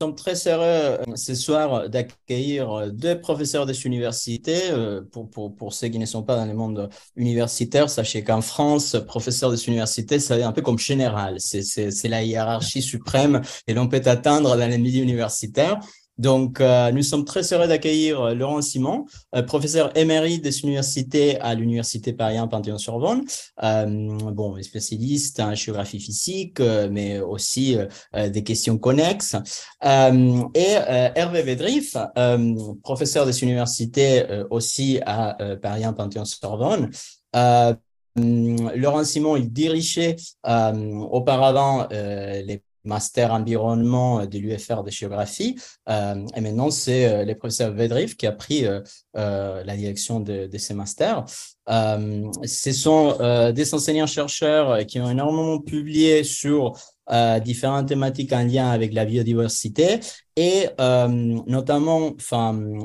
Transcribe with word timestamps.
sommes 0.00 0.14
très 0.14 0.34
heureux 0.46 0.62
euh, 0.64 1.16
ce 1.16 1.34
soir 1.34 1.88
d'accueillir 1.90 2.92
deux 2.92 3.20
professeurs 3.20 3.66
des 3.66 3.84
universités. 3.86 4.70
Euh, 4.70 5.02
pour, 5.10 5.28
pour, 5.28 5.54
pour, 5.56 5.72
ceux 5.72 5.88
qui 5.88 5.98
ne 5.98 6.06
sont 6.06 6.22
pas 6.22 6.36
dans 6.36 6.46
le 6.46 6.54
monde 6.54 6.88
universitaire, 7.16 7.90
sachez 7.90 8.22
qu'en 8.22 8.40
France, 8.40 8.96
professeur 9.06 9.50
des 9.50 9.68
universités, 9.68 10.20
c'est 10.20 10.42
un 10.42 10.52
peu 10.52 10.62
comme 10.62 10.78
général. 10.78 11.36
C'est 11.40 12.08
la 12.08 12.22
hiérarchie 12.22 12.82
suprême 12.82 13.42
et 13.66 13.74
l'on 13.74 13.88
peut 13.88 14.02
atteindre 14.04 14.56
dans 14.56 14.70
les 14.70 14.78
milieux 14.78 15.02
universitaires. 15.02 15.80
Donc, 16.18 16.60
euh, 16.60 16.90
nous 16.90 17.02
sommes 17.02 17.24
très 17.24 17.42
heureux 17.52 17.68
d'accueillir 17.68 18.20
euh, 18.20 18.34
Laurent 18.34 18.60
Simon, 18.60 19.06
euh, 19.36 19.42
professeur 19.42 19.96
émérite 19.96 20.42
des 20.42 20.60
universités 20.62 21.40
à 21.40 21.54
l'Université 21.54 22.12
Paris 22.12 22.36
Panthéon-Sorbonne, 22.50 23.24
bon, 24.32 24.60
spécialiste 24.62 25.38
en 25.40 25.54
géographie 25.54 26.00
physique, 26.00 26.60
mais 26.60 27.20
aussi 27.20 27.76
des 28.14 28.42
questions 28.42 28.78
connexes. 28.78 29.36
et 29.82 30.72
Hervé 31.14 31.42
Védrif, 31.42 31.96
professeur 32.82 33.26
des 33.26 33.42
universités 33.42 34.24
aussi 34.50 35.00
à 35.04 35.36
Paris 35.60 35.82
Panthéon-Sorbonne. 35.96 36.90
Laurent 38.16 39.04
Simon, 39.04 39.36
il 39.36 39.52
dirigeait 39.52 40.16
auparavant 40.44 41.88
les 41.90 42.62
master 42.88 43.32
environnement 43.32 44.26
de 44.26 44.38
l'UFR 44.38 44.82
de 44.82 44.90
géographie. 44.90 45.56
Euh, 45.88 46.26
et 46.34 46.40
maintenant, 46.40 46.70
c'est 46.70 47.06
euh, 47.06 47.24
le 47.24 47.34
professeur 47.34 47.72
Vedrif 47.72 48.16
qui 48.16 48.26
a 48.26 48.32
pris 48.32 48.66
euh, 48.66 48.80
la 49.14 49.76
direction 49.76 50.20
de, 50.20 50.48
ces 50.56 50.74
masters. 50.74 51.24
ce 51.68 52.72
sont 52.72 53.16
des 53.52 53.74
enseignants-chercheurs 53.74 54.86
qui 54.86 55.00
ont 55.00 55.10
énormément 55.10 55.60
publié 55.60 56.24
sur 56.24 56.72
différentes 57.44 57.88
thématiques 57.88 58.32
en 58.32 58.44
lien 58.44 58.68
avec 58.70 58.92
la 58.92 59.04
biodiversité 59.04 60.00
et 60.36 60.68
notamment 60.78 62.12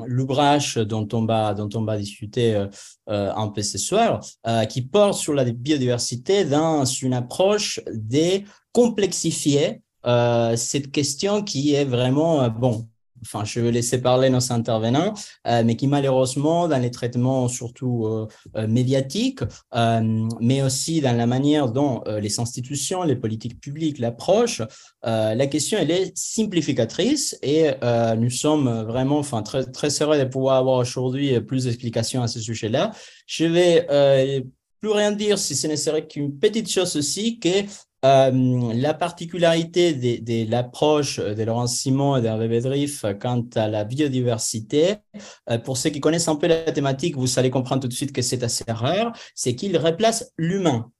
l'ouvrage 0.06 0.76
dont 0.76 1.08
on 1.12 1.24
va 1.26 1.54
dont 1.54 1.68
on 1.74 1.84
va 1.84 1.96
discuter 1.98 2.66
un 3.06 3.48
peu 3.48 3.62
ce 3.62 3.78
soir 3.78 4.20
qui 4.70 4.82
porte 4.82 5.18
sur 5.18 5.34
la 5.34 5.44
biodiversité 5.44 6.44
dans 6.44 6.84
une 6.84 7.14
approche 7.14 7.80
des 7.92 8.44
complexifier 8.72 9.83
euh, 10.06 10.56
cette 10.56 10.90
question 10.92 11.42
qui 11.42 11.74
est 11.74 11.84
vraiment, 11.84 12.42
euh, 12.42 12.48
bon, 12.48 12.86
enfin, 13.22 13.44
je 13.44 13.60
vais 13.60 13.72
laisser 13.72 14.02
parler 14.02 14.28
nos 14.28 14.52
intervenants, 14.52 15.14
euh, 15.46 15.62
mais 15.64 15.76
qui 15.76 15.86
malheureusement, 15.86 16.68
dans 16.68 16.78
les 16.78 16.90
traitements 16.90 17.48
surtout 17.48 18.28
médiatiques, 18.68 19.40
mais 20.40 20.62
aussi 20.62 21.00
dans 21.00 21.16
la 21.16 21.26
manière 21.26 21.70
dont 21.70 22.02
les 22.06 22.38
institutions, 22.38 23.02
les 23.02 23.16
politiques 23.16 23.58
publiques 23.60 23.98
l'approchent, 23.98 24.60
la 25.02 25.46
question, 25.46 25.78
elle 25.80 25.90
est 25.90 26.12
simplificatrice 26.14 27.38
et 27.42 27.70
nous 28.18 28.28
sommes 28.28 28.82
vraiment 28.82 29.20
enfin, 29.20 29.42
très, 29.42 29.64
très 29.64 29.88
heureux 30.02 30.18
de 30.18 30.24
pouvoir 30.24 30.56
avoir 30.56 30.76
aujourd'hui 30.76 31.40
plus 31.40 31.64
d'explications 31.64 32.22
à 32.22 32.28
ce 32.28 32.40
sujet-là. 32.40 32.90
Je 33.26 33.46
vais 33.46 34.44
plus 34.84 34.92
rien 34.92 35.12
dire 35.12 35.38
si 35.38 35.56
ce 35.56 35.66
ne 35.66 35.76
serait 35.76 36.06
qu'une 36.06 36.38
petite 36.38 36.70
chose 36.70 36.94
aussi, 36.96 37.38
que 37.38 37.48
euh, 38.04 38.72
la 38.74 38.94
particularité 38.94 39.94
de, 39.94 40.50
l'approche 40.50 41.18
de 41.18 41.42
Laurent 41.42 41.66
Simon 41.66 42.16
et 42.16 42.22
d'Hervé 42.22 42.48
Bedriff 42.48 43.04
quant 43.20 43.46
à 43.54 43.68
la 43.68 43.84
biodiversité, 43.84 44.96
euh, 45.50 45.58
pour 45.58 45.78
ceux 45.78 45.90
qui 45.90 46.00
connaissent 46.00 46.28
un 46.28 46.36
peu 46.36 46.46
la 46.46 46.70
thématique, 46.70 47.16
vous 47.16 47.38
allez 47.38 47.50
comprendre 47.50 47.82
tout 47.82 47.88
de 47.88 47.94
suite 47.94 48.12
que 48.12 48.22
c'est 48.22 48.42
assez 48.42 48.64
rare, 48.68 49.16
c'est 49.34 49.54
qu'il 49.54 49.76
replace 49.78 50.32
l'humain 50.36 50.90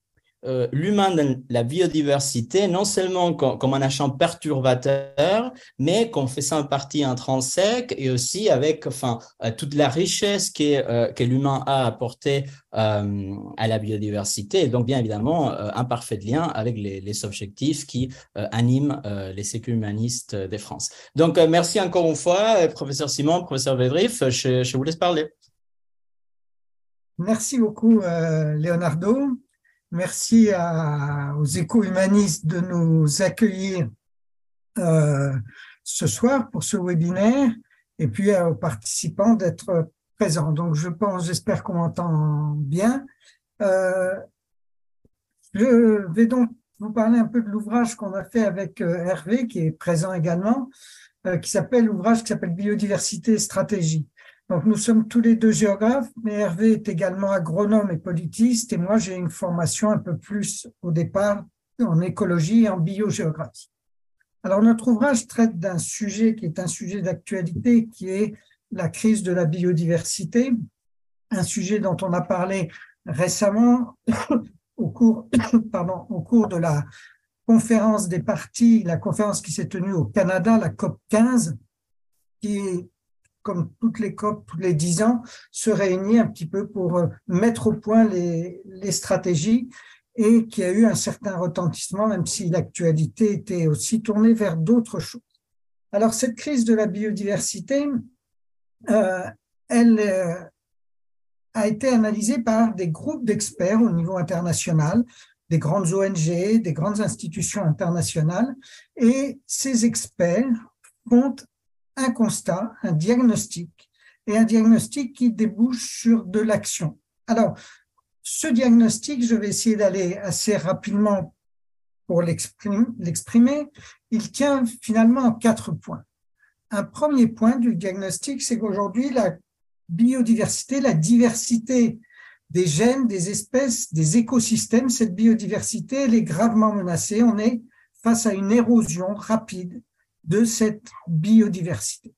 euh, 0.47 0.69
l'humain 0.73 1.15
dans 1.15 1.43
la 1.49 1.63
biodiversité, 1.63 2.69
non 2.69 2.85
seulement 2.85 3.33
comme, 3.33 3.75
un 3.75 3.83
agent 3.83 4.11
perturbateur, 4.11 5.53
mais 5.79 6.11
comme 6.11 6.29
faisant 6.29 6.65
partie 6.65 7.03
intrinsèque 7.03 7.95
et 7.97 8.11
aussi 8.11 8.51
avec 8.51 8.87
enfin, 8.87 9.19
euh, 9.43 9.51
toute 9.57 9.75
la 9.75 9.89
richesse 9.89 10.53
euh, 10.61 11.13
que 11.13 11.25
l'humain 11.25 11.63
a 11.67 11.87
apporté 11.87 12.45
à 12.73 13.69
la 13.69 13.79
biodiversité. 13.79 14.67
Donc, 14.67 14.87
bien 14.87 14.99
évidemment, 14.99 15.53
un 15.53 15.85
parfait 15.85 16.17
lien 16.17 16.43
avec 16.43 16.77
les, 16.77 17.25
objectifs 17.25 17.87
qui 17.87 18.11
animent 18.35 19.01
les 19.33 19.45
sécu 19.45 19.71
humanistes 19.71 20.35
de 20.35 20.59
France. 20.59 20.91
Donc, 21.15 21.39
merci 21.39 21.81
encore 21.81 22.05
une 22.07 22.17
fois, 22.17 22.67
professeur 22.75 23.09
Simon, 23.09 23.45
professeur 23.45 23.77
Vedrif. 23.77 24.29
Je, 24.29 24.65
je 24.65 24.77
vous 24.77 24.83
laisse 24.83 24.97
parler. 24.97 25.29
Merci 27.19 27.61
beaucoup, 27.61 28.01
Leonardo. 28.01 29.39
Merci 29.95 30.51
aux 31.39 31.45
éco-humanistes 31.45 32.45
de 32.47 32.59
nous 32.59 33.23
accueillir 33.23 33.89
euh, 34.77 35.33
ce 35.85 36.09
soir 36.09 36.51
pour 36.51 36.65
ce 36.65 36.77
webinaire 36.77 37.53
et 38.01 38.09
puis 38.09 38.35
aux 38.35 38.57
participants 38.57 39.35
d'être 39.35 39.89
présents. 40.19 40.51
Donc, 40.51 40.75
je 40.75 40.89
pense, 40.89 41.27
j'espère 41.27 41.63
qu'on 41.63 41.75
m'entend 41.75 42.57
bien. 42.57 43.07
Euh, 43.63 44.19
je 45.53 46.13
vais 46.13 46.27
donc 46.27 46.51
vous 46.81 46.91
parler 46.91 47.21
un 47.21 47.27
peu 47.27 47.41
de 47.41 47.49
l'ouvrage 47.49 47.95
qu'on 47.95 48.15
a 48.15 48.25
fait 48.25 48.45
avec 48.45 48.81
euh, 48.81 48.97
Hervé, 48.97 49.47
qui 49.47 49.61
est 49.61 49.71
présent 49.71 50.13
également, 50.13 50.71
qui 51.41 51.51
s'appelle 51.51 51.85
l'ouvrage 51.85 52.23
qui 52.23 52.31
s'appelle 52.31 52.51
Biodiversité 52.51 53.35
et 53.35 53.39
stratégie. 53.39 54.09
Donc, 54.51 54.67
nous 54.67 54.77
sommes 54.77 55.09
tous 55.09 55.21
les 55.21 55.37
deux 55.37 55.53
géographes, 55.53 56.11
mais 56.23 56.35
Hervé 56.35 56.73
est 56.73 56.89
également 56.89 57.31
agronome 57.31 57.91
et 57.91 57.97
politiste, 57.97 58.73
et 58.75 58.77
moi, 58.77 58.99
j'ai 58.99 59.15
une 59.15 59.31
formation 59.31 59.91
un 59.91 59.99
peu 59.99 60.19
plus 60.19 60.69
au 60.83 60.91
départ 60.91 61.45
en 61.81 62.01
écologie 62.01 62.65
et 62.65 62.69
en 62.69 62.79
biogéographie. 62.79 63.71
Alors, 64.43 64.63
notre 64.63 64.89
ouvrage 64.89 65.27
traite 65.27 65.59
d'un 65.59 65.79
sujet 65.79 66.35
qui 66.35 66.45
est 66.45 66.59
un 66.59 66.67
sujet 66.67 67.01
d'actualité, 67.01 67.89
qui 67.89 68.11
est 68.11 68.35
la 68.71 68.91
crise 68.91 69.23
de 69.23 69.33
la 69.33 69.47
biodiversité, 69.47 70.53
un 71.31 71.43
sujet 71.43 71.79
dont 71.79 71.97
on 72.03 72.13
a 72.13 72.21
parlé 72.21 72.71
récemment 73.07 73.97
au 74.77 74.91
cours, 74.91 75.29
pardon, 75.73 76.07
au 76.11 76.21
cours 76.21 76.49
de 76.49 76.57
la 76.57 76.85
conférence 77.47 78.09
des 78.09 78.23
partis, 78.23 78.83
la 78.83 78.99
conférence 78.99 79.41
qui 79.41 79.53
s'est 79.53 79.69
tenue 79.69 79.93
au 79.93 80.05
Canada, 80.05 80.59
la 80.59 80.69
COP 80.69 80.99
15, 81.09 81.57
qui 82.41 82.91
comme 83.45 83.71
toutes 83.81 84.01
les 84.01 84.17
COP, 84.17 84.45
tous 84.47 84.57
les 84.57 84.75
dix 84.75 85.03
ans, 85.03 85.23
se 85.53 85.71
réunit 85.71 86.19
un 86.19 86.27
petit 86.27 86.47
peu 86.47 86.67
pour 86.67 86.99
euh, 86.99 87.07
mettre 87.29 87.69
au 87.69 87.75
point 87.75 88.03
les, 88.03 88.61
stratégies 88.91 89.69
et 90.17 90.47
qui 90.47 90.65
a 90.65 90.73
eu 90.73 90.87
un 90.87 90.95
certain 90.95 91.37
retentissement, 91.37 92.09
même 92.09 92.27
si 92.27 92.49
l'actualité 92.49 93.33
était 93.33 93.67
aussi 93.67 94.03
tournée 94.03 94.33
vers 94.33 94.57
d'autres 94.57 94.99
choses. 94.99 95.21
Alors, 95.93 96.15
cette 96.15 96.37
crise 96.37 96.65
de 96.65 96.75
la 96.75 96.87
biodiversité, 96.87 97.87
euh, 98.91 99.25
elle 99.69 99.99
euh, 100.01 100.35
a 101.53 101.69
été 101.69 101.89
analysée 101.89 102.39
par 102.39 102.75
des 102.75 102.89
groupes 102.89 103.25
d'experts 103.25 103.83
au 103.83 103.91
niveau 103.91 104.17
international, 104.17 105.05
des 105.51 105.59
grandes 105.59 105.93
ONG, 105.93 106.63
des 106.63 106.73
grandes 106.73 107.01
institutions 107.01 107.63
internationales, 107.65 108.55
et 108.97 109.39
ces 109.47 109.85
experts 109.85 110.49
font 111.09 111.37
un 111.97 112.11
constat, 112.11 112.73
un 112.83 112.93
diagnostic, 112.93 113.91
et 114.27 114.37
un 114.37 114.45
diagnostic 114.45 115.15
qui 115.15 115.33
débouche 115.33 116.01
sur 116.01 116.25
de 116.25 116.41
l'action. 116.41 116.99
Alors, 117.27 117.59
ce 118.23 118.47
diagnostic, 118.47 119.25
je 119.25 119.35
vais 119.35 119.49
essayer 119.51 119.77
d'aller 119.77 120.17
assez 120.17 120.57
rapidement 120.57 121.35
pour 122.07 122.23
l'exprimer. 122.23 123.71
Il 124.11 124.33
tient 124.33 124.65
finalement 124.83 125.27
à 125.27 125.39
quatre 125.39 125.73
points. 125.73 126.05
Un 126.71 126.85
premier 126.85 127.29
point 127.29 127.57
du 127.57 127.77
diagnostic, 127.77 128.43
c'est 128.43 128.59
qu'aujourd'hui, 128.59 129.11
la 129.11 129.37
biodiversité, 129.89 130.81
la 130.81 130.95
diversité 130.95 132.01
des 132.51 132.67
gènes, 132.67 133.07
des 133.07 133.31
espèces, 133.31 133.93
des 133.93 134.17
écosystèmes, 134.17 134.89
cette 134.89 135.15
biodiversité, 135.15 135.97
elle 135.97 136.15
est 136.15 136.23
gravement 136.23 136.73
menacée. 136.73 137.23
On 137.23 137.39
est 137.39 137.63
face 138.03 138.27
à 138.27 138.35
une 138.35 138.53
érosion 138.53 139.15
rapide 139.15 139.83
de 140.25 140.45
cette 140.45 140.89
biodiversité. 141.07 142.15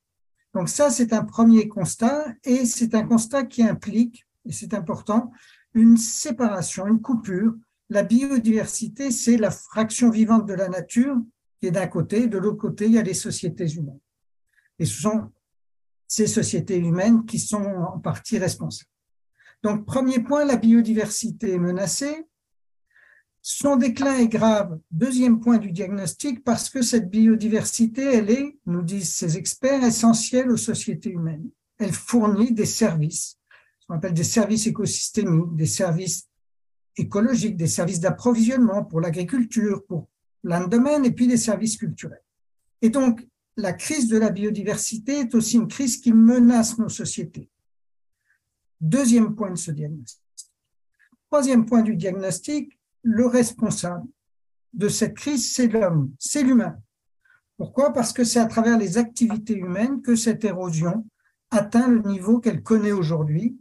Donc 0.54 0.68
ça, 0.68 0.90
c'est 0.90 1.12
un 1.12 1.24
premier 1.24 1.68
constat 1.68 2.26
et 2.44 2.64
c'est 2.64 2.94
un 2.94 3.06
constat 3.06 3.44
qui 3.44 3.62
implique, 3.62 4.26
et 4.44 4.52
c'est 4.52 4.74
important, 4.74 5.32
une 5.74 5.96
séparation, 5.96 6.86
une 6.86 7.02
coupure. 7.02 7.54
La 7.90 8.02
biodiversité, 8.02 9.10
c'est 9.10 9.36
la 9.36 9.50
fraction 9.50 10.10
vivante 10.10 10.46
de 10.46 10.54
la 10.54 10.68
nature 10.68 11.16
qui 11.60 11.66
est 11.66 11.72
d'un 11.72 11.86
côté, 11.86 12.26
de 12.26 12.38
l'autre 12.38 12.58
côté, 12.58 12.86
il 12.86 12.92
y 12.92 12.98
a 12.98 13.02
les 13.02 13.14
sociétés 13.14 13.70
humaines. 13.70 14.00
Et 14.78 14.84
ce 14.84 15.02
sont 15.02 15.30
ces 16.06 16.26
sociétés 16.26 16.78
humaines 16.78 17.24
qui 17.26 17.38
sont 17.38 17.64
en 17.64 17.98
partie 17.98 18.38
responsables. 18.38 18.90
Donc, 19.62 19.86
premier 19.86 20.20
point, 20.20 20.44
la 20.44 20.56
biodiversité 20.56 21.52
est 21.52 21.58
menacée. 21.58 22.26
Son 23.48 23.76
déclin 23.76 24.18
est 24.18 24.26
grave, 24.26 24.80
deuxième 24.90 25.38
point 25.38 25.58
du 25.58 25.70
diagnostic, 25.70 26.42
parce 26.42 26.68
que 26.68 26.82
cette 26.82 27.08
biodiversité, 27.08 28.02
elle 28.02 28.28
est, 28.28 28.58
nous 28.66 28.82
disent 28.82 29.14
ces 29.14 29.36
experts, 29.36 29.84
essentielle 29.84 30.50
aux 30.50 30.56
sociétés 30.56 31.10
humaines. 31.10 31.48
Elle 31.78 31.92
fournit 31.92 32.52
des 32.52 32.66
services, 32.66 33.38
ce 33.78 33.86
qu'on 33.86 33.94
appelle 33.94 34.14
des 34.14 34.24
services 34.24 34.66
écosystémiques, 34.66 35.54
des 35.54 35.66
services 35.66 36.28
écologiques, 36.96 37.56
des 37.56 37.68
services 37.68 38.00
d'approvisionnement 38.00 38.84
pour 38.84 39.00
l'agriculture, 39.00 39.86
pour 39.86 40.08
plein 40.42 40.64
de 40.64 40.68
domaines, 40.68 41.04
et 41.04 41.12
puis 41.12 41.28
des 41.28 41.36
services 41.36 41.76
culturels. 41.76 42.24
Et 42.82 42.90
donc, 42.90 43.24
la 43.56 43.74
crise 43.74 44.08
de 44.08 44.18
la 44.18 44.30
biodiversité 44.30 45.20
est 45.20 45.36
aussi 45.36 45.54
une 45.54 45.68
crise 45.68 45.98
qui 45.98 46.12
menace 46.12 46.78
nos 46.78 46.88
sociétés. 46.88 47.48
Deuxième 48.80 49.36
point 49.36 49.52
de 49.52 49.56
ce 49.56 49.70
diagnostic. 49.70 50.20
Troisième 51.30 51.64
point 51.64 51.82
du 51.82 51.94
diagnostic, 51.94 52.75
le 53.06 53.26
responsable 53.26 54.08
de 54.72 54.88
cette 54.88 55.14
crise, 55.14 55.54
c'est 55.54 55.68
l'homme, 55.68 56.10
c'est 56.18 56.42
l'humain. 56.42 56.76
Pourquoi? 57.56 57.92
Parce 57.92 58.12
que 58.12 58.24
c'est 58.24 58.40
à 58.40 58.46
travers 58.46 58.76
les 58.76 58.98
activités 58.98 59.56
humaines 59.56 60.02
que 60.02 60.16
cette 60.16 60.44
érosion 60.44 61.06
atteint 61.50 61.88
le 61.88 62.02
niveau 62.02 62.40
qu'elle 62.40 62.62
connaît 62.62 62.92
aujourd'hui. 62.92 63.56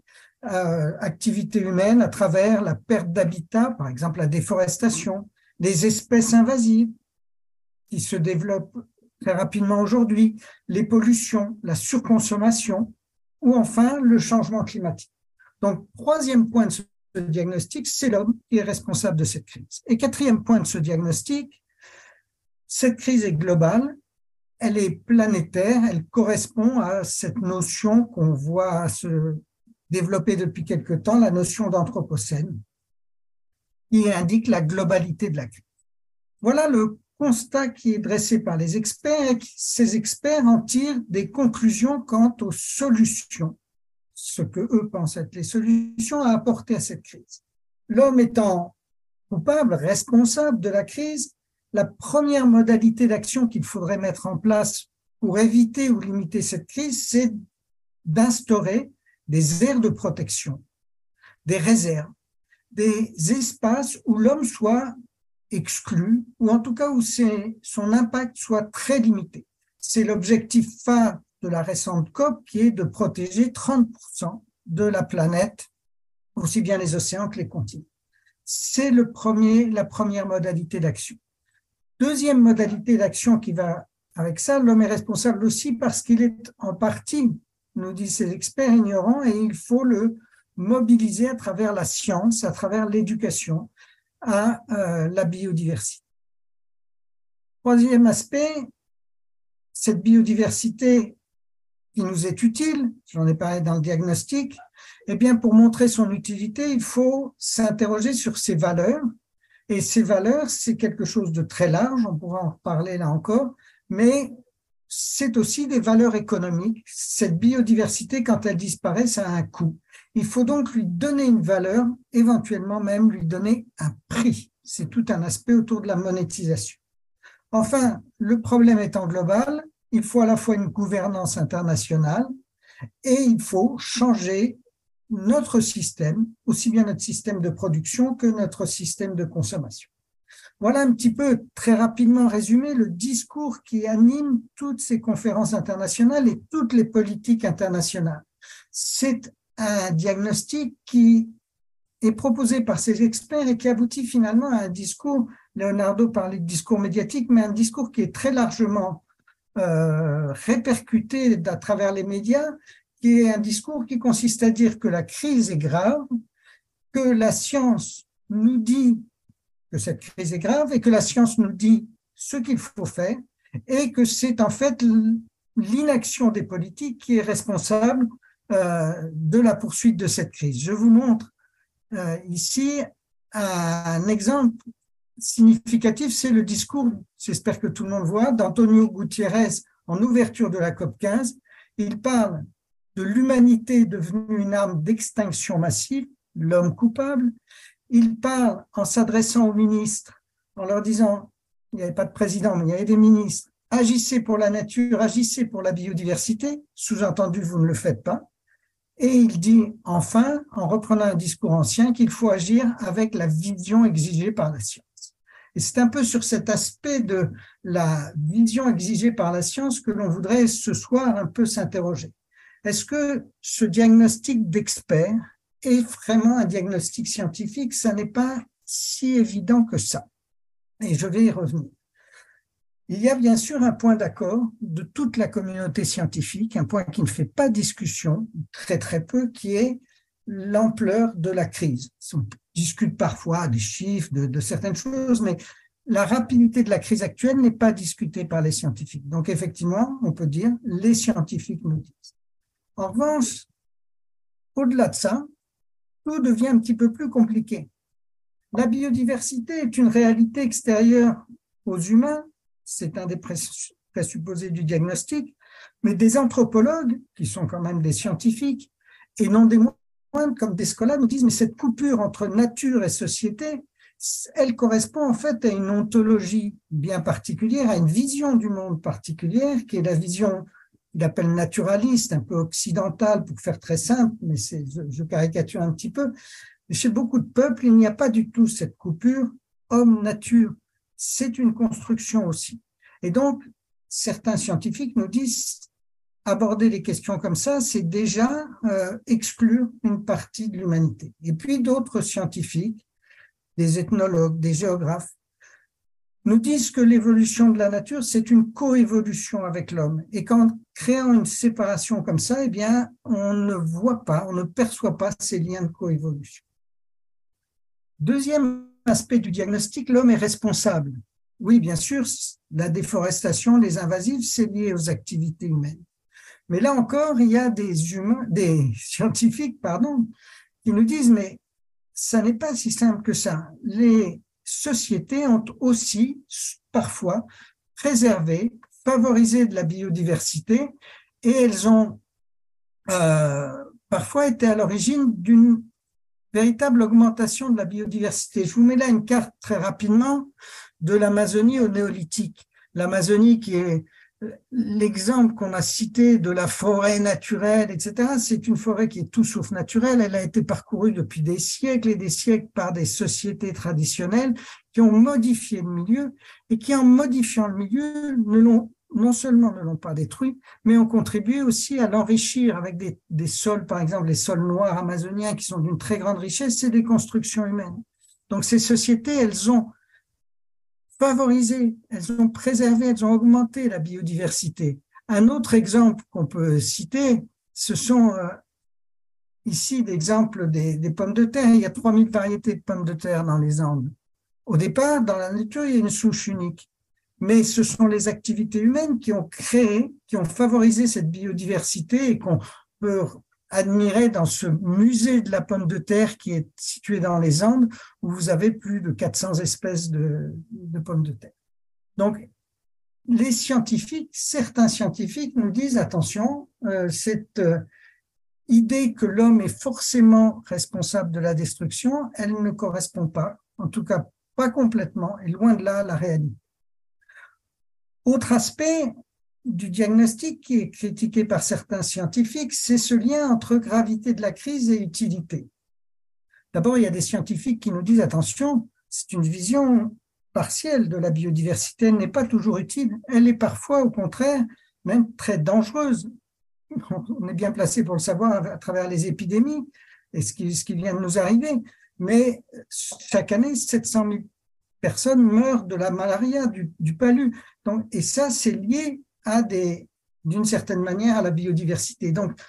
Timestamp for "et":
19.88-19.98, 39.32-39.40, 89.24-89.38, 109.69-109.81, 133.03-133.21, 146.27-146.42, 153.47-153.57, 170.74-170.81, 173.68-173.92, 208.98-209.14, 215.56-215.59, 230.81-230.95, 269.19-269.30, 272.84-272.90, 293.02-293.12, 301.24-301.34, 310.12-310.26, 341.23-341.31, 361.90-361.95, 366.50-366.57, 402.11-402.19, 425.19-425.30, 434.71-434.81, 450.14-450.21, 457.92-458.02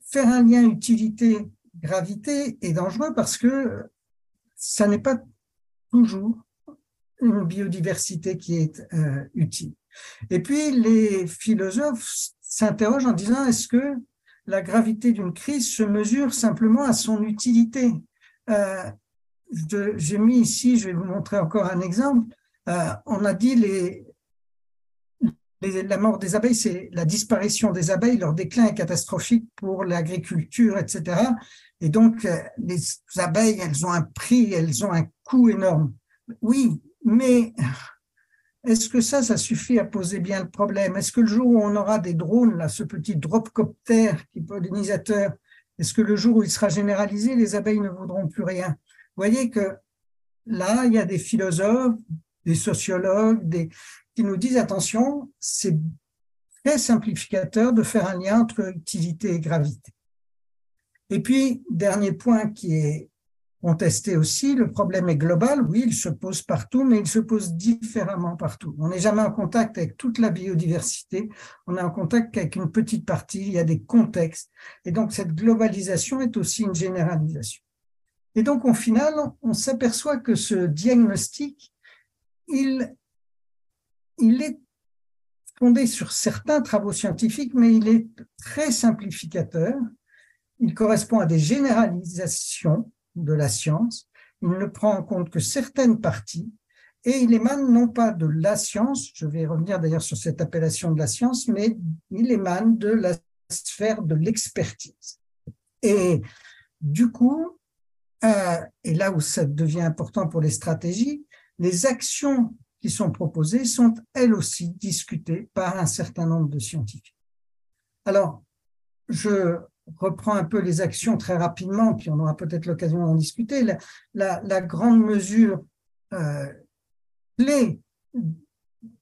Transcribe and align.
faire 0.00 0.28
un 0.28 0.42
lien 0.42 0.64
utilité-gravité 0.64 2.58
est 2.62 2.72
dangereux 2.72 3.12
parce 3.14 3.36
que 3.36 3.84
ça 4.56 4.86
n'est 4.86 4.98
pas 4.98 5.20
toujours 5.90 6.38
une 7.20 7.44
biodiversité 7.44 8.38
qui 8.38 8.56
est 8.56 8.82
euh, 8.94 9.24
utile. 9.34 9.74
Et 10.30 10.40
puis, 10.40 10.70
les 10.70 11.26
philosophes 11.26 12.30
s'interrogent 12.40 13.06
en 13.06 13.12
disant, 13.12 13.44
est-ce 13.46 13.68
que 13.68 13.96
la 14.46 14.62
gravité 14.62 15.12
d'une 15.12 15.32
crise 15.32 15.70
se 15.70 15.82
mesure 15.82 16.32
simplement 16.32 16.82
à 16.82 16.92
son 16.92 17.22
utilité? 17.22 17.92
Euh, 18.48 18.90
J'ai 19.96 20.18
mis 20.18 20.40
ici, 20.40 20.78
je 20.78 20.88
vais 20.88 20.94
vous 20.94 21.04
montrer 21.04 21.38
encore 21.38 21.70
un 21.70 21.80
exemple. 21.80 22.34
Euh, 22.68 22.92
on 23.06 23.24
a 23.24 23.34
dit 23.34 23.54
les, 23.54 24.06
la 25.60 25.98
mort 25.98 26.18
des 26.18 26.34
abeilles, 26.34 26.54
c'est 26.54 26.88
la 26.92 27.04
disparition 27.04 27.70
des 27.70 27.90
abeilles, 27.90 28.18
leur 28.18 28.32
déclin 28.32 28.66
est 28.66 28.74
catastrophique 28.74 29.46
pour 29.56 29.84
l'agriculture, 29.84 30.78
etc. 30.78 31.20
Et 31.80 31.88
donc, 31.88 32.24
euh, 32.24 32.38
les 32.58 32.78
abeilles, 33.16 33.60
elles 33.60 33.84
ont 33.86 33.92
un 33.92 34.02
prix, 34.02 34.52
elles 34.54 34.84
ont 34.84 34.92
un 34.92 35.06
coût 35.24 35.50
énorme. 35.50 35.92
Oui, 36.40 36.80
mais 37.04 37.52
est-ce 38.66 38.88
que 38.88 39.00
ça, 39.00 39.22
ça 39.22 39.36
suffit 39.36 39.78
à 39.78 39.84
poser 39.84 40.20
bien 40.20 40.42
le 40.42 40.50
problème? 40.50 40.96
Est-ce 40.96 41.12
que 41.12 41.20
le 41.20 41.26
jour 41.26 41.46
où 41.46 41.62
on 41.62 41.76
aura 41.76 41.98
des 41.98 42.14
drones, 42.14 42.56
là, 42.56 42.68
ce 42.68 42.82
petit 42.82 43.16
dropcopter 43.16 44.12
qui 44.32 44.40
est 44.40 44.42
pollinisateur, 44.42 45.32
est-ce 45.78 45.94
que 45.94 46.02
le 46.02 46.16
jour 46.16 46.36
où 46.36 46.42
il 46.42 46.50
sera 46.50 46.68
généralisé, 46.68 47.34
les 47.34 47.54
abeilles 47.54 47.80
ne 47.80 47.88
voudront 47.88 48.28
plus 48.28 48.44
rien? 48.44 48.68
Vous 48.68 49.24
voyez 49.24 49.48
que 49.48 49.76
là, 50.46 50.84
il 50.84 50.92
y 50.92 50.98
a 50.98 51.06
des 51.06 51.18
philosophes, 51.18 51.98
des 52.44 52.54
sociologues, 52.54 53.48
des, 53.48 53.70
qui 54.14 54.24
nous 54.24 54.36
disent 54.36 54.56
attention, 54.56 55.30
c'est 55.38 55.78
très 56.64 56.78
simplificateur 56.78 57.72
de 57.72 57.82
faire 57.82 58.08
un 58.08 58.18
lien 58.18 58.40
entre 58.40 58.68
utilité 58.74 59.34
et 59.34 59.40
gravité. 59.40 59.92
Et 61.10 61.20
puis, 61.20 61.64
dernier 61.70 62.12
point 62.12 62.50
qui 62.50 62.74
est 62.74 63.10
contesté 63.62 64.16
aussi, 64.16 64.54
le 64.54 64.70
problème 64.70 65.08
est 65.08 65.16
global, 65.16 65.62
oui, 65.62 65.84
il 65.86 65.92
se 65.92 66.08
pose 66.08 66.42
partout, 66.42 66.82
mais 66.82 66.98
il 66.98 67.06
se 67.06 67.18
pose 67.18 67.52
différemment 67.54 68.36
partout. 68.36 68.74
On 68.78 68.88
n'est 68.88 69.00
jamais 69.00 69.22
en 69.22 69.32
contact 69.32 69.76
avec 69.76 69.96
toute 69.96 70.18
la 70.18 70.30
biodiversité, 70.30 71.28
on 71.66 71.76
est 71.76 71.82
en 71.82 71.90
contact 71.90 72.32
qu'avec 72.32 72.56
une 72.56 72.70
petite 72.70 73.04
partie, 73.04 73.42
il 73.42 73.52
y 73.52 73.58
a 73.58 73.64
des 73.64 73.82
contextes, 73.82 74.50
et 74.84 74.92
donc 74.92 75.12
cette 75.12 75.34
globalisation 75.34 76.20
est 76.20 76.36
aussi 76.36 76.62
une 76.62 76.74
généralisation. 76.74 77.62
Et 78.34 78.42
donc, 78.42 78.64
au 78.64 78.74
final, 78.74 79.14
on 79.42 79.52
s'aperçoit 79.52 80.18
que 80.18 80.34
ce 80.34 80.54
diagnostic, 80.66 81.74
il 82.48 82.94
il 84.20 84.42
est 84.42 84.58
fondé 85.58 85.86
sur 85.86 86.12
certains 86.12 86.62
travaux 86.62 86.92
scientifiques, 86.92 87.54
mais 87.54 87.74
il 87.74 87.88
est 87.88 88.08
très 88.38 88.70
simplificateur. 88.70 89.74
Il 90.58 90.74
correspond 90.74 91.20
à 91.20 91.26
des 91.26 91.38
généralisations 91.38 92.90
de 93.14 93.32
la 93.32 93.48
science. 93.48 94.08
Il 94.42 94.48
ne 94.48 94.66
prend 94.66 94.96
en 94.96 95.02
compte 95.02 95.30
que 95.30 95.40
certaines 95.40 96.00
parties 96.00 96.52
et 97.04 97.18
il 97.18 97.32
émane 97.32 97.72
non 97.72 97.88
pas 97.88 98.12
de 98.12 98.26
la 98.26 98.56
science, 98.56 99.10
je 99.14 99.26
vais 99.26 99.46
revenir 99.46 99.80
d'ailleurs 99.80 100.02
sur 100.02 100.18
cette 100.18 100.40
appellation 100.40 100.92
de 100.92 100.98
la 100.98 101.06
science, 101.06 101.48
mais 101.48 101.78
il 102.10 102.30
émane 102.30 102.76
de 102.76 102.90
la 102.90 103.14
sphère 103.48 104.02
de 104.02 104.14
l'expertise. 104.14 105.18
Et 105.82 106.20
du 106.80 107.10
coup, 107.10 107.58
euh, 108.22 108.60
et 108.84 108.94
là 108.94 109.12
où 109.12 109.20
ça 109.20 109.46
devient 109.46 109.80
important 109.80 110.28
pour 110.28 110.42
les 110.42 110.50
stratégies, 110.50 111.24
les 111.58 111.86
actions 111.86 112.54
qui 112.80 112.90
sont 112.90 113.10
proposées 113.10 113.64
sont 113.64 113.94
elles 114.14 114.34
aussi 114.34 114.70
discutées 114.70 115.50
par 115.54 115.78
un 115.78 115.86
certain 115.86 116.26
nombre 116.26 116.48
de 116.48 116.58
scientifiques. 116.58 117.14
Alors, 118.04 118.42
je 119.08 119.58
reprends 119.98 120.34
un 120.34 120.44
peu 120.44 120.60
les 120.60 120.80
actions 120.80 121.16
très 121.16 121.36
rapidement, 121.36 121.94
puis 121.94 122.10
on 122.10 122.18
aura 122.18 122.36
peut-être 122.36 122.66
l'occasion 122.66 122.98
d'en 122.98 123.14
discuter. 123.14 123.66
La, 124.14 124.60
grande 124.62 125.00
mesure 125.00 125.64
euh, 126.12 126.46
clé 127.38 127.80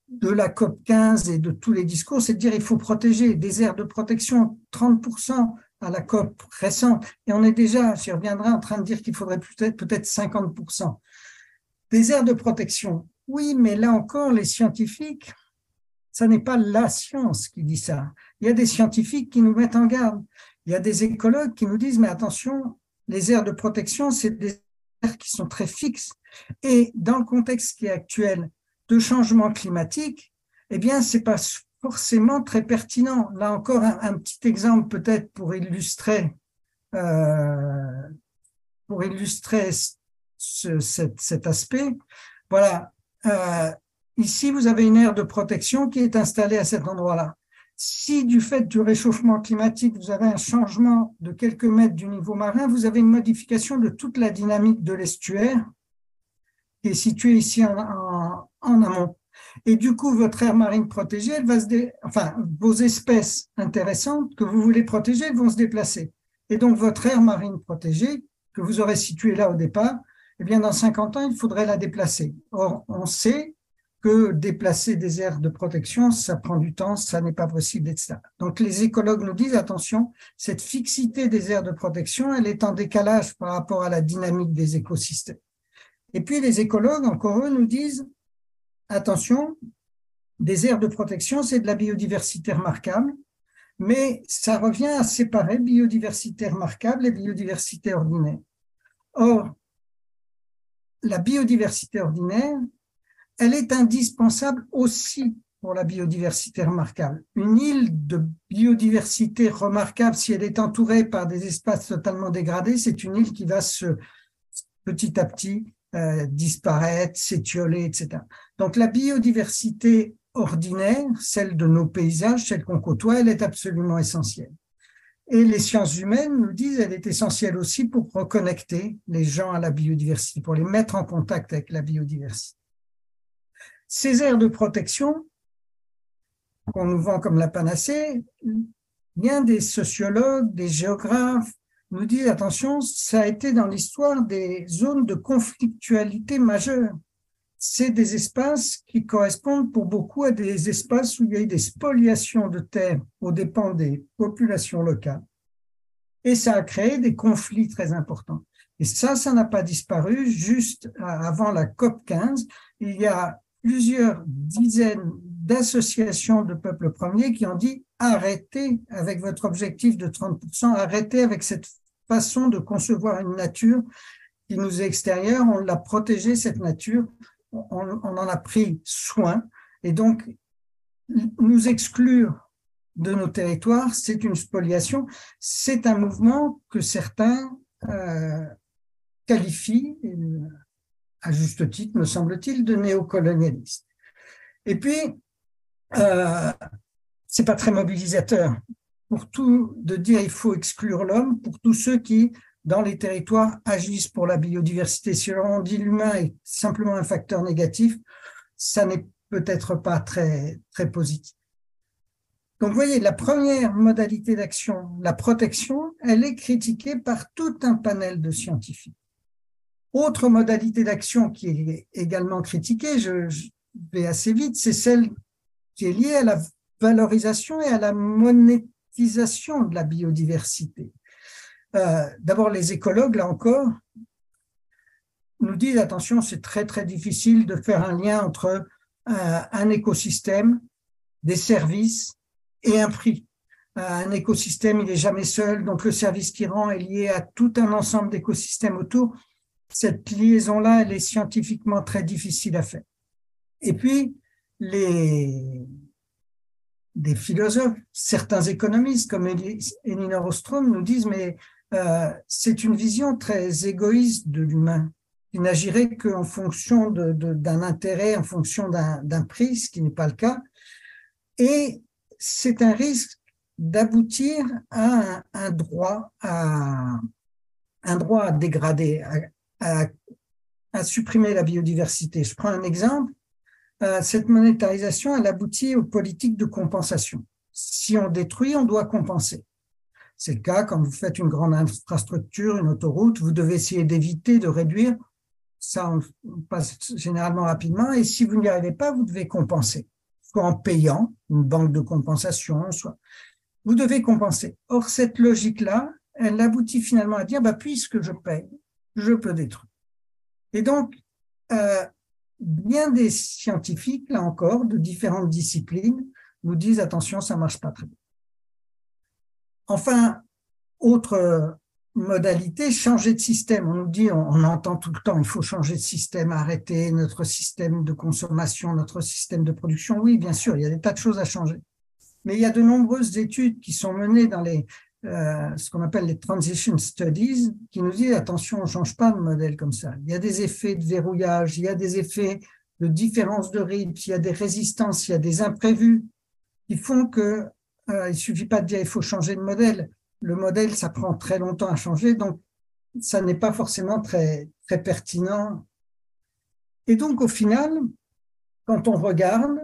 de 0.08 0.28
la 0.28 0.48
COP 0.48 0.82
15 0.84 1.28
et 1.28 1.38
de 1.38 1.50
tous 1.50 1.72
les 1.72 1.84
discours, 1.84 2.22
c'est 2.22 2.34
de 2.34 2.38
dire 2.38 2.52
qu'il 2.52 2.62
faut 2.62 2.78
protéger 2.78 3.34
des 3.34 3.62
aires 3.62 3.74
de 3.74 3.84
protection 3.84 4.58
30% 4.72 5.54
à 5.80 5.90
la 5.90 6.00
COP 6.00 6.42
récente. 6.58 7.06
Et 7.26 7.32
on 7.32 7.44
est 7.44 7.52
déjà, 7.52 7.94
j'y 7.94 8.10
reviendrai, 8.10 8.48
en 8.48 8.58
train 8.58 8.78
de 8.78 8.82
dire 8.82 9.02
qu'il 9.02 9.14
faudrait 9.14 9.38
peut-être 9.38 9.76
peut-être 9.76 10.06
50%. 10.06 10.98
Des 11.90 12.10
aires 12.10 12.24
de 12.24 12.32
protection, 12.32 13.06
oui, 13.28 13.54
mais 13.54 13.76
là 13.76 13.92
encore, 13.92 14.32
les 14.32 14.44
scientifiques, 14.44 15.32
ça 16.10 16.26
n'est 16.26 16.40
pas 16.40 16.56
la 16.56 16.88
science 16.88 17.48
qui 17.48 17.62
dit 17.62 17.76
ça. 17.76 18.12
Il 18.40 18.48
y 18.48 18.50
a 18.50 18.54
des 18.54 18.66
scientifiques 18.66 19.30
qui 19.30 19.42
nous 19.42 19.54
mettent 19.54 19.76
en 19.76 19.86
garde. 19.86 20.24
Il 20.66 20.72
y 20.72 20.74
a 20.74 20.80
des 20.80 21.04
écologues 21.04 21.54
qui 21.54 21.66
nous 21.66 21.78
disent, 21.78 21.98
mais 21.98 22.08
attention, 22.08 22.78
les 23.06 23.30
aires 23.30 23.44
de 23.44 23.52
protection, 23.52 24.10
c'est 24.10 24.30
des 24.30 24.62
aires 25.02 25.18
qui 25.18 25.30
sont 25.30 25.46
très 25.46 25.66
fixes. 25.66 26.10
Et 26.62 26.90
dans 26.94 27.18
le 27.18 27.24
contexte 27.24 27.78
qui 27.78 27.86
est 27.86 27.90
actuel 27.90 28.50
de 28.88 28.98
changement 28.98 29.52
climatique, 29.52 30.32
eh 30.70 30.78
bien, 30.78 31.02
c'est 31.02 31.22
pas 31.22 31.36
forcément 31.80 32.42
très 32.42 32.62
pertinent. 32.62 33.30
Là 33.34 33.52
encore, 33.52 33.82
un, 33.82 34.18
petit 34.18 34.48
exemple 34.48 34.88
peut-être 34.88 35.32
pour 35.32 35.54
illustrer, 35.54 36.34
euh, 36.94 38.08
pour 38.86 39.04
illustrer 39.04 39.70
cet, 40.38 41.46
aspect. 41.46 41.96
Voilà. 42.50 42.92
Euh, 43.26 43.70
ici, 44.16 44.50
vous 44.50 44.66
avez 44.66 44.86
une 44.86 44.96
aire 44.96 45.14
de 45.14 45.22
protection 45.22 45.88
qui 45.88 46.00
est 46.00 46.16
installée 46.16 46.58
à 46.58 46.64
cet 46.64 46.86
endroit-là. 46.86 47.34
Si 47.76 48.24
du 48.24 48.40
fait 48.40 48.66
du 48.66 48.80
réchauffement 48.80 49.40
climatique, 49.40 49.96
vous 49.96 50.10
avez 50.10 50.26
un 50.26 50.36
changement 50.36 51.14
de 51.20 51.30
quelques 51.30 51.64
mètres 51.64 51.94
du 51.94 52.08
niveau 52.08 52.34
marin, 52.34 52.66
vous 52.66 52.86
avez 52.86 52.98
une 52.98 53.06
modification 53.06 53.78
de 53.78 53.88
toute 53.88 54.18
la 54.18 54.30
dynamique 54.30 54.82
de 54.82 54.92
l'estuaire 54.92 55.64
qui 56.82 56.90
est 56.90 56.94
située 56.94 57.34
ici 57.34 57.64
en 57.64 58.82
amont. 58.82 59.16
Et 59.66 59.76
du 59.76 59.96
coup, 59.96 60.14
votre 60.14 60.42
aire 60.42 60.54
marine 60.54 60.88
protégée, 60.88 61.32
elle 61.36 61.46
va 61.46 61.60
se 61.60 61.66
enfin, 62.02 62.34
vos 62.60 62.72
espèces 62.72 63.50
intéressantes 63.56 64.34
que 64.34 64.44
vous 64.44 64.62
voulez 64.62 64.84
protéger, 64.84 65.26
elles 65.26 65.36
vont 65.36 65.50
se 65.50 65.56
déplacer. 65.56 66.12
Et 66.50 66.58
donc, 66.58 66.76
votre 66.76 67.06
aire 67.06 67.20
marine 67.20 67.60
protégée, 67.60 68.24
que 68.52 68.60
vous 68.60 68.80
aurez 68.80 68.96
située 68.96 69.34
là 69.34 69.50
au 69.50 69.54
départ, 69.54 69.96
eh 70.40 70.44
bien, 70.44 70.60
dans 70.60 70.72
50 70.72 71.16
ans, 71.16 71.28
il 71.28 71.36
faudrait 71.36 71.66
la 71.66 71.76
déplacer. 71.76 72.34
Or, 72.52 72.84
on 72.88 73.06
sait 73.06 73.54
que 74.00 74.30
déplacer 74.30 74.94
des 74.96 75.20
aires 75.20 75.40
de 75.40 75.48
protection, 75.48 76.12
ça 76.12 76.36
prend 76.36 76.56
du 76.56 76.72
temps, 76.74 76.94
ça 76.94 77.20
n'est 77.20 77.32
pas 77.32 77.48
possible, 77.48 77.88
etc. 77.88 78.16
Donc, 78.38 78.60
les 78.60 78.84
écologues 78.84 79.24
nous 79.24 79.34
disent, 79.34 79.56
attention, 79.56 80.12
cette 80.36 80.62
fixité 80.62 81.28
des 81.28 81.50
aires 81.50 81.64
de 81.64 81.72
protection, 81.72 82.32
elle 82.32 82.46
est 82.46 82.62
en 82.62 82.72
décalage 82.72 83.34
par 83.34 83.52
rapport 83.52 83.82
à 83.82 83.88
la 83.88 84.00
dynamique 84.00 84.52
des 84.52 84.76
écosystèmes. 84.76 85.38
Et 86.14 86.20
puis, 86.20 86.40
les 86.40 86.60
écologues, 86.60 87.04
encore 87.04 87.44
eux, 87.44 87.50
nous 87.50 87.66
disent, 87.66 88.06
attention, 88.88 89.56
des 90.38 90.66
aires 90.66 90.78
de 90.78 90.86
protection, 90.86 91.42
c'est 91.42 91.60
de 91.60 91.66
la 91.66 91.74
biodiversité 91.74 92.52
remarquable, 92.52 93.12
mais 93.80 94.22
ça 94.28 94.58
revient 94.58 94.86
à 94.86 95.02
séparer 95.02 95.58
biodiversité 95.58 96.48
remarquable 96.48 97.06
et 97.06 97.10
biodiversité 97.10 97.94
ordinaire. 97.94 98.38
Or, 99.14 99.57
la 101.02 101.18
biodiversité 101.18 102.00
ordinaire, 102.00 102.58
elle 103.38 103.54
est 103.54 103.72
indispensable 103.72 104.66
aussi 104.72 105.36
pour 105.60 105.74
la 105.74 105.84
biodiversité 105.84 106.62
remarquable. 106.64 107.24
Une 107.34 107.58
île 107.58 108.06
de 108.06 108.22
biodiversité 108.50 109.48
remarquable, 109.48 110.14
si 110.14 110.32
elle 110.32 110.44
est 110.44 110.58
entourée 110.58 111.04
par 111.04 111.26
des 111.26 111.46
espaces 111.46 111.88
totalement 111.88 112.30
dégradés, 112.30 112.78
c'est 112.78 113.02
une 113.04 113.16
île 113.16 113.32
qui 113.32 113.44
va 113.44 113.60
se 113.60 113.96
petit 114.84 115.18
à 115.18 115.24
petit 115.24 115.74
euh, 115.94 116.26
disparaître, 116.26 117.18
s'étioler, 117.18 117.84
etc. 117.84 118.22
Donc 118.58 118.76
la 118.76 118.86
biodiversité 118.86 120.14
ordinaire, 120.34 121.06
celle 121.20 121.56
de 121.56 121.66
nos 121.66 121.86
paysages, 121.86 122.46
celle 122.46 122.64
qu'on 122.64 122.80
côtoie, 122.80 123.20
elle 123.20 123.28
est 123.28 123.42
absolument 123.42 123.98
essentielle. 123.98 124.52
Et 125.30 125.44
les 125.44 125.58
sciences 125.58 125.98
humaines 125.98 126.40
nous 126.40 126.52
disent 126.52 126.78
qu'elle 126.78 126.94
est 126.94 127.06
essentielle 127.06 127.58
aussi 127.58 127.84
pour 127.84 128.10
reconnecter 128.12 128.98
les 129.08 129.24
gens 129.24 129.52
à 129.52 129.58
la 129.58 129.70
biodiversité, 129.70 130.40
pour 130.40 130.54
les 130.54 130.64
mettre 130.64 130.94
en 130.94 131.04
contact 131.04 131.52
avec 131.52 131.70
la 131.70 131.82
biodiversité. 131.82 132.58
Ces 133.86 134.22
aires 134.22 134.38
de 134.38 134.48
protection 134.48 135.26
qu'on 136.72 136.86
nous 136.86 137.00
vend 137.00 137.20
comme 137.20 137.38
la 137.38 137.48
panacée, 137.48 138.24
bien 139.16 139.42
des 139.42 139.60
sociologues, 139.60 140.54
des 140.54 140.68
géographes, 140.68 141.52
nous 141.90 142.04
dit, 142.04 142.28
attention, 142.28 142.80
ça 142.80 143.22
a 143.22 143.26
été 143.26 143.52
dans 143.52 143.66
l'histoire 143.66 144.22
des 144.22 144.66
zones 144.68 145.06
de 145.06 145.14
conflictualité 145.14 146.38
majeure. 146.38 146.92
C'est 147.58 147.90
des 147.90 148.14
espaces 148.14 148.78
qui 148.86 149.04
correspondent 149.04 149.72
pour 149.72 149.86
beaucoup 149.86 150.24
à 150.24 150.30
des 150.30 150.68
espaces 150.68 151.18
où 151.18 151.24
il 151.24 151.32
y 151.32 151.36
a 151.36 151.40
eu 151.40 151.46
des 151.46 151.58
spoliations 151.58 152.48
de 152.48 152.60
terres 152.60 153.00
aux 153.20 153.32
dépens 153.32 153.74
des 153.74 154.04
populations 154.16 154.82
locales. 154.82 155.22
Et 156.24 156.34
ça 156.34 156.54
a 156.54 156.62
créé 156.62 156.98
des 156.98 157.14
conflits 157.14 157.68
très 157.68 157.92
importants. 157.92 158.44
Et 158.78 158.84
ça, 158.84 159.16
ça 159.16 159.32
n'a 159.32 159.44
pas 159.44 159.62
disparu. 159.62 160.30
Juste 160.30 160.90
avant 161.00 161.50
la 161.50 161.66
COP 161.66 162.04
15, 162.06 162.46
il 162.80 163.00
y 163.00 163.06
a 163.06 163.40
plusieurs 163.62 164.22
dizaines 164.26 165.10
d'associations 165.24 166.42
de 166.42 166.54
peuples 166.54 166.92
premiers 166.92 167.32
qui 167.32 167.46
ont 167.46 167.56
dit 167.56 167.84
arrêtez 167.98 168.80
avec 168.88 169.20
votre 169.20 169.46
objectif 169.46 169.96
de 169.96 170.06
30%, 170.06 170.74
arrêtez 170.74 171.22
avec 171.22 171.42
cette 171.42 171.66
façon 172.06 172.48
de 172.48 172.58
concevoir 172.58 173.20
une 173.20 173.36
nature 173.36 173.82
qui 174.48 174.56
nous 174.56 174.80
est 174.80 174.86
extérieure, 174.86 175.44
on 175.52 175.58
l'a 175.58 175.76
protégée, 175.76 176.36
cette 176.36 176.58
nature, 176.58 177.06
on, 177.52 178.00
en 178.02 178.28
a 178.28 178.36
pris 178.36 178.80
soin, 178.84 179.42
et 179.82 179.92
donc 179.92 180.28
nous 181.40 181.68
exclure 181.68 182.50
de 182.96 183.12
nos 183.14 183.28
territoires, 183.28 183.94
c'est 183.94 184.24
une 184.24 184.34
spoliation, 184.34 185.06
c'est 185.38 185.86
un 185.86 185.98
mouvement 185.98 186.60
que 186.68 186.80
certains 186.80 187.58
euh, 187.88 188.44
qualifient, 189.26 189.96
à 191.22 191.32
juste 191.32 191.70
titre, 191.70 191.98
me 191.98 192.04
semble-t-il, 192.04 192.64
de 192.64 192.74
néocolonialiste. 192.74 193.86
Et 194.66 194.78
puis, 194.78 194.98
euh, 195.96 196.52
c'est 197.26 197.44
pas 197.44 197.54
très 197.54 197.70
mobilisateur. 197.70 198.56
Pour 199.08 199.30
tout 199.30 199.74
de 199.78 199.96
dire 199.96 200.20
il 200.20 200.30
faut 200.30 200.54
exclure 200.54 201.04
l'homme, 201.04 201.40
pour 201.40 201.58
tous 201.60 201.74
ceux 201.74 201.98
qui, 201.98 202.32
dans 202.68 202.82
les 202.82 202.98
territoires, 202.98 203.56
agissent 203.64 204.08
pour 204.08 204.26
la 204.26 204.36
biodiversité. 204.36 205.14
Si 205.14 205.32
on 205.32 205.60
dit 205.60 205.78
l'humain 205.78 206.14
est 206.14 206.34
simplement 206.44 206.96
un 206.96 207.02
facteur 207.02 207.42
négatif, 207.42 207.96
ça 208.56 208.84
n'est 208.84 209.06
peut-être 209.30 209.74
pas 209.74 210.00
très, 210.00 210.60
très 210.70 210.90
positif. 210.90 211.34
Donc, 212.60 212.70
vous 212.70 212.74
voyez, 212.74 213.00
la 213.00 213.12
première 213.12 213.72
modalité 213.72 214.36
d'action, 214.36 214.90
la 215.00 215.14
protection, 215.14 215.94
elle 216.00 216.24
est 216.24 216.34
critiquée 216.34 216.96
par 216.96 217.32
tout 217.34 217.58
un 217.62 217.74
panel 217.74 218.20
de 218.20 218.30
scientifiques. 218.30 218.96
Autre 219.94 220.28
modalité 220.28 220.84
d'action 220.84 221.30
qui 221.30 221.48
est 221.48 221.86
également 221.94 222.42
critiquée, 222.42 222.98
je, 222.98 223.30
je 223.30 223.48
vais 223.92 224.06
assez 224.06 224.34
vite, 224.34 224.56
c'est 224.56 224.74
celle 224.74 225.08
qui 225.74 225.86
est 225.86 225.92
liée 225.92 226.16
à 226.16 226.24
la 226.24 226.42
valorisation 226.80 227.62
et 227.62 227.68
à 227.68 227.78
la 227.78 227.94
monétisation 227.94 229.62
de 229.62 229.74
la 229.74 229.84
biodiversité. 229.84 230.92
Euh, 231.76 232.08
D'abord, 232.20 232.50
les 232.50 232.72
écologues, 232.72 233.16
là 233.16 233.28
encore, 233.28 233.68
nous 235.40 235.56
disent, 235.56 235.78
attention, 235.78 236.20
c'est 236.20 236.40
très, 236.40 236.66
très 236.66 236.84
difficile 236.84 237.46
de 237.46 237.56
faire 237.56 237.84
un 237.84 237.96
lien 237.96 238.20
entre 238.20 238.66
euh, 239.08 239.40
un 239.52 239.70
écosystème, 239.70 240.60
des 241.22 241.36
services 241.36 242.14
et 242.62 242.80
un 242.80 242.90
prix. 242.90 243.26
Euh, 243.78 243.82
un 243.82 244.10
écosystème, 244.10 244.80
il 244.80 244.86
n'est 244.86 244.96
jamais 244.96 245.24
seul, 245.24 245.64
donc 245.64 245.84
le 245.84 245.92
service 245.92 246.32
qui 246.32 246.46
rend 246.46 246.70
est 246.70 246.78
lié 246.78 247.08
à 247.08 247.20
tout 247.20 247.52
un 247.56 247.72
ensemble 247.72 248.10
d'écosystèmes 248.10 248.76
autour. 248.76 249.16
Cette 249.68 250.10
liaison-là, 250.10 250.82
elle 250.82 250.92
est 250.92 250.98
scientifiquement 250.98 251.82
très 251.82 252.02
difficile 252.02 252.56
à 252.56 252.62
faire. 252.62 252.82
Et 253.60 253.74
puis, 253.74 254.16
les, 254.60 255.68
des 256.94 257.14
philosophes, 257.14 257.76
certains 257.92 258.42
économistes 258.42 259.10
comme 259.10 259.28
Elinor 259.84 260.26
Ostrom 260.26 260.72
nous 260.72 260.82
disent 260.82 261.06
mais 261.06 261.36
euh, 261.74 262.12
c'est 262.26 262.64
une 262.64 262.74
vision 262.74 263.16
très 263.16 263.66
égoïste 263.66 264.28
de 264.28 264.42
l'humain 264.42 264.90
qui 265.30 265.40
n'agirait 265.40 265.96
qu'en 265.96 266.24
fonction 266.24 266.90
d'un 266.90 267.62
intérêt, 267.62 268.16
en 268.16 268.22
fonction 268.22 268.70
d'un 268.70 269.22
prix, 269.24 269.56
ce 269.56 269.70
qui 269.70 269.82
n'est 269.82 269.90
pas 269.90 270.06
le 270.06 270.14
cas. 270.14 270.40
Et 271.36 271.82
c'est 272.18 272.62
un 272.62 272.72
risque 272.72 273.18
d'aboutir 273.58 274.46
à 274.70 275.22
un, 275.34 275.50
droit, 275.50 276.12
à 276.22 276.98
un 277.82 277.96
droit 277.96 278.22
à 278.22 278.32
dégrader, 278.32 279.02
à, 279.60 279.88
à, 280.72 280.84
supprimer 280.84 281.34
la 281.34 281.42
biodiversité. 281.42 282.24
Je 282.24 282.34
prends 282.34 282.48
un 282.48 282.62
exemple. 282.62 283.12
Euh, 283.82 284.00
cette 284.02 284.28
monétarisation, 284.28 285.16
elle 285.16 285.26
aboutit 285.26 285.76
aux 285.76 285.84
politiques 285.84 286.36
de 286.36 286.46
compensation. 286.46 287.24
Si 287.52 287.98
on 287.98 288.08
détruit, 288.08 288.56
on 288.56 288.64
doit 288.64 288.86
compenser. 288.86 289.44
C'est 290.18 290.34
le 290.34 290.40
cas 290.40 290.64
quand 290.64 290.82
vous 290.82 290.90
faites 290.90 291.18
une 291.18 291.28
grande 291.28 291.54
infrastructure, 291.54 292.58
une 292.58 292.68
autoroute, 292.68 293.20
vous 293.20 293.30
devez 293.30 293.54
essayer 293.54 293.84
d'éviter 293.84 294.40
de 294.40 294.48
réduire. 294.48 294.96
Ça, 295.60 295.96
passe 296.48 296.76
généralement 296.96 297.44
rapidement. 297.44 297.92
Et 297.92 298.02
si 298.02 298.24
vous 298.24 298.40
n'y 298.40 298.48
arrivez 298.48 298.72
pas, 298.72 298.92
vous 298.92 299.04
devez 299.04 299.28
compenser, 299.28 299.88
soit 300.20 300.42
en 300.42 300.54
payant 300.54 301.14
une 301.30 301.44
banque 301.44 301.72
de 301.72 301.80
compensation, 301.80 302.70
soit 302.72 302.98
vous 303.64 303.76
devez 303.76 304.02
compenser. 304.02 304.56
Or, 304.68 304.88
cette 304.88 305.18
logique-là, 305.18 305.92
elle 306.14 306.40
aboutit 306.40 306.82
finalement 306.82 307.16
à 307.16 307.24
dire, 307.24 307.40
bah, 307.40 307.52
puisque 307.52 308.02
je 308.02 308.12
paye, 308.12 308.48
je 308.96 309.12
peux 309.12 309.34
détruire. 309.34 309.70
Et 310.52 310.62
donc, 310.62 310.96
euh, 311.52 311.84
bien 312.40 312.90
des 312.90 313.10
scientifiques, 313.10 314.10
là 314.10 314.22
encore, 314.22 314.64
de 314.64 314.78
différentes 314.78 315.30
disciplines, 315.30 316.04
nous 316.42 316.56
disent, 316.56 316.80
attention, 316.80 317.20
ça 317.20 317.36
marche 317.36 317.60
pas 317.60 317.70
très 317.70 317.86
bien. 317.86 317.97
Enfin, 319.68 320.22
autre 320.80 321.58
modalité, 321.94 322.70
changer 322.70 323.14
de 323.14 323.18
système. 323.18 323.68
On 323.68 323.74
nous 323.74 323.88
dit, 323.88 324.10
on, 324.10 324.44
entend 324.44 324.76
tout 324.76 324.92
le 324.92 325.00
temps, 325.04 325.18
il 325.18 325.24
faut 325.24 325.42
changer 325.42 325.74
de 325.74 325.80
système, 325.80 326.32
arrêter 326.32 326.92
notre 326.92 327.24
système 327.24 327.84
de 327.84 327.92
consommation, 327.92 328.74
notre 328.74 329.00
système 329.00 329.44
de 329.44 329.52
production. 329.52 329.98
Oui, 329.98 330.16
bien 330.16 330.32
sûr, 330.32 330.56
il 330.56 330.62
y 330.62 330.66
a 330.66 330.70
des 330.70 330.80
tas 330.80 330.92
de 330.92 330.98
choses 330.98 331.18
à 331.18 331.24
changer. 331.24 331.60
Mais 332.24 332.34
il 332.34 332.40
y 332.40 332.44
a 332.44 332.50
de 332.50 332.62
nombreuses 332.62 333.18
études 333.18 333.60
qui 333.60 333.72
sont 333.72 333.92
menées 333.92 334.26
dans 334.26 334.42
les, 334.42 334.66
euh, 335.04 335.56
ce 335.56 335.70
qu'on 335.70 335.82
appelle 335.82 336.06
les 336.06 336.18
transition 336.18 336.78
studies, 336.78 337.54
qui 337.70 337.82
nous 337.82 337.92
disent 337.92 338.14
attention, 338.14 338.58
on 338.58 338.62
ne 338.62 338.66
change 338.66 338.96
pas 338.96 339.12
de 339.12 339.18
modèle 339.18 339.56
comme 339.56 339.72
ça. 339.72 339.92
Il 340.04 340.10
y 340.10 340.14
a 340.14 340.18
des 340.18 340.42
effets 340.42 340.76
de 340.76 340.84
verrouillage, 340.84 341.58
il 341.58 341.64
y 341.64 341.68
a 341.68 341.74
des 341.74 341.98
effets 341.98 342.40
de 342.80 342.86
différence 342.86 343.50
de 343.50 343.60
rythme, 343.60 343.92
il 343.94 344.10
y 344.10 344.12
a 344.12 344.18
des 344.18 344.32
résistances, 344.32 345.08
il 345.08 345.12
y 345.12 345.14
a 345.14 345.18
des 345.18 345.42
imprévus 345.42 346.04
qui 346.68 346.76
font 346.76 347.06
que 347.06 347.20
euh, 347.20 347.44
il 347.88 348.14
suffit 348.14 348.46
pas 348.46 348.60
de 348.60 348.66
dire 348.66 348.80
il 348.80 348.86
faut 348.86 349.02
changer 349.02 349.34
de 349.36 349.40
modèle. 349.40 349.90
Le 350.20 350.34
modèle, 350.34 350.74
ça 350.74 350.88
prend 350.88 351.14
très 351.14 351.38
longtemps 351.38 351.68
à 351.68 351.76
changer, 351.76 352.14
donc 352.14 352.40
ça 353.00 353.20
n'est 353.20 353.34
pas 353.34 353.52
forcément 353.52 354.00
très 354.00 354.48
très 354.66 354.82
pertinent. 354.82 355.66
Et 356.86 356.96
donc 356.96 357.20
au 357.20 357.28
final, 357.28 357.70
quand 358.66 358.88
on 358.88 358.96
regarde, 358.96 359.58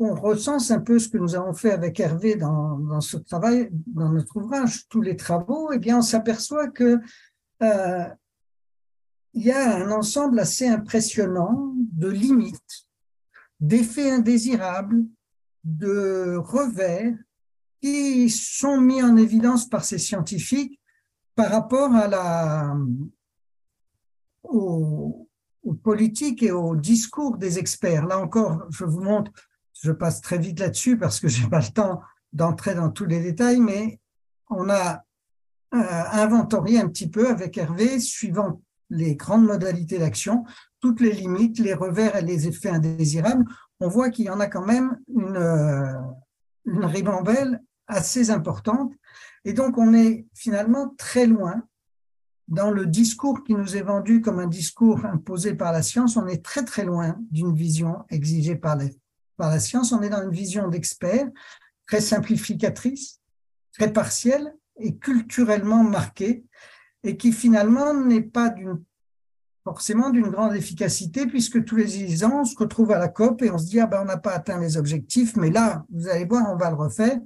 on 0.00 0.14
recense 0.14 0.70
un 0.70 0.80
peu 0.80 0.98
ce 0.98 1.10
que 1.10 1.18
nous 1.18 1.34
avons 1.34 1.52
fait 1.52 1.72
avec 1.72 2.00
Hervé 2.00 2.34
dans, 2.34 3.00
ce 3.02 3.18
travail, 3.18 3.68
dans 3.86 4.08
notre 4.08 4.36
ouvrage, 4.36 4.88
tous 4.88 5.02
les 5.02 5.14
travaux, 5.14 5.70
eh 5.72 5.78
bien, 5.78 5.98
on 5.98 6.02
s'aperçoit 6.02 6.68
que 6.68 6.98
euh, 7.62 8.08
il 9.34 9.42
y 9.44 9.52
a 9.52 9.76
un 9.76 9.90
ensemble 9.90 10.38
assez 10.40 10.66
impressionnant 10.66 11.74
de 11.76 12.08
limites, 12.08 12.86
d'effets 13.60 14.10
indésirables, 14.10 15.04
de 15.64 16.36
revers 16.36 17.14
qui 17.80 18.28
sont 18.30 18.80
mis 18.80 19.02
en 19.02 19.16
évidence 19.16 19.68
par 19.68 19.84
ces 19.84 19.98
scientifiques 19.98 20.80
par 21.34 21.50
rapport 21.50 21.94
à 21.94 22.06
la, 22.08 22.76
aux, 24.42 25.28
politiques 25.82 26.42
et 26.42 26.52
aux 26.52 26.76
discours 26.76 27.38
des 27.38 27.58
experts. 27.58 28.06
Là 28.06 28.18
encore, 28.18 28.62
je 28.70 28.84
vous 28.84 29.00
montre 29.00 29.32
je 29.82 29.92
passe 29.92 30.20
très 30.20 30.38
vite 30.38 30.60
là-dessus 30.60 30.98
parce 30.98 31.20
que 31.20 31.28
j'ai 31.28 31.48
pas 31.48 31.60
le 31.60 31.72
temps 31.72 32.00
d'entrer 32.32 32.74
dans 32.74 32.90
tous 32.90 33.06
les 33.06 33.20
détails, 33.20 33.60
mais 33.60 33.98
on 34.50 34.68
a 34.68 35.04
euh, 35.74 36.02
inventorié 36.12 36.78
un 36.78 36.88
petit 36.88 37.08
peu 37.08 37.28
avec 37.28 37.56
Hervé, 37.56 37.98
suivant 37.98 38.60
les 38.90 39.16
grandes 39.16 39.46
modalités 39.46 39.98
d'action, 39.98 40.44
toutes 40.80 41.00
les 41.00 41.12
limites, 41.12 41.58
les 41.58 41.74
revers 41.74 42.16
et 42.16 42.22
les 42.22 42.46
effets 42.46 42.70
indésirables. 42.70 43.44
On 43.78 43.88
voit 43.88 44.10
qu'il 44.10 44.26
y 44.26 44.30
en 44.30 44.40
a 44.40 44.48
quand 44.48 44.66
même 44.66 44.98
une, 45.08 45.36
euh, 45.36 45.94
une 46.66 46.84
ribambelle 46.84 47.62
assez 47.90 48.30
importante. 48.30 48.92
Et 49.44 49.52
donc, 49.52 49.78
on 49.78 49.94
est 49.94 50.26
finalement 50.34 50.94
très 50.96 51.26
loin 51.26 51.62
dans 52.48 52.70
le 52.70 52.86
discours 52.86 53.44
qui 53.44 53.54
nous 53.54 53.76
est 53.76 53.82
vendu 53.82 54.20
comme 54.20 54.40
un 54.40 54.48
discours 54.48 55.04
imposé 55.04 55.54
par 55.54 55.72
la 55.72 55.82
science. 55.82 56.16
On 56.16 56.26
est 56.26 56.44
très, 56.44 56.64
très 56.64 56.84
loin 56.84 57.16
d'une 57.30 57.54
vision 57.54 58.04
exigée 58.10 58.56
par 58.56 58.76
les, 58.76 58.98
par 59.40 59.50
la 59.50 59.58
science, 59.58 59.92
on 59.92 60.02
est 60.02 60.10
dans 60.10 60.22
une 60.22 60.32
vision 60.32 60.68
d'expert 60.68 61.26
très 61.86 62.02
simplificatrice, 62.02 63.20
très 63.72 63.90
partielle 63.90 64.54
et 64.78 64.96
culturellement 64.98 65.82
marquée, 65.82 66.44
et 67.02 67.16
qui 67.16 67.32
finalement 67.32 67.94
n'est 67.94 68.22
pas 68.22 68.54
forcément 69.64 70.10
d'une 70.10 70.28
grande 70.28 70.54
efficacité, 70.54 71.26
puisque 71.26 71.64
tous 71.64 71.76
les 71.76 72.22
ans, 72.22 72.40
on 72.42 72.44
se 72.44 72.56
retrouve 72.56 72.92
à 72.92 72.98
la 72.98 73.08
COP 73.08 73.42
et 73.42 73.50
on 73.50 73.58
se 73.58 73.66
dit, 73.66 73.80
ah 73.80 73.86
ben, 73.86 74.02
on 74.02 74.04
n'a 74.04 74.18
pas 74.18 74.32
atteint 74.32 74.60
les 74.60 74.76
objectifs, 74.76 75.36
mais 75.36 75.50
là, 75.50 75.84
vous 75.90 76.08
allez 76.08 76.26
voir, 76.26 76.44
on 76.52 76.56
va 76.56 76.68
le 76.68 76.76
refaire. 76.76 77.18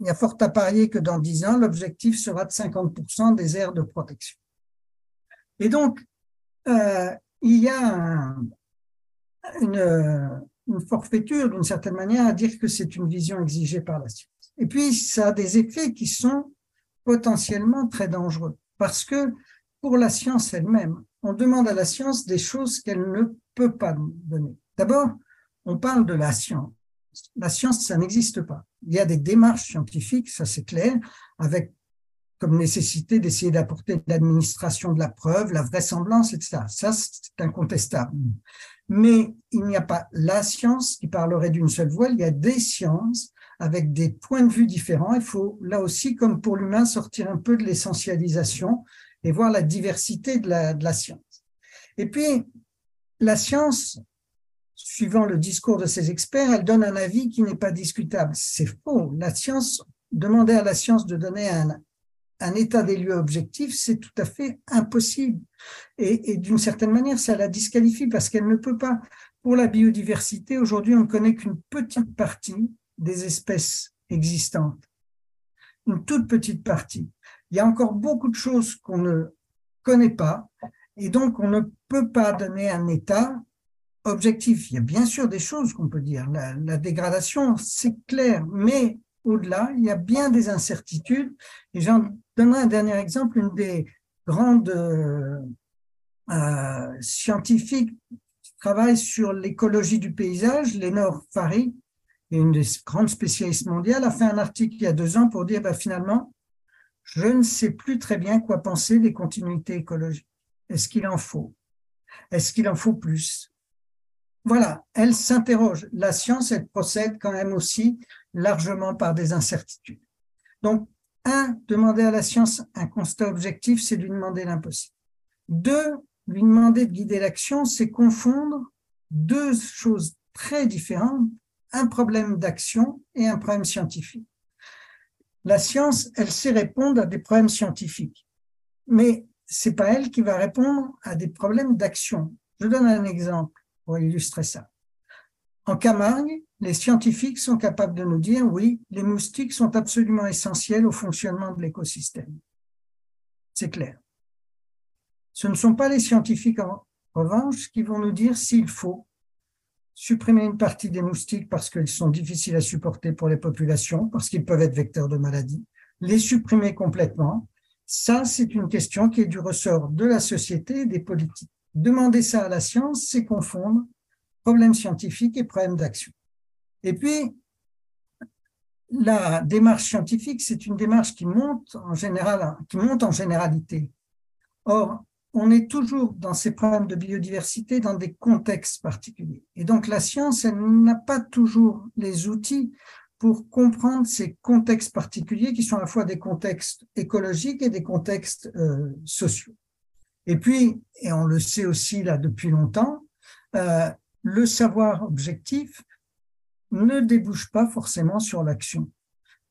Il 0.00 0.06
y 0.06 0.10
a 0.10 0.14
fort 0.14 0.36
à 0.40 0.48
parier 0.48 0.88
que 0.88 0.98
dans 0.98 1.18
10 1.18 1.44
ans, 1.44 1.58
l'objectif 1.58 2.18
sera 2.18 2.44
de 2.44 2.50
50% 2.50 3.34
des 3.34 3.56
aires 3.56 3.72
de 3.72 3.82
protection. 3.82 4.38
Et 5.58 5.68
donc, 5.68 6.00
euh, 6.68 7.10
il 7.42 7.62
y 7.62 7.68
a 7.68 8.36
une, 9.60 10.42
une 10.68 10.86
forfaiture 10.86 11.50
d'une 11.50 11.64
certaine 11.64 11.94
manière 11.94 12.26
à 12.26 12.32
dire 12.32 12.58
que 12.58 12.68
c'est 12.68 12.94
une 12.96 13.08
vision 13.08 13.40
exigée 13.42 13.80
par 13.80 13.98
la 13.98 14.08
science. 14.08 14.52
Et 14.56 14.66
puis, 14.66 14.92
ça 14.92 15.28
a 15.28 15.32
des 15.32 15.58
effets 15.58 15.92
qui 15.92 16.06
sont 16.06 16.52
potentiellement 17.04 17.88
très 17.88 18.08
dangereux 18.08 18.56
parce 18.76 19.04
que 19.04 19.32
pour 19.80 19.96
la 19.96 20.08
science 20.08 20.54
elle-même, 20.54 21.04
on 21.22 21.32
demande 21.32 21.68
à 21.68 21.74
la 21.74 21.84
science 21.84 22.26
des 22.26 22.38
choses 22.38 22.80
qu'elle 22.80 23.10
ne 23.10 23.22
peut 23.54 23.76
pas 23.76 23.94
donner. 23.98 24.56
D'abord, 24.76 25.10
on 25.64 25.78
parle 25.78 26.06
de 26.06 26.14
la 26.14 26.32
science. 26.32 26.72
La 27.36 27.48
science, 27.48 27.86
ça 27.86 27.96
n'existe 27.96 28.42
pas. 28.42 28.64
Il 28.86 28.94
y 28.94 28.98
a 28.98 29.04
des 29.04 29.16
démarches 29.16 29.64
scientifiques, 29.64 30.28
ça 30.28 30.44
c'est 30.44 30.64
clair, 30.64 30.94
avec 31.38 31.72
comme 32.38 32.56
nécessité 32.56 33.18
d'essayer 33.18 33.50
d'apporter 33.50 34.00
l'administration 34.06 34.92
de 34.92 35.00
la 35.00 35.08
preuve, 35.08 35.52
la 35.52 35.62
vraisemblance, 35.62 36.32
etc. 36.34 36.62
Ça, 36.68 36.92
c'est 36.92 37.40
incontestable 37.40 38.16
mais 38.88 39.34
il 39.52 39.64
n'y 39.64 39.76
a 39.76 39.82
pas 39.82 40.08
la 40.12 40.42
science 40.42 40.96
qui 40.96 41.08
parlerait 41.08 41.50
d'une 41.50 41.68
seule 41.68 41.90
voix, 41.90 42.08
il 42.08 42.18
y 42.18 42.24
a 42.24 42.30
des 42.30 42.58
sciences 42.58 43.32
avec 43.58 43.92
des 43.92 44.10
points 44.10 44.42
de 44.42 44.52
vue 44.52 44.66
différents. 44.66 45.14
Il 45.14 45.20
faut 45.20 45.58
là 45.60 45.80
aussi, 45.80 46.14
comme 46.14 46.40
pour 46.40 46.56
l'humain, 46.56 46.84
sortir 46.84 47.30
un 47.30 47.36
peu 47.36 47.56
de 47.56 47.64
l'essentialisation 47.64 48.84
et 49.24 49.32
voir 49.32 49.50
la 49.50 49.62
diversité 49.62 50.38
de 50.38 50.48
la, 50.48 50.74
de 50.74 50.84
la 50.84 50.92
science. 50.92 51.44
Et 51.98 52.06
puis, 52.06 52.46
la 53.20 53.36
science, 53.36 54.00
suivant 54.78 55.24
le 55.24 55.36
discours 55.36 55.76
de 55.76 55.86
ces 55.86 56.10
experts, 56.10 56.52
elle 56.52 56.64
donne 56.64 56.84
un 56.84 56.96
avis 56.96 57.28
qui 57.28 57.42
n'est 57.42 57.56
pas 57.56 57.72
discutable. 57.72 58.32
C'est 58.34 58.68
faux. 58.84 59.12
La 59.18 59.34
science, 59.34 59.82
demander 60.12 60.54
à 60.54 60.62
la 60.62 60.74
science 60.74 61.04
de 61.04 61.16
donner 61.16 61.48
un, 61.48 62.54
état 62.54 62.84
des 62.84 62.96
lieux 62.96 63.14
objectif, 63.14 63.74
c'est 63.74 63.96
tout 63.96 64.12
à 64.16 64.24
fait 64.24 64.60
impossible. 64.68 65.40
Et, 65.98 66.36
d'une 66.36 66.58
certaine 66.58 66.92
manière, 66.92 67.18
ça 67.18 67.36
la 67.36 67.48
disqualifie 67.48 68.06
parce 68.06 68.28
qu'elle 68.28 68.46
ne 68.46 68.56
peut 68.56 68.78
pas. 68.78 69.00
Pour 69.42 69.56
la 69.56 69.66
biodiversité, 69.66 70.58
aujourd'hui, 70.58 70.94
on 70.94 71.00
ne 71.00 71.06
connaît 71.06 71.34
qu'une 71.34 71.60
petite 71.68 72.14
partie 72.14 72.70
des 72.96 73.24
espèces 73.24 73.94
existantes. 74.10 74.84
Une 75.86 76.04
toute 76.04 76.28
petite 76.28 76.62
partie. 76.62 77.10
Il 77.50 77.56
y 77.56 77.60
a 77.60 77.66
encore 77.66 77.94
beaucoup 77.94 78.28
de 78.28 78.34
choses 78.34 78.76
qu'on 78.76 78.98
ne 78.98 79.24
connaît 79.82 80.10
pas 80.10 80.48
et 80.96 81.08
donc 81.08 81.38
on 81.38 81.48
ne 81.48 81.60
peut 81.88 82.10
pas 82.10 82.32
donner 82.32 82.70
un 82.70 82.88
état 82.88 83.40
objectif. 84.04 84.70
Il 84.70 84.74
y 84.74 84.78
a 84.78 84.82
bien 84.82 85.06
sûr 85.06 85.28
des 85.28 85.38
choses 85.38 85.72
qu'on 85.72 85.88
peut 85.88 86.00
dire. 86.00 86.28
La, 86.30 86.76
dégradation, 86.76 87.56
c'est 87.56 87.96
clair, 88.06 88.46
mais 88.46 88.98
au-delà, 89.24 89.70
il 89.76 89.84
y 89.84 89.90
a 89.90 89.96
bien 89.96 90.30
des 90.30 90.48
incertitudes. 90.48 91.34
Et 91.74 91.80
j'en 91.80 92.08
donnerai 92.36 92.62
un 92.62 92.66
dernier 92.66 92.96
exemple. 92.96 93.38
Une 93.38 93.54
des 93.54 93.86
grandes 94.26 94.70
euh, 96.30 96.96
scientifiques 97.00 97.96
qui 98.42 98.54
travaille 98.60 98.96
sur 98.96 99.32
l'écologie 99.32 99.98
du 99.98 100.12
paysage, 100.12 100.74
Lénore 100.74 101.24
Fari, 101.32 101.74
une 102.30 102.52
des 102.52 102.66
grandes 102.84 103.08
spécialistes 103.08 103.66
mondiales, 103.66 104.04
a 104.04 104.10
fait 104.10 104.24
un 104.24 104.38
article 104.38 104.76
il 104.76 104.82
y 104.82 104.86
a 104.86 104.92
deux 104.92 105.16
ans 105.16 105.28
pour 105.28 105.44
dire 105.44 105.62
bah, 105.62 105.72
finalement, 105.72 106.34
je 107.02 107.26
ne 107.26 107.42
sais 107.42 107.70
plus 107.70 107.98
très 107.98 108.18
bien 108.18 108.40
quoi 108.40 108.62
penser 108.62 108.98
des 108.98 109.14
continuités 109.14 109.76
écologiques. 109.76 110.26
Est-ce 110.68 110.88
qu'il 110.88 111.06
en 111.06 111.16
faut? 111.16 111.54
Est-ce 112.30 112.52
qu'il 112.52 112.68
en 112.68 112.74
faut 112.74 112.94
plus? 112.94 113.50
Voilà, 114.44 114.84
elle 114.94 115.14
s'interroge. 115.14 115.88
La 115.92 116.12
science, 116.12 116.52
elle 116.52 116.66
procède 116.68 117.18
quand 117.20 117.32
même 117.32 117.52
aussi 117.52 118.00
largement 118.34 118.94
par 118.94 119.14
des 119.14 119.32
incertitudes. 119.32 120.00
Donc, 120.62 120.88
un, 121.24 121.56
demander 121.66 122.02
à 122.02 122.10
la 122.10 122.22
science 122.22 122.62
un 122.74 122.86
constat 122.86 123.28
objectif, 123.28 123.82
c'est 123.82 123.96
lui 123.96 124.08
demander 124.08 124.44
l'impossible. 124.44 124.94
Deux, 125.48 125.96
lui 126.26 126.42
demander 126.42 126.86
de 126.86 126.92
guider 126.92 127.18
l'action, 127.18 127.64
c'est 127.64 127.90
confondre 127.90 128.72
deux 129.10 129.54
choses 129.54 130.16
très 130.32 130.66
différentes, 130.66 131.28
un 131.72 131.86
problème 131.86 132.38
d'action 132.38 133.02
et 133.14 133.26
un 133.26 133.38
problème 133.38 133.64
scientifique. 133.64 134.26
La 135.44 135.58
science, 135.58 136.10
elle 136.16 136.30
sait 136.30 136.50
répondre 136.52 137.02
à 137.02 137.06
des 137.06 137.18
problèmes 137.18 137.48
scientifiques. 137.48 138.26
mais 138.86 139.26
c'est 139.50 139.72
pas 139.72 139.94
elle 139.94 140.10
qui 140.10 140.20
va 140.20 140.36
répondre 140.36 140.98
à 141.02 141.14
des 141.14 141.28
problèmes 141.28 141.74
d'action. 141.74 142.34
Je 142.60 142.66
donne 142.66 142.86
un 142.86 143.04
exemple 143.04 143.58
pour 143.88 143.98
illustrer 143.98 144.42
ça. 144.42 144.68
En 145.64 145.78
Camargue, 145.78 146.42
les 146.60 146.74
scientifiques 146.74 147.38
sont 147.38 147.56
capables 147.56 147.94
de 147.94 148.04
nous 148.04 148.18
dire 148.18 148.44
oui, 148.44 148.82
les 148.90 149.02
moustiques 149.02 149.54
sont 149.54 149.74
absolument 149.76 150.26
essentiels 150.26 150.84
au 150.84 150.92
fonctionnement 150.92 151.54
de 151.54 151.62
l'écosystème. 151.62 152.38
C'est 153.54 153.70
clair. 153.70 153.98
Ce 155.32 155.48
ne 155.48 155.54
sont 155.54 155.74
pas 155.74 155.88
les 155.88 156.00
scientifiques 156.00 156.58
en 156.58 156.84
revanche 157.14 157.70
qui 157.70 157.82
vont 157.82 157.98
nous 157.98 158.12
dire 158.12 158.36
s'il 158.36 158.68
faut 158.68 159.06
supprimer 159.94 160.44
une 160.44 160.58
partie 160.58 160.90
des 160.90 161.00
moustiques 161.00 161.48
parce 161.48 161.70
qu'ils 161.70 161.88
sont 161.88 162.10
difficiles 162.10 162.56
à 162.56 162.60
supporter 162.60 163.12
pour 163.12 163.30
les 163.30 163.38
populations, 163.38 164.08
parce 164.08 164.28
qu'ils 164.28 164.44
peuvent 164.44 164.60
être 164.60 164.76
vecteurs 164.76 165.08
de 165.08 165.16
maladies, 165.16 165.64
les 166.02 166.18
supprimer 166.18 166.74
complètement. 166.74 167.48
Ça, 167.86 168.26
c'est 168.26 168.52
une 168.52 168.68
question 168.68 169.08
qui 169.08 169.22
est 169.22 169.28
du 169.28 169.38
ressort 169.38 169.88
de 169.88 170.04
la 170.04 170.20
société 170.20 170.80
et 170.80 170.86
des 170.86 171.00
politiques. 171.00 171.48
Demander 171.78 172.22
ça 172.22 172.46
à 172.46 172.48
la 172.48 172.58
science, 172.58 173.06
c'est 173.08 173.24
confondre 173.24 173.84
problème 174.42 174.74
scientifique 174.74 175.36
et 175.36 175.44
problème 175.44 175.76
d'action. 175.76 176.10
Et 176.82 176.92
puis, 176.92 177.36
la 178.90 179.42
démarche 179.42 179.84
scientifique, 179.84 180.40
c'est 180.40 180.66
une 180.66 180.76
démarche 180.76 181.14
qui 181.14 181.24
monte 181.24 181.76
en 181.76 181.94
généralité. 181.94 183.92
Or, 184.64 185.04
on 185.34 185.52
est 185.52 185.70
toujours 185.70 186.14
dans 186.14 186.34
ces 186.34 186.50
problèmes 186.50 186.88
de 186.88 186.96
biodiversité 186.96 187.78
dans 187.78 187.94
des 187.94 188.14
contextes 188.14 188.82
particuliers. 188.82 189.44
Et 189.54 189.62
donc, 189.62 189.86
la 189.86 190.00
science, 190.00 190.44
elle 190.44 190.58
n'a 190.58 190.96
pas 190.96 191.20
toujours 191.20 191.86
les 191.96 192.26
outils 192.26 192.72
pour 193.20 193.48
comprendre 193.50 194.04
ces 194.04 194.36
contextes 194.42 194.92
particuliers 194.92 195.52
qui 195.52 195.62
sont 195.62 195.76
à 195.76 195.80
la 195.80 195.86
fois 195.86 196.04
des 196.04 196.18
contextes 196.18 196.84
écologiques 196.96 197.62
et 197.62 197.70
des 197.70 197.84
contextes 197.84 198.50
euh, 198.56 198.90
sociaux. 199.04 199.54
Et 200.28 200.36
puis, 200.36 200.80
et 201.00 201.10
on 201.10 201.24
le 201.24 201.40
sait 201.40 201.64
aussi 201.64 202.02
là 202.02 202.18
depuis 202.18 202.50
longtemps, 202.50 203.06
euh, 203.56 203.90
le 204.22 204.44
savoir 204.44 205.02
objectif 205.02 205.82
ne 206.70 207.00
débouche 207.00 207.50
pas 207.50 207.66
forcément 207.66 208.20
sur 208.20 208.44
l'action. 208.44 208.90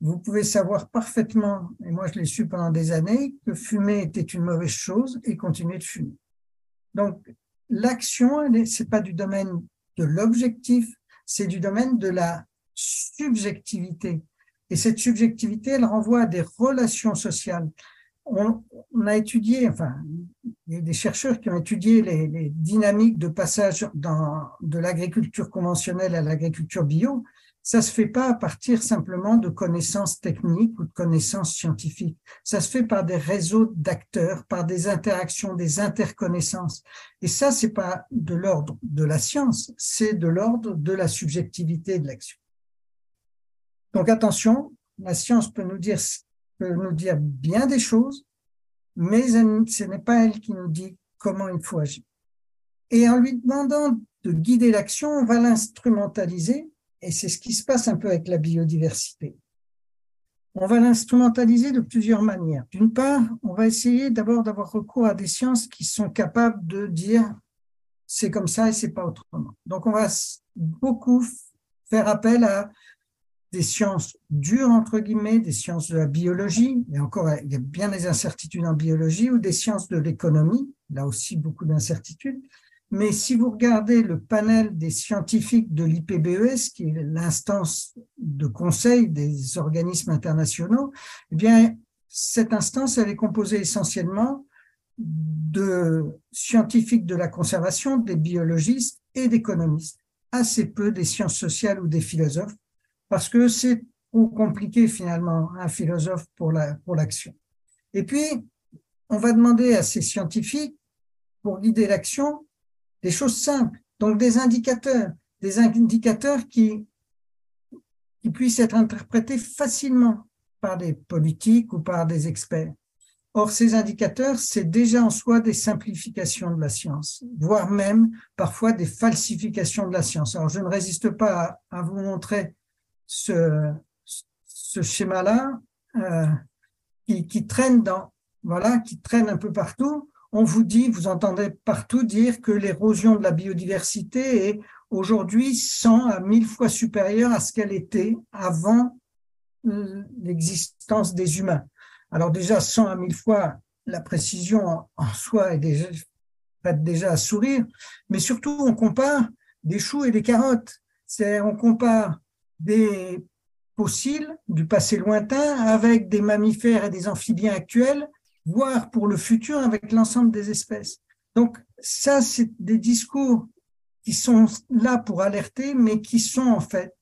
Vous 0.01 0.19
pouvez 0.19 0.43
savoir 0.43 0.87
parfaitement, 0.89 1.71
et 1.83 1.89
moi 1.89 2.05
je 2.05 2.19
l'ai 2.19 2.25
su 2.25 2.47
pendant 2.47 2.69
des 2.69 2.91
années, 2.91 3.33
que 3.43 3.55
fumer 3.55 4.03
était 4.03 4.21
une 4.21 4.43
mauvaise 4.43 4.69
chose 4.69 5.19
et 5.23 5.35
continuer 5.35 5.79
de 5.79 5.83
fumer. 5.83 6.15
Donc, 6.93 7.27
l'action, 7.69 8.47
c'est 8.65 8.89
pas 8.89 9.01
du 9.01 9.13
domaine 9.13 9.63
de 9.97 10.03
l'objectif, 10.03 10.93
c'est 11.25 11.47
du 11.47 11.59
domaine 11.59 11.97
de 11.97 12.07
la 12.09 12.45
subjectivité. 12.75 14.21
Et 14.69 14.75
cette 14.75 14.99
subjectivité, 14.99 15.71
elle 15.71 15.85
renvoie 15.85 16.21
à 16.21 16.25
des 16.27 16.43
relations 16.59 17.15
sociales. 17.15 17.67
On, 18.29 19.07
a 19.07 19.15
étudié, 19.15 19.69
enfin, 19.69 19.95
il 20.67 20.73
y 20.73 20.77
a 20.77 20.81
des 20.81 20.93
chercheurs 20.93 21.39
qui 21.39 21.49
ont 21.49 21.57
étudié 21.57 22.01
les, 22.01 22.51
dynamiques 22.53 23.17
de 23.17 23.29
passage 23.29 23.89
dans, 23.93 24.49
de 24.61 24.79
l'agriculture 24.79 25.49
conventionnelle 25.49 26.13
à 26.13 26.21
l'agriculture 26.21 26.83
bio, 26.83 27.23
ça 27.67 27.81
se 27.81 27.91
fait 27.91 28.07
pas 28.07 28.29
à 28.29 28.33
partir 28.33 28.81
simplement 28.81 29.35
de 29.35 29.49
connaissances 29.49 30.21
techniques 30.21 30.79
ou 30.79 30.85
de 30.85 30.91
connaissances 30.93 31.53
scientifiques. 31.53 32.17
Ça 32.41 32.61
se 32.61 32.69
fait 32.69 32.83
par 32.83 33.03
des 33.03 33.17
réseaux 33.17 33.73
d'acteurs, 33.75 34.45
par 34.45 34.63
des 34.63 34.87
interactions, 34.87 35.53
des 35.53 35.81
interconnaissances. 35.81 36.81
Et 37.21 37.27
ça, 37.27 37.51
c'est 37.51 37.73
pas 37.73 38.05
de 38.09 38.35
l'ordre 38.35 38.77
de 38.83 39.03
la 39.03 39.19
science, 39.19 39.73
c'est 39.77 40.13
de 40.13 40.29
l'ordre 40.29 40.75
de 40.75 40.93
la 40.93 41.09
subjectivité 41.09 41.99
de 41.99 42.07
l'action. 42.07 42.37
Donc 43.93 44.07
attention, 44.07 44.71
la 44.99 45.13
science 45.13 45.51
peut 45.53 45.63
nous 45.63 45.77
dire, 45.77 45.99
peut 46.57 46.73
nous 46.73 46.91
dire 46.91 47.17
bien 47.19 47.65
des 47.67 47.79
choses, 47.79 48.25
mais 48.95 49.27
ce 49.27 49.83
n'est 49.83 49.99
pas 49.99 50.25
elle 50.25 50.39
qui 50.39 50.53
nous 50.53 50.67
dit 50.67 50.97
comment 51.17 51.49
il 51.49 51.61
faut 51.61 51.79
agir. 51.79 52.03
Et 52.89 53.07
en 53.09 53.19
lui 53.19 53.37
demandant 53.37 53.99
de 54.23 54.31
guider 54.31 54.71
l'action, 54.71 55.09
on 55.09 55.25
va 55.25 55.39
l'instrumentaliser 55.39 56.69
et 57.01 57.11
c'est 57.11 57.29
ce 57.29 57.37
qui 57.37 57.53
se 57.53 57.63
passe 57.63 57.87
un 57.87 57.97
peu 57.97 58.07
avec 58.07 58.27
la 58.27 58.37
biodiversité. 58.37 59.37
On 60.55 60.65
va 60.65 60.79
l'instrumentaliser 60.79 61.71
de 61.71 61.81
plusieurs 61.81 62.23
manières. 62.23 62.65
D'une 62.71 62.91
part, 62.91 63.21
on 63.43 63.53
va 63.53 63.67
essayer 63.67 64.09
d'abord 64.09 64.41
d'avoir 64.41 64.71
recours 64.71 65.05
à 65.05 65.13
des 65.13 65.27
sciences 65.27 65.67
qui 65.67 65.83
sont 65.83 66.09
capables 66.09 66.65
de 66.65 66.87
dire 66.87 67.35
c'est 68.07 68.31
comme 68.31 68.47
ça 68.47 68.69
et 68.69 68.73
c'est 68.73 68.91
pas 68.91 69.05
autrement. 69.05 69.53
Donc 69.65 69.85
on 69.85 69.91
va 69.91 70.07
beaucoup 70.55 71.23
faire 71.89 72.07
appel 72.07 72.43
à 72.43 72.71
des 73.57 73.63
sciences 73.63 74.15
dures, 74.29 74.69
entre 74.69 74.99
guillemets, 74.99 75.39
des 75.39 75.51
sciences 75.51 75.89
de 75.89 75.97
la 75.97 76.05
biologie, 76.05 76.85
et 76.93 76.99
encore, 76.99 77.27
il 77.43 77.51
y 77.51 77.55
a 77.55 77.59
bien 77.59 77.89
des 77.89 78.05
incertitudes 78.05 78.67
en 78.67 78.73
biologie, 78.73 79.31
ou 79.31 79.39
des 79.39 79.51
sciences 79.51 79.87
de 79.87 79.97
l'économie, 79.97 80.71
là 80.91 81.07
aussi 81.07 81.37
beaucoup 81.37 81.65
d'incertitudes, 81.65 82.39
mais 82.91 83.11
si 83.11 83.35
vous 83.35 83.49
regardez 83.49 84.03
le 84.03 84.19
panel 84.19 84.77
des 84.77 84.91
scientifiques 84.91 85.73
de 85.73 85.85
l'IPBES, 85.85 86.69
qui 86.75 86.83
est 86.83 87.03
l'instance 87.03 87.97
de 88.19 88.45
conseil 88.45 89.09
des 89.09 89.57
organismes 89.57 90.11
internationaux, 90.11 90.93
eh 91.31 91.35
bien, 91.35 91.75
cette 92.07 92.53
instance, 92.53 92.99
elle 92.99 93.09
est 93.09 93.15
composée 93.15 93.59
essentiellement 93.59 94.45
de 94.99 96.05
scientifiques 96.31 97.07
de 97.07 97.15
la 97.15 97.27
conservation, 97.27 97.97
des 97.97 98.17
biologistes 98.17 99.01
et 99.15 99.27
d'économistes, 99.27 99.99
assez 100.31 100.65
peu 100.67 100.91
des 100.91 101.05
sciences 101.05 101.37
sociales 101.37 101.79
ou 101.81 101.87
des 101.87 102.01
philosophes, 102.01 102.53
parce 103.09 103.29
que 103.29 103.47
c'est 103.47 103.83
trop 104.11 104.27
compliqué 104.27 104.87
finalement 104.87 105.51
un 105.59 105.67
philosophe 105.67 106.25
pour 106.35 106.51
la 106.51 106.75
pour 106.85 106.95
l'action. 106.95 107.33
Et 107.93 108.03
puis, 108.03 108.47
on 109.09 109.17
va 109.17 109.31
demander 109.31 109.73
à 109.75 109.83
ces 109.83 110.01
scientifiques, 110.01 110.77
pour 111.41 111.59
guider 111.61 111.87
l'action, 111.87 112.45
des 113.01 113.11
choses 113.11 113.41
simples, 113.41 113.79
donc 113.99 114.17
des 114.17 114.37
indicateurs, 114.37 115.11
des 115.39 115.59
indicateurs 115.59 116.47
qui, 116.49 116.85
qui 118.21 118.29
puissent 118.29 118.59
être 118.59 118.75
interprétés 118.75 119.37
facilement 119.37 120.27
par 120.59 120.77
des 120.77 120.93
politiques 120.93 121.71
ou 121.73 121.79
par 121.79 122.05
des 122.05 122.27
experts. 122.27 122.73
Or, 123.33 123.51
ces 123.51 123.75
indicateurs, 123.75 124.39
c'est 124.39 124.63
déjà 124.63 125.03
en 125.03 125.11
soi 125.11 125.39
des 125.39 125.53
simplifications 125.53 126.55
de 126.55 126.59
la 126.59 126.69
science, 126.69 127.23
voire 127.39 127.69
même 127.69 128.09
parfois 128.35 128.71
des 128.71 128.87
falsifications 128.87 129.87
de 129.87 129.93
la 129.93 130.01
science. 130.01 130.35
Alors, 130.35 130.49
je 130.49 130.59
ne 130.59 130.65
résiste 130.65 131.11
pas 131.11 131.59
à, 131.69 131.81
vous 131.83 132.01
montrer 132.01 132.55
ce, 133.07 133.73
schéma-là 134.81 135.59
euh, 135.95 136.27
qui, 137.07 137.47
traîne 137.47 137.81
dans, 137.81 138.13
voilà, 138.43 138.77
qui 138.79 138.99
traîne 138.99 139.29
un 139.29 139.37
peu 139.37 139.51
partout 139.51 140.09
on 140.31 140.43
vous 140.43 140.63
dit, 140.63 140.89
vous 140.89 141.07
entendez 141.07 141.49
partout 141.49 142.03
dire 142.03 142.41
que 142.41 142.51
l'érosion 142.51 143.15
de 143.15 143.23
la 143.23 143.31
biodiversité 143.31 144.49
est 144.49 144.59
aujourd'hui 144.89 145.55
100 145.55 146.07
à 146.07 146.19
1000 146.19 146.45
fois 146.45 146.69
supérieure 146.69 147.31
à 147.31 147.39
ce 147.39 147.53
qu'elle 147.53 147.71
était 147.71 148.15
avant 148.31 148.99
euh, 149.65 150.03
l'existence 150.21 151.15
des 151.15 151.39
humains. 151.39 151.63
Alors 152.11 152.31
déjà, 152.31 152.59
100 152.59 152.87
à 152.87 152.95
1000 152.95 153.13
fois, 153.13 153.55
la 153.85 154.01
précision 154.01 154.85
en 154.95 155.13
soi 155.13 155.53
est 155.53 155.59
déjà, 155.59 155.87
déjà 156.73 157.11
à 157.11 157.17
sourire, 157.17 157.65
mais 158.09 158.19
surtout, 158.19 158.57
on 158.59 158.75
compare 158.75 159.27
des 159.63 159.79
choux 159.79 160.05
et 160.05 160.11
des 160.11 160.21
carottes. 160.21 160.75
On 161.19 161.55
compare 161.55 162.19
des 162.59 163.23
fossiles 163.75 164.35
du 164.47 164.65
passé 164.65 164.97
lointain 164.97 165.57
avec 165.57 166.09
des 166.09 166.21
mammifères 166.21 166.85
et 166.85 166.89
des 166.89 167.07
amphibiens 167.07 167.53
actuels 167.53 168.07
voire 168.47 168.89
pour 168.89 169.07
le 169.07 169.17
futur 169.17 169.59
avec 169.59 169.91
l'ensemble 169.91 170.31
des 170.31 170.49
espèces. 170.49 170.99
Donc 171.35 171.57
ça, 171.79 172.21
c'est 172.21 172.49
des 172.59 172.77
discours 172.77 173.47
qui 174.03 174.13
sont 174.13 174.45
là 174.69 174.97
pour 174.97 175.21
alerter, 175.21 175.73
mais 175.75 176.01
qui 176.01 176.19
sont 176.19 176.47
en 176.47 176.61
fait 176.61 176.95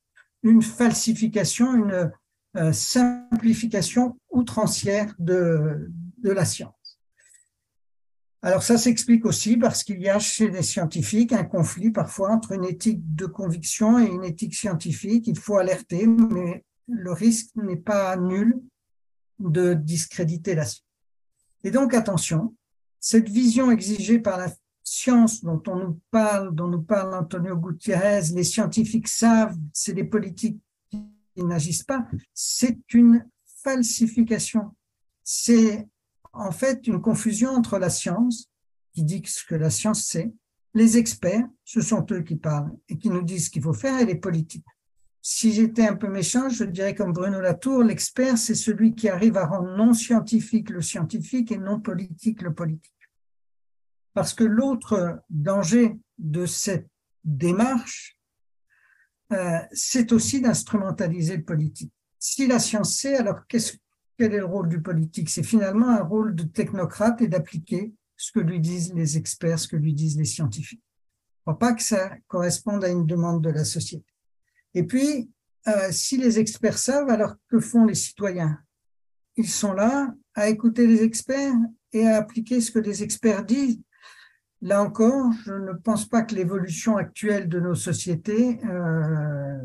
une 0.43 0.61
falsification, 0.61 1.73
une 1.73 2.11
euh, 2.57 2.73
simplification 2.73 4.19
outrancière 4.31 5.13
de, 5.19 5.91
de 6.17 6.31
la 6.31 6.45
science. 6.45 6.73
Alors 8.45 8.62
ça 8.62 8.77
s'explique 8.77 9.25
aussi 9.25 9.58
parce 9.58 9.84
qu'il 9.84 9.99
y 9.99 10.08
a 10.08 10.19
chez 10.19 10.51
les 10.51 10.62
scientifiques 10.62 11.34
un 11.34 11.45
conflit 11.45 11.89
parfois 11.89 12.29
entre 12.29 12.51
une 12.51 12.63
éthique 12.63 13.01
de 13.15 13.25
conviction 13.25 13.97
et 13.97 14.05
une 14.05 14.23
éthique 14.23 14.53
scientifique. 14.53 15.25
Il 15.25 15.39
faut 15.39 15.58
alerter, 15.58 16.05
mais 16.05 16.63
le 16.88 17.12
risque 17.12 17.55
n'est 17.55 17.75
pas 17.75 18.15
nul 18.17 18.62
de 19.39 19.73
discréditer 19.73 20.53
la 20.53 20.65
science. 20.65 20.86
Et 21.63 21.71
donc, 21.71 21.95
attention, 21.95 22.55
cette 22.99 23.29
vision 23.29 23.71
exigée 23.71 24.19
par 24.19 24.38
la 24.38 24.53
science 24.84 25.43
dont 25.43 25.63
on 25.65 25.77
nous 25.77 25.99
parle, 26.12 26.53
dont 26.53 26.67
nous 26.67 26.84
parle 26.84 27.15
Antonio 27.15 27.58
Gutiérrez, 27.58 28.29
les 28.36 28.43
scientifiques 28.43 29.08
savent, 29.08 29.58
c'est 29.73 29.93
les 29.93 30.03
politiques 30.03 30.62
qui 30.91 31.43
n'agissent 31.43 31.84
pas, 31.84 32.05
c'est 32.31 32.93
une 32.93 33.27
falsification. 33.63 34.75
C'est 35.23 35.88
en 36.35 36.51
fait 36.51 36.87
une 36.87 37.01
confusion 37.01 37.49
entre 37.51 37.79
la 37.79 37.89
science, 37.89 38.49
qui 38.93 39.03
dit 39.03 39.21
ce 39.25 39.43
que 39.45 39.55
la 39.55 39.69
science 39.69 40.05
sait, 40.05 40.33
les 40.73 40.97
experts, 40.97 41.47
ce 41.63 41.81
sont 41.81 42.05
eux 42.11 42.21
qui 42.21 42.35
parlent 42.35 42.75
et 42.89 42.97
qui 42.97 43.09
nous 43.09 43.23
disent 43.23 43.45
ce 43.45 43.49
qu'il 43.49 43.63
faut 43.63 43.73
faire, 43.73 43.99
et 43.99 44.05
les 44.05 44.15
politiques. 44.15 44.65
si 45.21 45.53
j'étais 45.53 45.87
un 45.87 45.95
peu 45.95 46.07
méchant, 46.07 46.49
je 46.49 46.65
dirais 46.65 46.93
comme 46.93 47.11
Bruno 47.11 47.41
Latour, 47.41 47.83
l'expert, 47.83 48.37
c'est 48.37 48.53
celui 48.53 48.93
qui 48.93 49.09
arrive 49.09 49.37
à 49.37 49.47
rendre 49.47 49.75
non 49.75 49.93
scientifique 49.93 50.69
le 50.69 50.81
scientifique 50.81 51.51
et 51.51 51.57
non 51.57 51.79
politique 51.79 52.43
le 52.43 52.53
politique. 52.53 52.93
Parce 54.13 54.33
que 54.33 54.43
l'autre 54.43 55.23
danger 55.29 55.97
de 56.19 56.45
cette 56.45 56.87
démarche, 57.23 58.19
euh, 59.33 59.59
c'est 59.71 60.11
aussi 60.11 60.41
d'instrumentaliser 60.41 61.37
le 61.37 61.43
politique. 61.43 61.91
Si 62.19 62.45
la 62.45 62.59
science 62.59 62.95
sait, 62.95 63.15
alors 63.15 63.47
qu'est-ce, 63.47 63.77
quel 64.17 64.34
est 64.34 64.39
le 64.39 64.45
rôle 64.45 64.69
du 64.69 64.82
politique? 64.82 65.30
C'est 65.30 65.43
finalement 65.43 65.89
un 65.89 66.04
rôle 66.04 66.36
de 66.36 66.43
technocrate 66.43 67.21
et 67.21 67.28
d'appliquer 67.28 67.93
ce 68.17 68.32
que 68.32 68.39
lui 68.39 68.60
disent 68.60 68.93
les 68.93 69.17
experts, 69.17 69.60
ce 69.60 69.67
que 69.67 69.75
lui 69.75 69.93
disent 69.93 70.17
les 70.17 70.25
scientifiques. 70.25 70.84
Je 71.45 71.51
ne 71.51 71.54
crois 71.54 71.60
pas 71.60 71.73
que 71.73 71.84
ça 71.84 72.15
corresponde 72.28 72.84
à 72.84 72.89
une 72.89 73.06
demande 73.06 73.43
de 73.43 73.49
la 73.49 73.65
société. 73.65 74.06
Et 74.73 74.84
puis, 74.84 75.30
euh, 75.67 75.91
si 75.91 76.17
les 76.17 76.39
experts 76.39 76.78
savent, 76.78 77.10
alors 77.10 77.36
que 77.49 77.60
font 77.60 77.86
les 77.86 77.95
citoyens? 77.95 78.60
Ils 79.38 79.49
sont 79.49 79.73
là 79.73 80.13
à 80.34 80.49
écouter 80.49 80.88
les 80.88 81.04
experts 81.04 81.56
et 81.91 82.08
à 82.08 82.17
appliquer 82.17 82.62
ce 82.62 82.71
que 82.71 82.80
les 82.80 83.04
experts 83.04 83.43
disent. 83.43 83.82
Là 84.62 84.82
encore, 84.82 85.32
je 85.43 85.54
ne 85.54 85.73
pense 85.73 86.08
pas 86.08 86.21
que 86.21 86.36
l'évolution 86.36 86.97
actuelle 86.97 87.49
de 87.49 87.60
nos 87.60 87.75
sociétés 87.75 88.60
euh, 88.65 89.60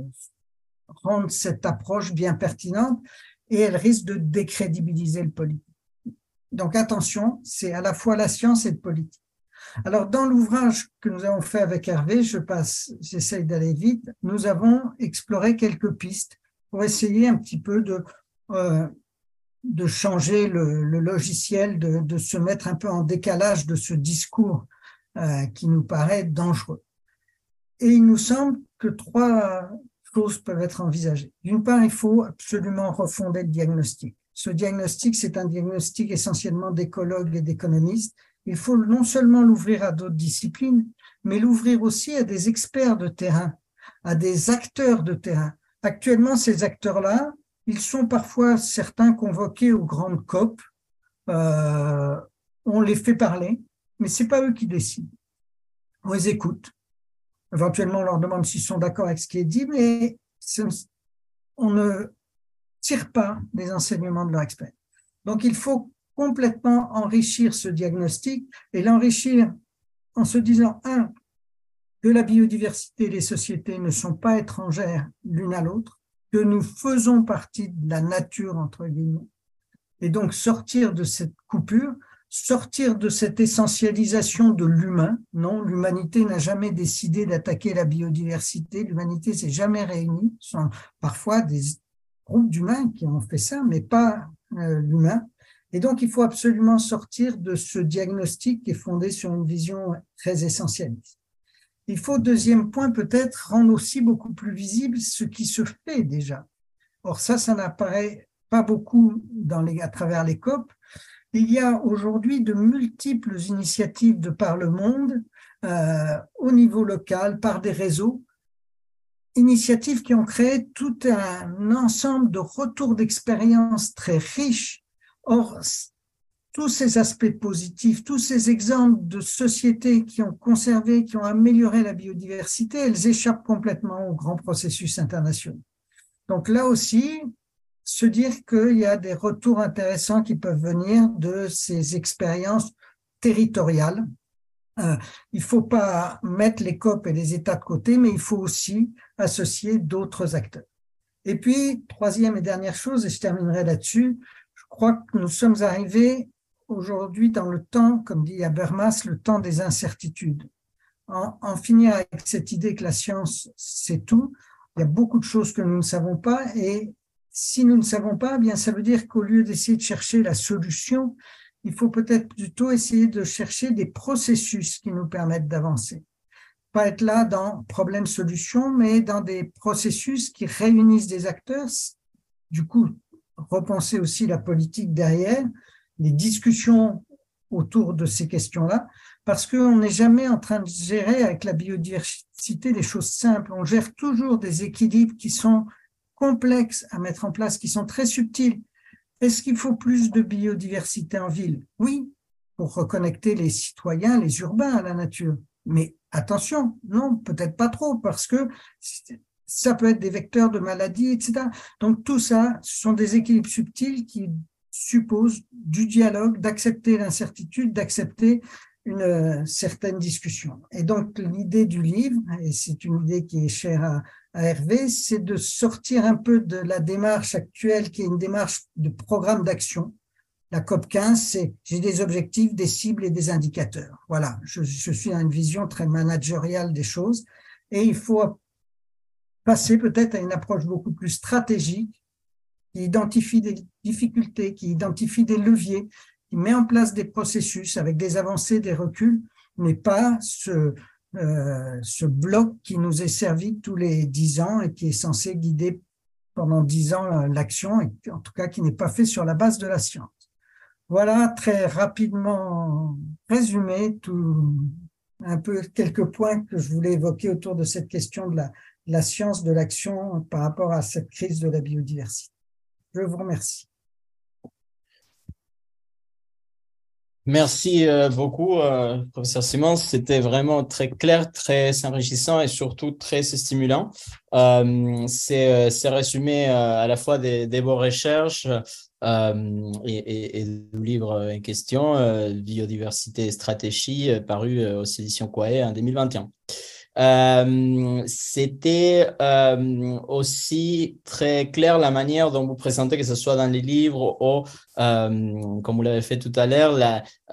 rende 0.88 1.30
cette 1.30 1.64
approche 1.64 2.12
bien 2.12 2.34
pertinente 2.34 3.00
et 3.50 3.60
elle 3.60 3.76
risque 3.76 4.04
de 4.04 4.14
décrédibiliser 4.14 5.22
le 5.22 5.30
politique. 5.30 5.64
Donc 6.52 6.74
attention, 6.74 7.40
c'est 7.44 7.72
à 7.72 7.80
la 7.80 7.94
fois 7.94 8.16
la 8.16 8.28
science 8.28 8.66
et 8.66 8.72
le 8.72 8.78
politique. 8.78 9.22
Alors 9.84 10.08
dans 10.08 10.26
l'ouvrage 10.26 10.88
que 11.00 11.08
nous 11.08 11.24
avons 11.24 11.42
fait 11.42 11.60
avec 11.60 11.86
Hervé, 11.86 12.22
je 12.22 12.38
passe, 12.38 12.92
j'essaye 13.00 13.44
d'aller 13.44 13.74
vite, 13.74 14.10
nous 14.22 14.46
avons 14.46 14.80
exploré 14.98 15.56
quelques 15.56 15.92
pistes 15.92 16.38
pour 16.70 16.82
essayer 16.82 17.28
un 17.28 17.36
petit 17.36 17.60
peu 17.60 17.82
de 17.82 18.02
euh, 18.50 18.88
de 19.62 19.86
changer 19.86 20.48
le, 20.48 20.82
logiciel, 21.00 21.78
de, 21.78 22.00
de, 22.00 22.18
se 22.18 22.38
mettre 22.38 22.66
un 22.66 22.74
peu 22.74 22.88
en 22.88 23.02
décalage 23.02 23.66
de 23.66 23.74
ce 23.74 23.92
discours 23.92 24.66
euh, 25.18 25.46
qui 25.46 25.68
nous 25.68 25.82
paraît 25.82 26.24
dangereux. 26.24 26.82
Et 27.78 27.88
il 27.88 28.06
nous 28.06 28.16
semble 28.16 28.58
que 28.78 28.88
trois 28.88 29.70
choses 30.14 30.38
peuvent 30.38 30.62
être 30.62 30.80
envisagées. 30.80 31.32
D'une 31.44 31.62
part, 31.62 31.82
il 31.84 31.90
faut 31.90 32.22
absolument 32.22 32.92
refonder 32.92 33.42
le 33.42 33.48
diagnostic. 33.48 34.16
Ce 34.34 34.50
diagnostic, 34.50 35.14
c'est 35.14 35.36
un 35.36 35.44
diagnostic 35.44 36.10
essentiellement 36.10 36.70
d'écologues 36.70 37.36
et 37.36 37.42
d'économistes. 37.42 38.16
Il 38.46 38.56
faut 38.56 38.76
non 38.76 39.04
seulement 39.04 39.42
l'ouvrir 39.42 39.82
à 39.82 39.92
d'autres 39.92 40.14
disciplines, 40.14 40.86
mais 41.24 41.38
l'ouvrir 41.38 41.82
aussi 41.82 42.16
à 42.16 42.22
des 42.22 42.48
experts 42.48 42.96
de 42.96 43.08
terrain, 43.08 43.52
à 44.02 44.14
des 44.14 44.50
acteurs 44.50 45.02
de 45.02 45.14
terrain. 45.14 45.52
Actuellement, 45.82 46.36
ces 46.36 46.64
acteurs-là, 46.64 47.32
ils 47.66 47.80
sont 47.80 48.06
parfois 48.06 48.56
certains 48.56 49.12
convoqués 49.12 49.72
aux 49.72 49.84
grandes 49.84 50.24
COP. 50.24 50.60
Euh, 51.28 52.18
on 52.64 52.80
les 52.80 52.96
fait 52.96 53.14
parler, 53.14 53.60
mais 53.98 54.08
c'est 54.08 54.28
pas 54.28 54.42
eux 54.42 54.52
qui 54.52 54.66
décident. 54.66 55.12
On 56.02 56.14
les 56.14 56.28
écoute. 56.28 56.72
Éventuellement, 57.54 57.98
on 58.00 58.04
leur 58.04 58.18
demande 58.18 58.46
s'ils 58.46 58.60
sont 58.60 58.78
d'accord 58.78 59.06
avec 59.06 59.18
ce 59.18 59.26
qui 59.26 59.38
est 59.38 59.44
dit, 59.44 59.66
mais 59.66 60.18
on 61.56 61.70
ne 61.70 62.12
tire 62.80 63.10
pas 63.12 63.40
des 63.52 63.72
enseignements 63.72 64.24
de 64.24 64.32
leur 64.32 64.42
expert. 64.42 64.72
Donc, 65.24 65.44
il 65.44 65.54
faut 65.54 65.92
complètement 66.14 66.92
enrichir 66.92 67.54
ce 67.54 67.68
diagnostic 67.68 68.48
et 68.72 68.82
l'enrichir 68.82 69.52
en 70.14 70.24
se 70.24 70.38
disant, 70.38 70.80
un, 70.84 71.12
que 72.02 72.08
la 72.08 72.22
biodiversité 72.22 73.04
et 73.04 73.10
les 73.10 73.20
sociétés 73.20 73.78
ne 73.78 73.90
sont 73.90 74.14
pas 74.14 74.38
étrangères 74.38 75.08
l'une 75.24 75.54
à 75.54 75.60
l'autre, 75.60 76.00
que 76.32 76.38
nous 76.38 76.62
faisons 76.62 77.22
partie 77.22 77.68
de 77.68 77.90
la 77.90 78.00
nature, 78.00 78.56
entre 78.56 78.86
guillemets, 78.86 79.26
et 80.00 80.08
donc 80.08 80.32
sortir 80.32 80.94
de 80.94 81.04
cette 81.04 81.34
coupure 81.48 81.94
sortir 82.30 82.96
de 82.96 83.08
cette 83.08 83.40
essentialisation 83.40 84.50
de 84.50 84.64
l'humain. 84.64 85.18
Non, 85.34 85.62
l'humanité 85.62 86.24
n'a 86.24 86.38
jamais 86.38 86.70
décidé 86.70 87.26
d'attaquer 87.26 87.74
la 87.74 87.84
biodiversité. 87.84 88.84
L'humanité 88.84 89.34
s'est 89.34 89.50
jamais 89.50 89.84
réunie. 89.84 90.32
Ce 90.38 90.50
sont 90.50 90.70
parfois 91.00 91.42
des 91.42 91.60
groupes 92.24 92.48
d'humains 92.48 92.90
qui 92.92 93.04
ont 93.04 93.20
fait 93.20 93.36
ça, 93.36 93.62
mais 93.68 93.80
pas 93.80 94.28
euh, 94.56 94.80
l'humain. 94.80 95.26
Et 95.72 95.80
donc, 95.80 96.02
il 96.02 96.10
faut 96.10 96.22
absolument 96.22 96.78
sortir 96.78 97.36
de 97.36 97.56
ce 97.56 97.80
diagnostic 97.80 98.62
qui 98.64 98.70
est 98.70 98.74
fondé 98.74 99.10
sur 99.10 99.34
une 99.34 99.44
vision 99.44 99.92
très 100.16 100.44
essentialiste. 100.44 101.18
Il 101.88 101.98
faut, 101.98 102.18
deuxième 102.18 102.70
point, 102.70 102.92
peut-être 102.92 103.48
rendre 103.50 103.72
aussi 103.72 104.00
beaucoup 104.00 104.32
plus 104.32 104.54
visible 104.54 104.98
ce 104.98 105.24
qui 105.24 105.46
se 105.46 105.62
fait 105.84 106.04
déjà. 106.04 106.46
Or, 107.02 107.18
ça, 107.18 107.38
ça 107.38 107.54
n'apparaît 107.54 108.28
pas 108.50 108.62
beaucoup 108.62 109.20
à 109.80 109.88
travers 109.88 110.24
les 110.24 110.38
COP, 110.38 110.72
il 111.32 111.50
y 111.50 111.58
a 111.58 111.80
aujourd'hui 111.82 112.40
de 112.40 112.52
multiples 112.52 113.40
initiatives 113.40 114.18
de 114.18 114.30
par 114.30 114.56
le 114.56 114.70
monde, 114.70 115.22
euh, 115.64 116.18
au 116.38 116.50
niveau 116.52 116.84
local, 116.84 117.38
par 117.38 117.60
des 117.60 117.72
réseaux, 117.72 118.22
initiatives 119.36 120.02
qui 120.02 120.14
ont 120.14 120.24
créé 120.24 120.68
tout 120.74 120.98
un 121.04 121.74
ensemble 121.76 122.30
de 122.30 122.40
retours 122.40 122.94
d'expérience 122.94 123.94
très 123.94 124.18
riches. 124.18 124.82
Or, 125.24 125.60
tous 126.52 126.68
ces 126.68 126.98
aspects 126.98 127.38
positifs, 127.38 128.02
tous 128.02 128.18
ces 128.18 128.50
exemples 128.50 128.98
de 129.02 129.20
sociétés 129.20 130.04
qui 130.04 130.22
ont 130.22 130.32
conservé, 130.32 131.04
qui 131.04 131.16
ont 131.16 131.24
amélioré 131.24 131.82
la 131.82 131.92
biodiversité, 131.92 132.78
elles 132.78 133.06
échappent 133.06 133.44
complètement 133.44 134.08
aux 134.08 134.14
grands 134.14 134.36
processus 134.36 134.98
internationaux. 134.98 135.62
Donc 136.28 136.48
là 136.48 136.66
aussi, 136.66 137.22
se 137.90 138.06
dire 138.06 138.32
qu'il 138.46 138.78
y 138.78 138.86
a 138.86 138.96
des 138.96 139.14
retours 139.14 139.58
intéressants 139.58 140.22
qui 140.22 140.36
peuvent 140.36 140.62
venir 140.62 141.08
de 141.08 141.48
ces 141.48 141.96
expériences 141.96 142.72
territoriales. 143.20 144.06
Euh, 144.78 144.96
il 145.32 145.40
ne 145.40 145.44
faut 145.44 145.62
pas 145.62 146.20
mettre 146.22 146.62
les 146.62 146.78
COP 146.78 147.08
et 147.08 147.12
les 147.12 147.34
États 147.34 147.56
de 147.56 147.64
côté, 147.64 147.98
mais 147.98 148.10
il 148.10 148.20
faut 148.20 148.38
aussi 148.38 148.94
associer 149.18 149.78
d'autres 149.78 150.36
acteurs. 150.36 150.62
Et 151.24 151.34
puis, 151.34 151.84
troisième 151.88 152.36
et 152.36 152.42
dernière 152.42 152.76
chose, 152.76 153.04
et 153.04 153.10
je 153.10 153.18
terminerai 153.18 153.64
là-dessus, 153.64 154.20
je 154.54 154.62
crois 154.68 154.92
que 154.92 155.18
nous 155.18 155.28
sommes 155.28 155.60
arrivés 155.60 156.30
aujourd'hui 156.68 157.30
dans 157.30 157.48
le 157.48 157.64
temps, 157.64 157.98
comme 157.98 158.24
dit 158.24 158.44
Habermas, 158.44 159.02
le 159.04 159.18
temps 159.18 159.40
des 159.40 159.60
incertitudes. 159.60 160.48
En, 161.08 161.38
en 161.42 161.56
finir 161.56 161.94
avec 161.94 162.22
cette 162.24 162.52
idée 162.52 162.76
que 162.76 162.84
la 162.84 162.92
science, 162.92 163.50
c'est 163.56 164.06
tout, 164.06 164.32
il 164.76 164.80
y 164.80 164.82
a 164.84 164.86
beaucoup 164.86 165.18
de 165.18 165.24
choses 165.24 165.52
que 165.52 165.60
nous 165.60 165.78
ne 165.78 165.82
savons 165.82 166.16
pas 166.16 166.54
et 166.54 166.94
si 167.30 167.64
nous 167.64 167.76
ne 167.76 167.82
savons 167.82 168.16
pas, 168.16 168.36
eh 168.36 168.38
bien 168.38 168.56
ça 168.56 168.72
veut 168.72 168.82
dire 168.82 169.06
qu'au 169.08 169.22
lieu 169.22 169.44
d'essayer 169.44 169.76
de 169.76 169.82
chercher 169.82 170.22
la 170.22 170.34
solution, 170.34 171.16
il 171.64 171.74
faut 171.74 171.88
peut-être 171.88 172.28
plutôt 172.34 172.70
essayer 172.70 173.06
de 173.06 173.24
chercher 173.24 173.70
des 173.70 173.86
processus 173.86 174.78
qui 174.78 174.90
nous 174.90 175.06
permettent 175.06 175.48
d'avancer. 175.48 176.04
Pas 176.72 176.88
être 176.88 177.02
là 177.02 177.24
dans 177.24 177.64
problème-solution, 177.64 178.70
mais 178.70 179.00
dans 179.00 179.20
des 179.20 179.44
processus 179.60 180.30
qui 180.30 180.46
réunissent 180.46 181.08
des 181.08 181.26
acteurs. 181.26 181.68
Du 182.50 182.66
coup, 182.66 182.88
repenser 183.36 183.98
aussi 183.98 184.26
la 184.26 184.38
politique 184.38 184.94
derrière, 184.94 185.44
les 185.98 186.12
discussions 186.12 187.04
autour 187.50 187.94
de 187.94 188.06
ces 188.06 188.28
questions-là, 188.28 188.86
parce 189.24 189.46
qu'on 189.46 189.78
n'est 189.78 189.90
jamais 189.90 190.28
en 190.28 190.38
train 190.38 190.60
de 190.60 190.68
gérer 190.68 191.22
avec 191.22 191.44
la 191.44 191.52
biodiversité 191.52 192.72
des 192.72 192.82
choses 192.82 193.12
simples. 193.12 193.52
On 193.52 193.64
gère 193.64 193.94
toujours 193.94 194.38
des 194.38 194.62
équilibres 194.62 195.16
qui 195.16 195.30
sont 195.30 195.66
complexes 196.20 196.86
à 196.90 196.98
mettre 196.98 197.24
en 197.24 197.32
place, 197.32 197.58
qui 197.58 197.66
sont 197.66 197.86
très 197.86 198.06
subtils. 198.06 198.62
Est-ce 199.20 199.42
qu'il 199.42 199.56
faut 199.56 199.74
plus 199.74 200.10
de 200.10 200.20
biodiversité 200.20 201.18
en 201.18 201.28
ville? 201.28 201.66
Oui, 201.78 202.12
pour 202.56 202.74
reconnecter 202.74 203.34
les 203.34 203.50
citoyens, 203.50 204.20
les 204.20 204.40
urbains 204.40 204.76
à 204.76 204.82
la 204.82 204.94
nature. 204.94 205.36
Mais 205.64 205.96
attention, 206.12 206.78
non, 206.86 207.16
peut-être 207.16 207.56
pas 207.56 207.70
trop, 207.70 207.96
parce 207.96 208.26
que 208.26 208.48
ça 209.46 209.74
peut 209.74 209.88
être 209.88 209.98
des 209.98 210.10
vecteurs 210.10 210.50
de 210.50 210.58
maladies, 210.58 211.10
etc. 211.10 211.46
Donc 211.80 212.04
tout 212.04 212.18
ça, 212.18 212.58
ce 212.62 212.80
sont 212.80 212.92
des 212.92 213.16
équilibres 213.16 213.48
subtils 213.48 214.06
qui 214.06 214.30
supposent 214.70 215.42
du 215.52 215.86
dialogue, 215.86 216.38
d'accepter 216.38 216.98
l'incertitude, 216.98 217.72
d'accepter 217.72 218.42
une 218.84 219.02
euh, 219.02 219.44
certaine 219.46 219.98
discussion. 219.98 220.62
Et 220.70 220.82
donc 220.82 221.18
l'idée 221.18 221.66
du 221.66 221.82
livre, 221.82 222.20
et 222.42 222.52
c'est 222.52 222.84
une 222.84 223.02
idée 223.04 223.26
qui 223.26 223.46
est 223.46 223.48
chère 223.48 223.84
à, 223.84 224.02
à 224.32 224.44
Hervé, 224.44 224.88
c'est 224.88 225.18
de 225.18 225.36
sortir 225.36 226.04
un 226.04 226.14
peu 226.14 226.40
de 226.40 226.56
la 226.56 226.80
démarche 226.80 227.34
actuelle 227.34 227.90
qui 227.90 228.02
est 228.02 228.06
une 228.06 228.18
démarche 228.18 228.62
de 228.76 228.88
programme 228.88 229.44
d'action. 229.44 229.94
La 230.52 230.60
COP 230.60 230.88
15, 230.88 231.20
c'est 231.20 231.54
j'ai 231.64 231.80
des 231.80 232.00
objectifs, 232.00 232.54
des 232.54 232.66
cibles 232.66 233.04
et 233.04 233.10
des 233.10 233.30
indicateurs. 233.30 234.04
Voilà, 234.08 234.40
je, 234.42 234.62
suis 234.62 235.12
à 235.12 235.20
une 235.20 235.30
vision 235.30 235.66
très 235.68 235.86
managériale 235.86 236.72
des 236.72 236.82
choses 236.82 237.24
et 237.70 237.82
il 237.82 237.94
faut 237.94 238.40
passer 239.44 239.78
peut-être 239.78 240.14
à 240.14 240.18
une 240.18 240.32
approche 240.32 240.64
beaucoup 240.64 240.92
plus 240.92 241.10
stratégique 241.10 242.02
qui 242.72 242.84
identifie 242.84 243.40
des 243.40 243.54
difficultés, 243.84 244.54
qui 244.54 244.70
identifie 244.70 245.24
des 245.24 245.38
leviers, 245.38 245.88
qui 246.28 246.36
met 246.36 246.54
en 246.54 246.64
place 246.64 246.94
des 246.94 247.04
processus 247.04 247.76
avec 247.76 247.96
des 247.96 248.16
avancées, 248.16 248.60
des 248.60 248.74
reculs, 248.74 249.22
mais 249.56 249.74
pas 249.74 250.18
se 250.20 250.74
ce 251.14 252.06
bloc 252.06 252.54
qui 252.62 252.78
nous 252.78 253.02
est 253.02 253.08
servi 253.08 253.58
tous 253.60 253.76
les 253.76 254.06
dix 254.06 254.40
ans 254.40 254.60
et 254.60 254.72
qui 254.72 254.88
est 254.88 254.92
censé 254.92 255.36
guider 255.36 255.82
pendant 256.34 256.62
dix 256.62 256.94
ans 256.94 257.26
l'action, 257.26 257.80
et 257.80 258.10
en 258.10 258.20
tout 258.20 258.32
cas 258.32 258.48
qui 258.48 258.62
n'est 258.62 258.72
pas 258.72 258.88
fait 258.88 259.04
sur 259.04 259.24
la 259.24 259.34
base 259.34 259.58
de 259.58 259.66
la 259.66 259.78
science. 259.78 260.08
Voilà 260.88 261.28
très 261.36 261.66
rapidement 261.66 262.96
résumé 263.28 263.98
tout, 263.98 264.56
un 265.24 265.38
peu 265.38 265.62
quelques 265.74 266.06
points 266.06 266.44
que 266.44 266.58
je 266.58 266.72
voulais 266.72 266.94
évoquer 266.94 267.30
autour 267.30 267.54
de 267.54 267.64
cette 267.64 267.88
question 267.88 268.28
de 268.28 268.36
la, 268.36 268.52
la 268.86 269.02
science 269.02 269.44
de 269.44 269.52
l'action 269.52 270.22
par 270.30 270.40
rapport 270.40 270.72
à 270.72 270.82
cette 270.82 271.10
crise 271.10 271.40
de 271.40 271.48
la 271.48 271.60
biodiversité. 271.60 272.34
Je 272.94 273.02
vous 273.02 273.16
remercie. 273.16 273.69
Merci 277.30 277.86
euh, 277.86 278.08
beaucoup, 278.08 278.58
euh, 278.58 279.04
professeur 279.12 279.44
Simon. 279.44 279.76
C'était 279.76 280.18
vraiment 280.18 280.64
très 280.64 280.90
clair, 280.90 281.30
très 281.30 281.84
enrichissant 281.84 282.40
et 282.40 282.48
surtout 282.48 282.90
très 282.90 283.22
stimulant. 283.22 283.92
Euh, 284.34 285.06
c'est 285.06 285.88
résumé 285.88 286.46
à 286.46 286.88
la 286.88 286.96
fois 286.96 287.18
des, 287.18 287.46
des 287.46 287.60
vos 287.60 287.76
recherches 287.76 288.48
et, 289.04 290.40
et, 290.40 290.44
du 290.44 290.82
livre 290.82 291.32
en 291.32 291.40
question, 291.40 291.94
Biodiversité 292.32 293.26
et 293.26 293.30
stratégie, 293.30 294.10
paru 294.26 294.66
aux 294.66 294.84
éditions 294.84 295.28
Kouaé 295.28 295.62
en 295.62 295.70
2021. 295.70 296.30
Euh, 296.98 298.02
c'était 298.06 299.08
euh, 299.22 299.98
aussi 300.08 300.98
très 301.04 301.50
clair 301.50 301.78
la 301.78 301.90
manière 301.90 302.32
dont 302.32 302.46
vous 302.46 302.56
présentez, 302.56 302.98
que 302.98 303.04
ce 303.04 303.14
soit 303.14 303.36
dans 303.36 303.46
les 303.46 303.60
livres 303.60 304.16
ou, 304.20 304.44
euh, 304.78 305.60
comme 305.62 305.76
vous 305.76 305.82
l'avez 305.82 306.02
fait 306.02 306.18
tout 306.18 306.32
à 306.34 306.46
l'heure, 306.46 306.76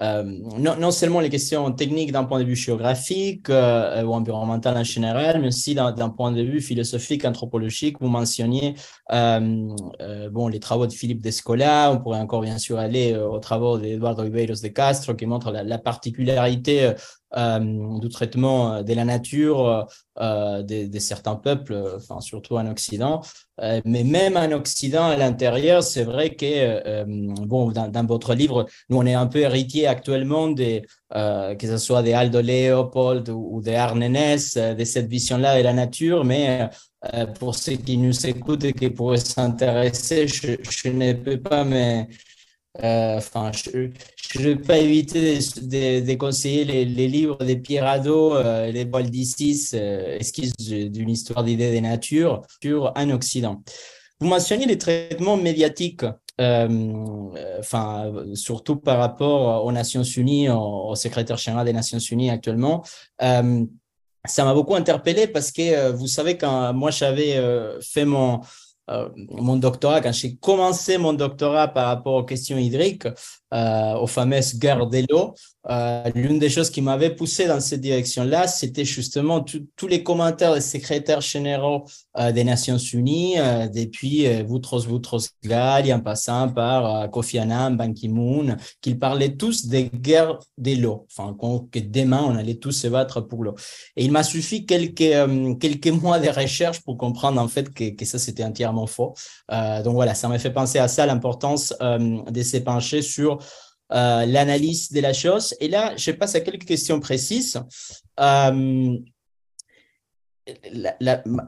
non, 0.00 0.76
non, 0.78 0.90
seulement 0.92 1.20
les 1.20 1.28
questions 1.28 1.72
techniques 1.72 2.12
d'un 2.12 2.24
point 2.24 2.38
de 2.38 2.44
vue 2.44 2.54
géographique 2.54 3.48
ou 3.48 4.12
environnemental 4.12 4.76
en 4.76 4.84
général, 4.84 5.40
mais 5.40 5.48
aussi 5.48 5.74
d'un 5.74 6.10
point 6.10 6.30
de 6.30 6.42
vue 6.42 6.60
philosophique, 6.60 7.24
anthropologique. 7.24 7.96
Vous 8.00 8.08
mentionniez 8.08 8.74
bon, 9.10 10.48
les 10.48 10.60
travaux 10.60 10.86
de 10.86 10.92
Philippe 10.92 11.20
Descola, 11.20 11.90
on 11.92 11.98
pourrait 11.98 12.20
encore 12.20 12.42
bien 12.42 12.58
sûr 12.58 12.78
aller 12.78 13.16
aux 13.16 13.40
travaux 13.40 13.78
d'Eduardo 13.78 14.22
Ribeiros 14.22 14.62
de 14.62 14.68
Castro 14.68 15.14
qui 15.14 15.26
montrent 15.26 15.50
la 15.50 15.78
particularité 15.78 16.92
euh, 17.36 17.98
du 17.98 18.08
traitement 18.08 18.72
euh, 18.72 18.82
de 18.82 18.94
la 18.94 19.04
nature 19.04 19.86
euh, 20.18 20.62
de, 20.62 20.98
certains 20.98 21.36
peuples, 21.36 21.78
enfin, 21.96 22.20
surtout 22.20 22.56
en 22.56 22.66
Occident. 22.66 23.20
mais 23.84 24.02
même 24.02 24.36
en 24.36 24.50
Occident, 24.52 25.08
à 25.08 25.16
l'intérieur, 25.16 25.82
c'est 25.82 26.04
vrai 26.04 26.34
que, 26.34 27.04
bon, 27.44 27.70
dans, 27.70 28.06
votre 28.06 28.34
livre, 28.34 28.66
nous, 28.88 28.96
on 28.96 29.06
est 29.06 29.14
un 29.14 29.26
peu 29.26 29.40
héritier 29.40 29.86
actuellement 29.86 30.48
des, 30.48 30.82
que 31.12 31.66
ce 31.66 31.76
soit 31.76 32.02
des 32.02 32.14
Aldo 32.14 32.40
Leopold 32.40 33.28
ou, 33.28 33.60
des 33.62 33.74
Arnenès, 33.76 34.56
de 34.56 34.84
cette 34.84 35.08
vision-là 35.08 35.58
de 35.58 35.62
la 35.62 35.72
nature, 35.72 36.24
mais 36.24 36.68
pour 37.38 37.54
ceux 37.54 37.76
qui 37.76 37.96
nous 37.96 38.26
écoutent 38.26 38.64
et 38.64 38.72
qui 38.72 38.90
pourraient 38.90 39.18
s'intéresser, 39.18 40.26
je, 40.26 40.88
ne 40.88 41.12
peux 41.12 41.40
pas 41.40 41.62
mais 41.64 42.08
enfin, 42.82 43.50
je, 43.52 43.90
ne 44.38 44.42
vais 44.42 44.56
pas 44.56 44.78
éviter 44.78 45.38
de, 45.38 46.14
conseiller 46.14 46.64
les, 46.64 47.08
livres 47.08 47.38
de 47.38 47.54
Pierre 47.54 48.02
euh, 48.06 48.70
les 48.70 48.84
bols 48.84 49.10
d'ici, 49.10 49.68
euh, 49.74 50.18
d'une 50.58 51.10
histoire 51.10 51.44
d'idées 51.44 51.74
de 51.74 51.80
nature 51.80 52.42
sur 52.62 52.92
un 52.96 53.10
Occident. 53.10 53.62
Vous 54.20 54.28
mentionnez 54.28 54.66
les 54.66 54.78
traitements 54.78 55.36
médiatiques, 55.36 56.04
euh, 56.40 57.58
enfin, 57.58 58.12
surtout 58.34 58.76
par 58.76 58.98
rapport 58.98 59.64
aux 59.64 59.72
Nations 59.72 60.02
Unies, 60.02 60.48
au, 60.50 60.94
secrétaire 60.94 61.36
général 61.36 61.66
des 61.66 61.72
Nations 61.72 61.98
Unies 61.98 62.30
actuellement. 62.30 62.84
ça 63.20 64.44
m'a 64.44 64.54
beaucoup 64.54 64.74
interpellé 64.74 65.26
parce 65.26 65.52
que 65.52 65.90
vous 65.92 66.08
savez, 66.08 66.36
quand 66.36 66.74
moi 66.74 66.90
j'avais 66.90 67.40
fait 67.80 68.04
mon, 68.04 68.40
mon 69.30 69.56
doctorat, 69.56 70.00
quand 70.00 70.12
j'ai 70.12 70.36
commencé 70.36 70.98
mon 70.98 71.12
doctorat 71.12 71.68
par 71.68 71.86
rapport 71.86 72.14
aux 72.14 72.24
questions 72.24 72.56
hydriques, 72.58 73.06
euh, 73.52 73.94
aux 73.94 74.06
fameuses 74.06 74.58
guerres 74.58 74.86
de 74.86 75.04
l'eau, 75.10 75.34
euh, 75.68 76.10
l'une 76.14 76.38
des 76.38 76.48
choses 76.48 76.70
qui 76.70 76.80
m'avait 76.80 77.14
poussé 77.14 77.46
dans 77.46 77.60
cette 77.60 77.80
direction-là, 77.80 78.46
c'était 78.46 78.84
justement 78.84 79.40
tous 79.40 79.86
les 79.88 80.02
commentaires 80.02 80.54
des 80.54 80.60
secrétaires 80.60 81.20
généraux 81.20 81.84
euh, 82.18 82.32
des 82.32 82.44
Nations 82.44 82.78
Unies, 82.78 83.36
depuis 83.74 84.26
Boutros 84.44 84.86
Boutros 84.86 85.20
Ghali, 85.44 85.92
en 85.92 86.00
passant 86.00 86.48
par 86.48 87.10
Kofi 87.10 87.38
Annan, 87.38 87.76
Ban 87.76 87.92
Ki-moon, 87.92 88.56
qu'ils 88.80 88.98
parlaient 88.98 89.36
tous 89.36 89.66
des 89.66 89.90
guerres 89.92 90.38
de 90.56 90.74
l'eau, 90.76 91.06
enfin 91.10 91.36
que 91.70 91.78
demain 91.80 92.22
on 92.24 92.36
allait 92.36 92.54
tous 92.54 92.72
se 92.72 92.88
battre 92.88 93.20
pour 93.20 93.44
l'eau. 93.44 93.54
Et 93.96 94.04
il 94.04 94.12
m'a 94.12 94.22
suffi 94.22 94.64
quelques 94.64 95.58
quelques 95.60 95.86
mois 96.02 96.18
de 96.18 96.28
recherche 96.28 96.80
pour 96.82 96.96
comprendre 96.96 97.40
en 97.40 97.48
fait 97.48 97.72
que, 97.74 97.90
que 97.90 98.04
ça 98.04 98.18
c'était 98.18 98.44
entièrement 98.44 98.86
faux. 98.86 99.14
donc 99.50 99.94
voilà, 99.94 100.14
ça 100.14 100.28
m'a 100.28 100.38
fait 100.38 100.52
penser 100.52 100.78
à 100.78 100.88
ça, 100.88 101.04
l'importance 101.04 101.74
de 101.80 102.42
se 102.42 102.56
pencher 102.58 103.02
sur 103.02 103.38
euh, 103.90 104.26
l'analyse 104.26 104.92
de 104.92 105.00
la 105.00 105.14
chose. 105.14 105.54
Et 105.60 105.68
là, 105.68 105.96
je 105.96 106.10
passe 106.10 106.34
à 106.34 106.40
quelques 106.40 106.66
questions 106.66 107.00
précises. 107.00 107.58
Euh, 108.20 108.98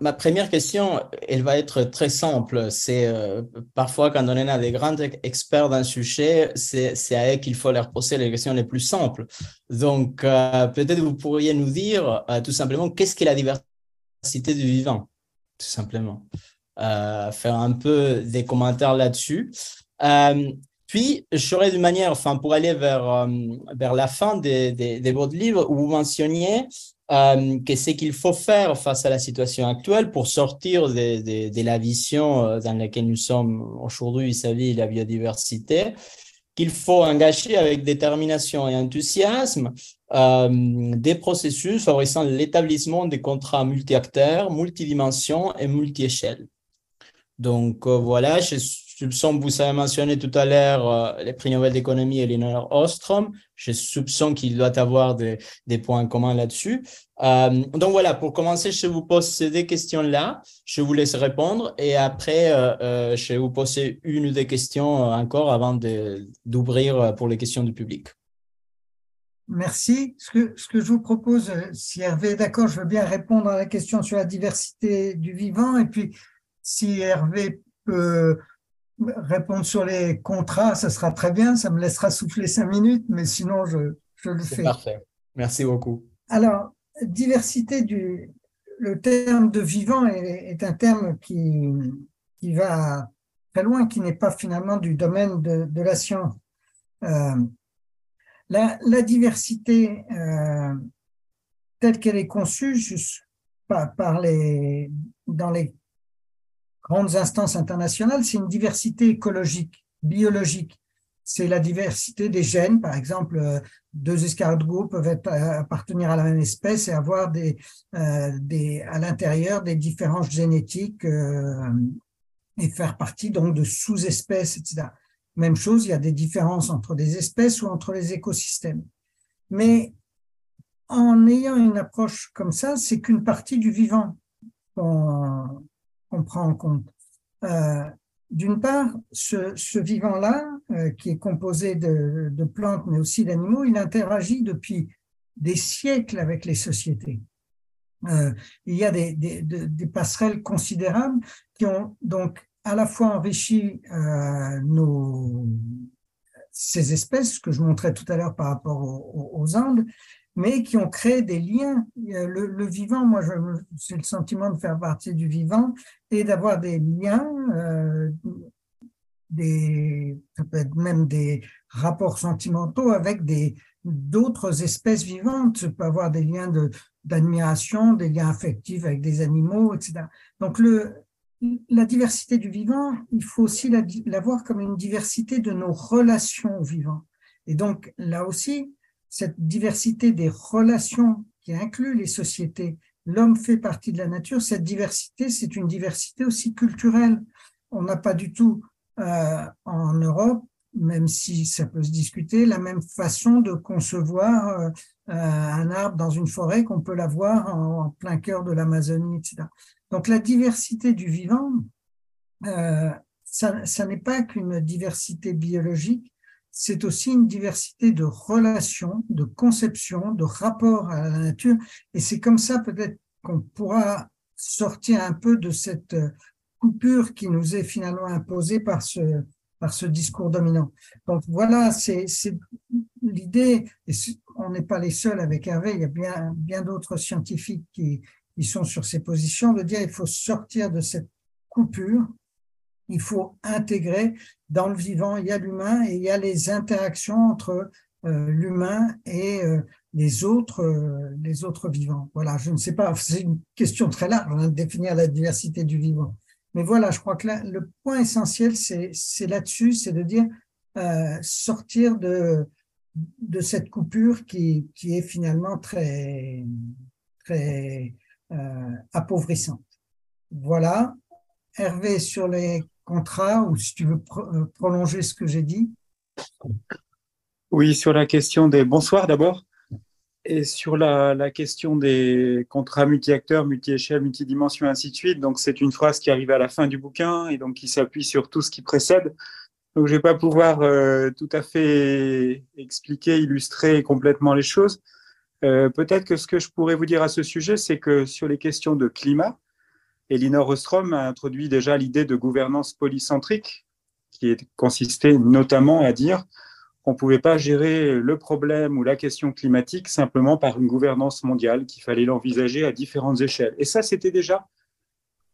ma 0.00 0.12
première 0.14 0.48
question, 0.48 1.00
elle 1.28 1.42
va 1.42 1.58
être 1.58 1.82
très 1.84 2.08
simple. 2.08 2.70
C'est 2.70 3.06
euh, 3.06 3.42
parfois 3.74 4.10
quand 4.10 4.26
on 4.26 4.48
a 4.48 4.58
des 4.58 4.72
grands 4.72 4.96
experts 4.96 5.68
d'un 5.68 5.82
sujet, 5.84 6.50
c'est 6.54 7.14
à 7.14 7.34
eux 7.34 7.36
qu'il 7.36 7.54
faut 7.54 7.72
leur 7.72 7.90
poser 7.90 8.16
les 8.16 8.30
questions 8.30 8.54
les 8.54 8.64
plus 8.64 8.80
simples. 8.80 9.26
Donc, 9.68 10.22
peut-être 10.22 11.00
vous 11.00 11.14
pourriez 11.14 11.52
nous 11.54 11.70
dire 11.70 12.24
tout 12.44 12.52
simplement 12.52 12.90
qu'est-ce 12.90 13.16
qu'est 13.16 13.24
la 13.24 13.34
diversité 13.34 14.54
du 14.54 14.66
vivant, 14.66 15.08
tout 15.58 15.66
simplement. 15.66 16.26
faire 16.76 17.54
un 17.54 17.72
peu 17.72 18.22
des 18.22 18.44
commentaires 18.44 18.94
là-dessus. 18.94 19.50
Puis, 20.90 21.24
je 21.30 21.38
serais 21.38 21.70
d'une 21.70 21.80
manière, 21.80 22.10
enfin, 22.10 22.36
pour 22.36 22.52
aller 22.52 22.74
vers, 22.74 23.08
euh, 23.08 23.28
vers 23.76 23.94
la 23.94 24.08
fin 24.08 24.36
de, 24.36 24.98
de, 24.98 25.10
votre 25.12 25.36
livre, 25.36 25.70
où 25.70 25.76
vous 25.76 25.86
mentionniez 25.86 26.66
euh, 27.12 27.60
que 27.64 27.76
ce 27.76 27.90
qu'il 27.90 28.12
faut 28.12 28.32
faire 28.32 28.76
face 28.76 29.06
à 29.06 29.10
la 29.10 29.20
situation 29.20 29.68
actuelle 29.68 30.10
pour 30.10 30.26
sortir 30.26 30.88
de, 30.88 31.48
de 31.48 31.62
la 31.62 31.78
vision 31.78 32.44
euh, 32.44 32.58
dans 32.58 32.72
laquelle 32.72 33.06
nous 33.06 33.14
sommes 33.14 33.62
aujourd'hui 33.80 34.26
vis-à-vis 34.26 34.74
de 34.74 34.80
la 34.80 34.88
biodiversité, 34.88 35.94
qu'il 36.56 36.70
faut 36.70 37.04
engager 37.04 37.56
avec 37.56 37.84
détermination 37.84 38.68
et 38.68 38.74
enthousiasme 38.74 39.72
des 40.12 41.14
processus 41.14 41.84
favorisant 41.84 42.24
l'établissement 42.24 43.06
des 43.06 43.20
contrats 43.20 43.64
multi-acteurs, 43.64 44.50
multidimensions 44.50 45.56
et 45.56 45.68
multi-échelles. 45.68 46.48
Donc 47.38 47.86
voilà, 47.86 48.40
je 48.40 48.56
soupçonne, 49.00 49.40
vous 49.40 49.62
avez 49.62 49.72
mentionné 49.72 50.18
tout 50.18 50.30
à 50.34 50.44
l'heure 50.44 50.88
euh, 50.88 51.22
les 51.22 51.32
prix 51.32 51.50
Nobel 51.50 51.72
d'économie 51.72 52.20
et 52.20 52.24
Elinor 52.24 52.68
Ostrom. 52.70 53.32
Je 53.56 53.72
soupçonne 53.72 54.34
qu'il 54.34 54.56
doit 54.56 54.78
avoir 54.78 55.14
des, 55.14 55.38
points 55.82 56.06
communs 56.06 56.34
là-dessus. 56.34 56.84
Euh, 57.22 57.64
donc 57.72 57.92
voilà, 57.92 58.12
pour 58.14 58.32
commencer, 58.32 58.72
je 58.72 58.86
vous 58.86 59.02
pose 59.02 59.26
ces 59.26 59.50
deux 59.50 59.62
questions-là. 59.62 60.42
Je 60.66 60.82
vous 60.82 60.92
laisse 60.92 61.14
répondre 61.14 61.74
et 61.78 61.96
après, 61.96 62.52
euh 62.52 63.16
je 63.16 63.32
vais 63.32 63.38
vous 63.38 63.50
poser 63.50 64.00
une 64.02 64.26
ou 64.26 64.32
deux 64.32 64.44
questions 64.44 65.04
encore 65.04 65.52
avant 65.52 65.78
d'ouvrir 66.44 67.14
pour 67.16 67.28
les 67.28 67.36
questions 67.36 67.64
du 67.64 67.72
public. 67.72 68.08
Merci. 69.48 70.14
Ce 70.18 70.30
que, 70.30 70.52
ce 70.56 70.68
que 70.68 70.80
je 70.80 70.92
vous 70.92 71.00
propose, 71.00 71.52
si 71.72 72.02
Hervé 72.02 72.30
est 72.30 72.36
d'accord, 72.36 72.68
je 72.68 72.80
veux 72.80 72.86
bien 72.86 73.04
répondre 73.04 73.48
à 73.48 73.56
la 73.56 73.66
question 73.66 74.02
sur 74.02 74.16
la 74.16 74.24
diversité 74.24 75.14
du 75.14 75.32
vivant. 75.32 75.76
Et 75.78 75.86
puis, 75.86 76.16
si 76.62 77.00
Hervé 77.00 77.60
peut 77.84 78.38
répondre 79.16 79.64
sur 79.64 79.84
les 79.84 80.20
contrats, 80.20 80.74
ça 80.74 80.90
sera 80.90 81.12
très 81.12 81.32
bien, 81.32 81.56
ça 81.56 81.70
me 81.70 81.80
laissera 81.80 82.10
souffler 82.10 82.46
cinq 82.46 82.66
minutes, 82.66 83.04
mais 83.08 83.24
sinon, 83.24 83.64
je, 83.64 83.96
je 84.16 84.30
le 84.30 84.42
fais. 84.42 84.62
Parfait. 84.62 85.02
Merci 85.34 85.64
beaucoup. 85.64 86.04
Alors, 86.28 86.74
diversité 87.02 87.82
du. 87.82 88.30
Le 88.78 88.98
terme 88.98 89.50
de 89.50 89.60
vivant 89.60 90.06
est, 90.06 90.62
un 90.62 90.72
terme 90.72 91.18
qui, 91.18 91.68
qui 92.38 92.54
va 92.54 93.10
très 93.52 93.62
loin, 93.62 93.86
qui 93.86 94.00
n'est 94.00 94.14
pas 94.14 94.30
finalement 94.30 94.78
du 94.78 94.94
domaine 94.94 95.42
de, 95.42 95.66
de 95.66 95.82
la 95.82 95.94
science. 95.94 96.34
Euh, 97.04 97.36
la, 98.48 98.78
la, 98.86 99.02
diversité 99.02 100.04
euh, 100.10 100.74
telle 101.78 102.00
qu'elle 102.00 102.16
est 102.16 102.26
conçue 102.26 102.74
juste 102.74 103.28
par, 103.68 103.94
par 103.94 104.18
les, 104.18 104.90
dans 105.26 105.50
les 105.50 105.74
grandes 106.90 107.14
instances 107.14 107.54
internationales, 107.54 108.24
c'est 108.24 108.38
une 108.38 108.48
diversité 108.48 109.08
écologique, 109.08 109.86
biologique. 110.02 110.76
C'est 111.22 111.46
la 111.46 111.60
diversité 111.60 112.28
des 112.28 112.42
gènes, 112.42 112.80
par 112.80 112.96
exemple, 112.96 113.38
euh, 113.38 113.60
deux 113.92 114.24
escargots 114.24 114.88
peuvent 114.88 115.06
euh, 115.06 115.60
appartenir 115.60 116.10
à 116.10 116.16
la 116.16 116.24
même 116.24 116.40
espèce 116.40 116.88
et 116.88 116.92
avoir 116.92 117.32
euh, 117.36 117.52
à 117.94 118.98
l'intérieur 118.98 119.62
des 119.62 119.76
différences 119.76 120.30
génétiques 120.30 121.04
et 121.04 122.68
faire 122.70 122.96
partie 122.96 123.30
donc 123.30 123.54
de 123.54 123.62
sous-espèces, 123.62 124.56
etc. 124.56 124.88
Même 125.36 125.54
chose, 125.54 125.86
il 125.86 125.90
y 125.90 125.92
a 125.92 125.98
des 125.98 126.12
différences 126.12 126.70
entre 126.70 126.96
des 126.96 127.16
espèces 127.16 127.62
ou 127.62 127.68
entre 127.68 127.92
les 127.92 128.12
écosystèmes. 128.12 128.82
Mais 129.48 129.94
en 130.88 131.28
ayant 131.28 131.56
une 131.56 131.78
approche 131.78 132.32
comme 132.34 132.50
ça, 132.50 132.76
c'est 132.76 133.00
qu'une 133.00 133.22
partie 133.22 133.58
du 133.58 133.70
vivant 133.70 134.16
prend 136.10 136.48
en 136.48 136.54
compte. 136.54 136.86
Euh, 137.44 137.84
d'une 138.30 138.60
part, 138.60 138.94
ce, 139.10 139.78
vivant-là, 139.78 140.44
euh, 140.70 140.90
qui 140.90 141.10
est 141.10 141.18
composé 141.18 141.74
de, 141.74 142.44
plantes, 142.44 142.84
mais 142.86 142.98
aussi 142.98 143.24
d'animaux, 143.24 143.64
il 143.64 143.76
interagit 143.76 144.42
depuis 144.42 144.88
des 145.36 145.56
siècles 145.56 146.18
avec 146.18 146.44
les 146.44 146.54
sociétés. 146.54 147.20
Euh, 148.08 148.32
il 148.66 148.76
y 148.76 148.84
a 148.84 148.90
des, 148.92 149.90
passerelles 149.92 150.42
considérables 150.42 151.24
qui 151.54 151.66
ont 151.66 151.96
donc 152.02 152.46
à 152.64 152.74
la 152.74 152.86
fois 152.86 153.16
enrichi 153.16 153.80
nos, 154.64 155.46
ces 156.52 156.92
espèces 156.92 157.38
que 157.38 157.52
je 157.52 157.62
montrais 157.62 157.94
tout 157.94 158.04
à 158.08 158.16
l'heure 158.16 158.34
par 158.34 158.48
rapport 158.48 158.82
aux, 158.82 159.56
Andes, 159.56 159.86
mais 160.36 160.62
qui 160.62 160.76
ont 160.76 160.88
créé 160.88 161.22
des 161.22 161.38
liens. 161.38 161.86
Le, 161.96 162.46
le 162.46 162.66
vivant, 162.66 163.04
moi, 163.04 163.20
j'ai 163.22 163.96
le 163.96 164.02
sentiment 164.02 164.50
de 164.50 164.58
faire 164.58 164.78
partie 164.78 165.14
du 165.14 165.28
vivant 165.28 165.74
et 166.10 166.24
d'avoir 166.24 166.58
des 166.60 166.78
liens, 166.78 167.26
euh, 167.54 168.10
des, 169.28 170.18
peut 170.36 170.58
être 170.58 170.74
même 170.74 171.06
des 171.06 171.42
rapports 171.68 172.18
sentimentaux 172.18 172.90
avec 172.90 173.24
des 173.24 173.54
d'autres 173.84 174.62
espèces 174.62 175.02
vivantes. 175.02 175.58
Je 175.58 175.66
peux 175.66 175.84
avoir 175.84 176.10
des 176.10 176.22
liens 176.22 176.48
de 176.48 176.70
d'admiration, 177.02 177.94
des 177.94 178.10
liens 178.10 178.28
affectifs 178.28 178.84
avec 178.84 179.00
des 179.00 179.22
animaux, 179.22 179.74
etc. 179.74 180.04
Donc 180.38 180.58
le 180.58 180.96
la 181.70 181.86
diversité 181.86 182.38
du 182.38 182.50
vivant, 182.50 182.94
il 183.12 183.24
faut 183.24 183.42
aussi 183.42 183.70
la, 183.70 184.20
voir 184.20 184.44
comme 184.44 184.60
une 184.60 184.76
diversité 184.76 185.38
de 185.38 185.52
nos 185.52 185.72
relations 185.72 186.58
au 186.58 186.62
vivant. 186.62 187.02
Et 187.46 187.54
donc 187.54 187.94
là 187.96 188.26
aussi, 188.26 188.74
cette 189.10 189.34
diversité 189.38 190.12
des 190.12 190.30
relations 190.30 191.24
qui 191.42 191.52
inclut 191.52 191.94
les 191.94 192.06
sociétés, 192.06 192.78
l'homme 193.04 193.36
fait 193.36 193.58
partie 193.58 193.92
de 193.92 193.98
la 193.98 194.06
nature, 194.06 194.40
cette 194.40 194.64
diversité, 194.64 195.28
c'est 195.28 195.56
une 195.56 195.66
diversité 195.66 196.24
aussi 196.24 196.54
culturelle. 196.54 197.22
On 197.70 197.82
n'a 197.82 197.96
pas 197.96 198.14
du 198.14 198.32
tout 198.32 198.62
euh, 198.98 199.46
en 199.64 199.94
Europe, 199.94 200.44
même 200.74 201.08
si 201.08 201.44
ça 201.46 201.66
peut 201.66 201.82
se 201.82 201.90
discuter, 201.90 202.46
la 202.46 202.58
même 202.58 202.82
façon 202.82 203.40
de 203.40 203.52
concevoir 203.52 204.48
euh, 204.48 204.70
euh, 205.08 205.12
un 205.12 205.70
arbre 205.70 205.96
dans 205.96 206.10
une 206.10 206.28
forêt 206.28 206.64
qu'on 206.64 206.80
peut 206.80 206.94
l'avoir 206.94 207.54
en, 207.54 207.86
en 207.86 207.90
plein 207.90 208.18
cœur 208.18 208.44
de 208.44 208.52
l'Amazonie, 208.52 209.18
etc. 209.18 209.48
Donc 209.90 210.06
la 210.06 210.20
diversité 210.20 210.92
du 210.92 211.08
vivant, 211.08 211.50
euh, 212.46 212.90
ça, 213.24 213.64
ça 213.66 213.86
n'est 213.86 213.96
pas 213.96 214.22
qu'une 214.22 214.60
diversité 214.60 215.34
biologique, 215.34 216.12
c'est 216.50 216.84
aussi 216.84 217.12
une 217.12 217.26
diversité 217.26 217.92
de 217.92 218.04
relations, 218.04 219.04
de 219.08 219.24
conceptions, 219.24 220.12
de 220.12 220.24
rapports 220.24 220.88
à 220.90 221.08
la 221.08 221.18
nature. 221.18 221.56
Et 221.94 222.00
c'est 222.00 222.20
comme 222.20 222.38
ça 222.38 222.58
peut-être 222.58 222.98
qu'on 223.22 223.40
pourra 223.40 224.08
sortir 224.36 225.02
un 225.02 225.12
peu 225.12 225.36
de 225.36 225.50
cette 225.50 225.96
coupure 226.58 227.14
qui 227.14 227.28
nous 227.28 227.56
est 227.56 227.64
finalement 227.64 228.06
imposée 228.06 228.60
par 228.60 228.82
ce, 228.82 229.22
par 229.58 229.72
ce 229.72 229.86
discours 229.86 230.30
dominant. 230.30 230.72
Donc 231.06 231.22
voilà, 231.28 231.70
c'est 231.70 232.06
l'idée, 233.02 233.64
et 233.86 233.92
on 234.36 234.50
n'est 234.50 234.62
pas 234.62 234.78
les 234.78 234.90
seuls 234.90 235.20
avec 235.20 235.46
Hervé, 235.46 235.72
il 235.74 235.80
y 235.80 235.84
a 235.84 235.88
bien, 235.88 236.32
bien 236.36 236.62
d'autres 236.62 236.96
scientifiques 236.96 237.64
qui, 237.72 238.02
qui 238.34 238.44
sont 238.44 238.64
sur 238.64 238.84
ces 238.84 239.00
positions, 239.00 239.52
de 239.52 239.62
dire 239.62 239.80
il 239.80 239.90
faut 239.90 240.06
sortir 240.06 240.70
de 240.70 240.80
cette 240.80 241.08
coupure, 241.48 242.06
il 242.90 243.00
faut 243.00 243.36
intégrer 243.42 244.14
dans 244.48 244.68
le 244.68 244.74
vivant, 244.74 245.16
il 245.16 245.26
y 245.26 245.30
a 245.30 245.38
l'humain 245.38 245.84
et 245.86 245.94
il 245.94 246.02
y 246.02 246.10
a 246.10 246.18
les 246.18 246.50
interactions 246.50 247.30
entre 247.30 247.70
euh, 248.06 248.26
l'humain 248.30 248.96
et 249.04 249.42
euh, 249.42 249.60
les 249.92 250.24
autres 250.24 250.62
euh, 250.62 251.10
les 251.22 251.44
autres 251.44 251.68
vivants. 251.68 252.10
Voilà, 252.14 252.38
je 252.38 252.50
ne 252.50 252.56
sais 252.56 252.74
pas, 252.74 252.94
c'est 252.94 253.20
une 253.20 253.40
question 253.54 253.90
très 253.90 254.08
large 254.08 254.32
hein, 254.32 254.48
de 254.48 254.54
définir 254.54 254.94
la 254.94 255.06
diversité 255.06 255.64
du 255.64 255.78
vivant. 255.78 256.16
Mais 256.54 256.62
voilà, 256.62 256.90
je 256.90 256.98
crois 256.98 257.16
que 257.16 257.28
le 257.28 257.70
point 257.84 258.00
essentiel, 258.00 258.56
c'est 258.56 259.26
là-dessus, 259.28 259.72
c'est 259.74 259.92
de 259.92 260.02
dire 260.02 260.26
sortir 261.22 261.96
de, 261.96 262.48
de 263.20 263.40
cette 263.40 263.70
coupure 263.70 264.24
qui, 264.24 264.68
qui 264.74 264.96
est 264.96 265.02
finalement 265.02 265.58
très, 265.58 266.44
très 267.24 267.94
appauvrissante. 268.92 269.62
Voilà. 270.32 270.96
Hervé, 271.56 272.00
sur 272.00 272.26
les 272.26 272.64
contrats, 272.90 273.42
ou 273.42 273.56
si 273.56 273.74
tu 273.74 273.84
veux 273.84 274.02
euh, 274.16 274.46
prolonger 274.56 275.02
ce 275.02 275.14
que 275.14 275.26
j'ai 275.26 275.42
dit? 275.42 275.70
Oui, 277.52 277.74
sur 277.74 277.92
la 277.92 278.04
question 278.04 278.48
des. 278.48 278.64
Bonsoir 278.64 279.06
d'abord. 279.06 279.44
Et 280.24 280.44
sur 280.44 280.76
la, 280.76 281.14
la, 281.14 281.30
question 281.30 281.76
des 281.76 282.46
contrats 282.50 282.84
multi-acteurs, 282.86 283.46
multi-échelles, 283.46 284.02
multidimensions, 284.02 284.66
ainsi 284.66 284.90
de 284.90 284.96
suite. 284.96 285.20
Donc, 285.20 285.38
c'est 285.38 285.60
une 285.60 285.72
phrase 285.72 285.98
qui 285.98 286.10
arrive 286.10 286.30
à 286.30 286.38
la 286.38 286.48
fin 286.48 286.66
du 286.66 286.76
bouquin 286.78 287.28
et 287.28 287.38
donc 287.38 287.54
qui 287.54 287.68
s'appuie 287.68 288.04
sur 288.04 288.28
tout 288.28 288.42
ce 288.42 288.50
qui 288.50 288.60
précède. 288.60 289.14
Donc, 289.74 289.86
je 289.86 289.92
ne 289.92 289.98
vais 289.98 290.02
pas 290.02 290.14
pouvoir 290.14 290.60
euh, 290.60 291.10
tout 291.16 291.28
à 291.32 291.42
fait 291.42 292.44
expliquer, 292.58 293.18
illustrer 293.18 293.82
complètement 293.82 294.34
les 294.34 294.42
choses. 294.42 294.82
Euh, 295.44 295.70
peut-être 295.70 296.04
que 296.04 296.16
ce 296.16 296.26
que 296.26 296.38
je 296.38 296.50
pourrais 296.50 296.74
vous 296.74 296.86
dire 296.86 297.02
à 297.02 297.08
ce 297.08 297.22
sujet, 297.22 297.56
c'est 297.56 297.78
que 297.78 298.04
sur 298.04 298.28
les 298.28 298.36
questions 298.36 298.76
de 298.76 298.88
climat, 298.88 299.38
Elinor 300.10 300.48
Ostrom 300.48 300.92
a 300.92 301.06
introduit 301.06 301.48
déjà 301.48 301.76
l'idée 301.76 302.04
de 302.04 302.16
gouvernance 302.16 302.74
polycentrique, 302.74 303.64
qui 304.10 304.36
consistait 304.56 305.16
notamment 305.16 305.80
à 305.80 305.92
dire 305.92 306.24
qu'on 306.82 306.92
ne 306.92 306.96
pouvait 306.96 307.20
pas 307.20 307.38
gérer 307.38 307.94
le 307.94 308.18
problème 308.18 308.76
ou 308.76 308.82
la 308.82 308.96
question 308.96 309.32
climatique 309.32 309.88
simplement 309.88 310.36
par 310.36 310.58
une 310.58 310.66
gouvernance 310.66 311.22
mondiale, 311.22 311.64
qu'il 311.64 311.82
fallait 311.82 312.04
l'envisager 312.04 312.64
à 312.64 312.72
différentes 312.72 313.20
échelles. 313.20 313.54
Et 313.58 313.64
ça, 313.64 313.82
c'était 313.82 314.10
déjà 314.10 314.48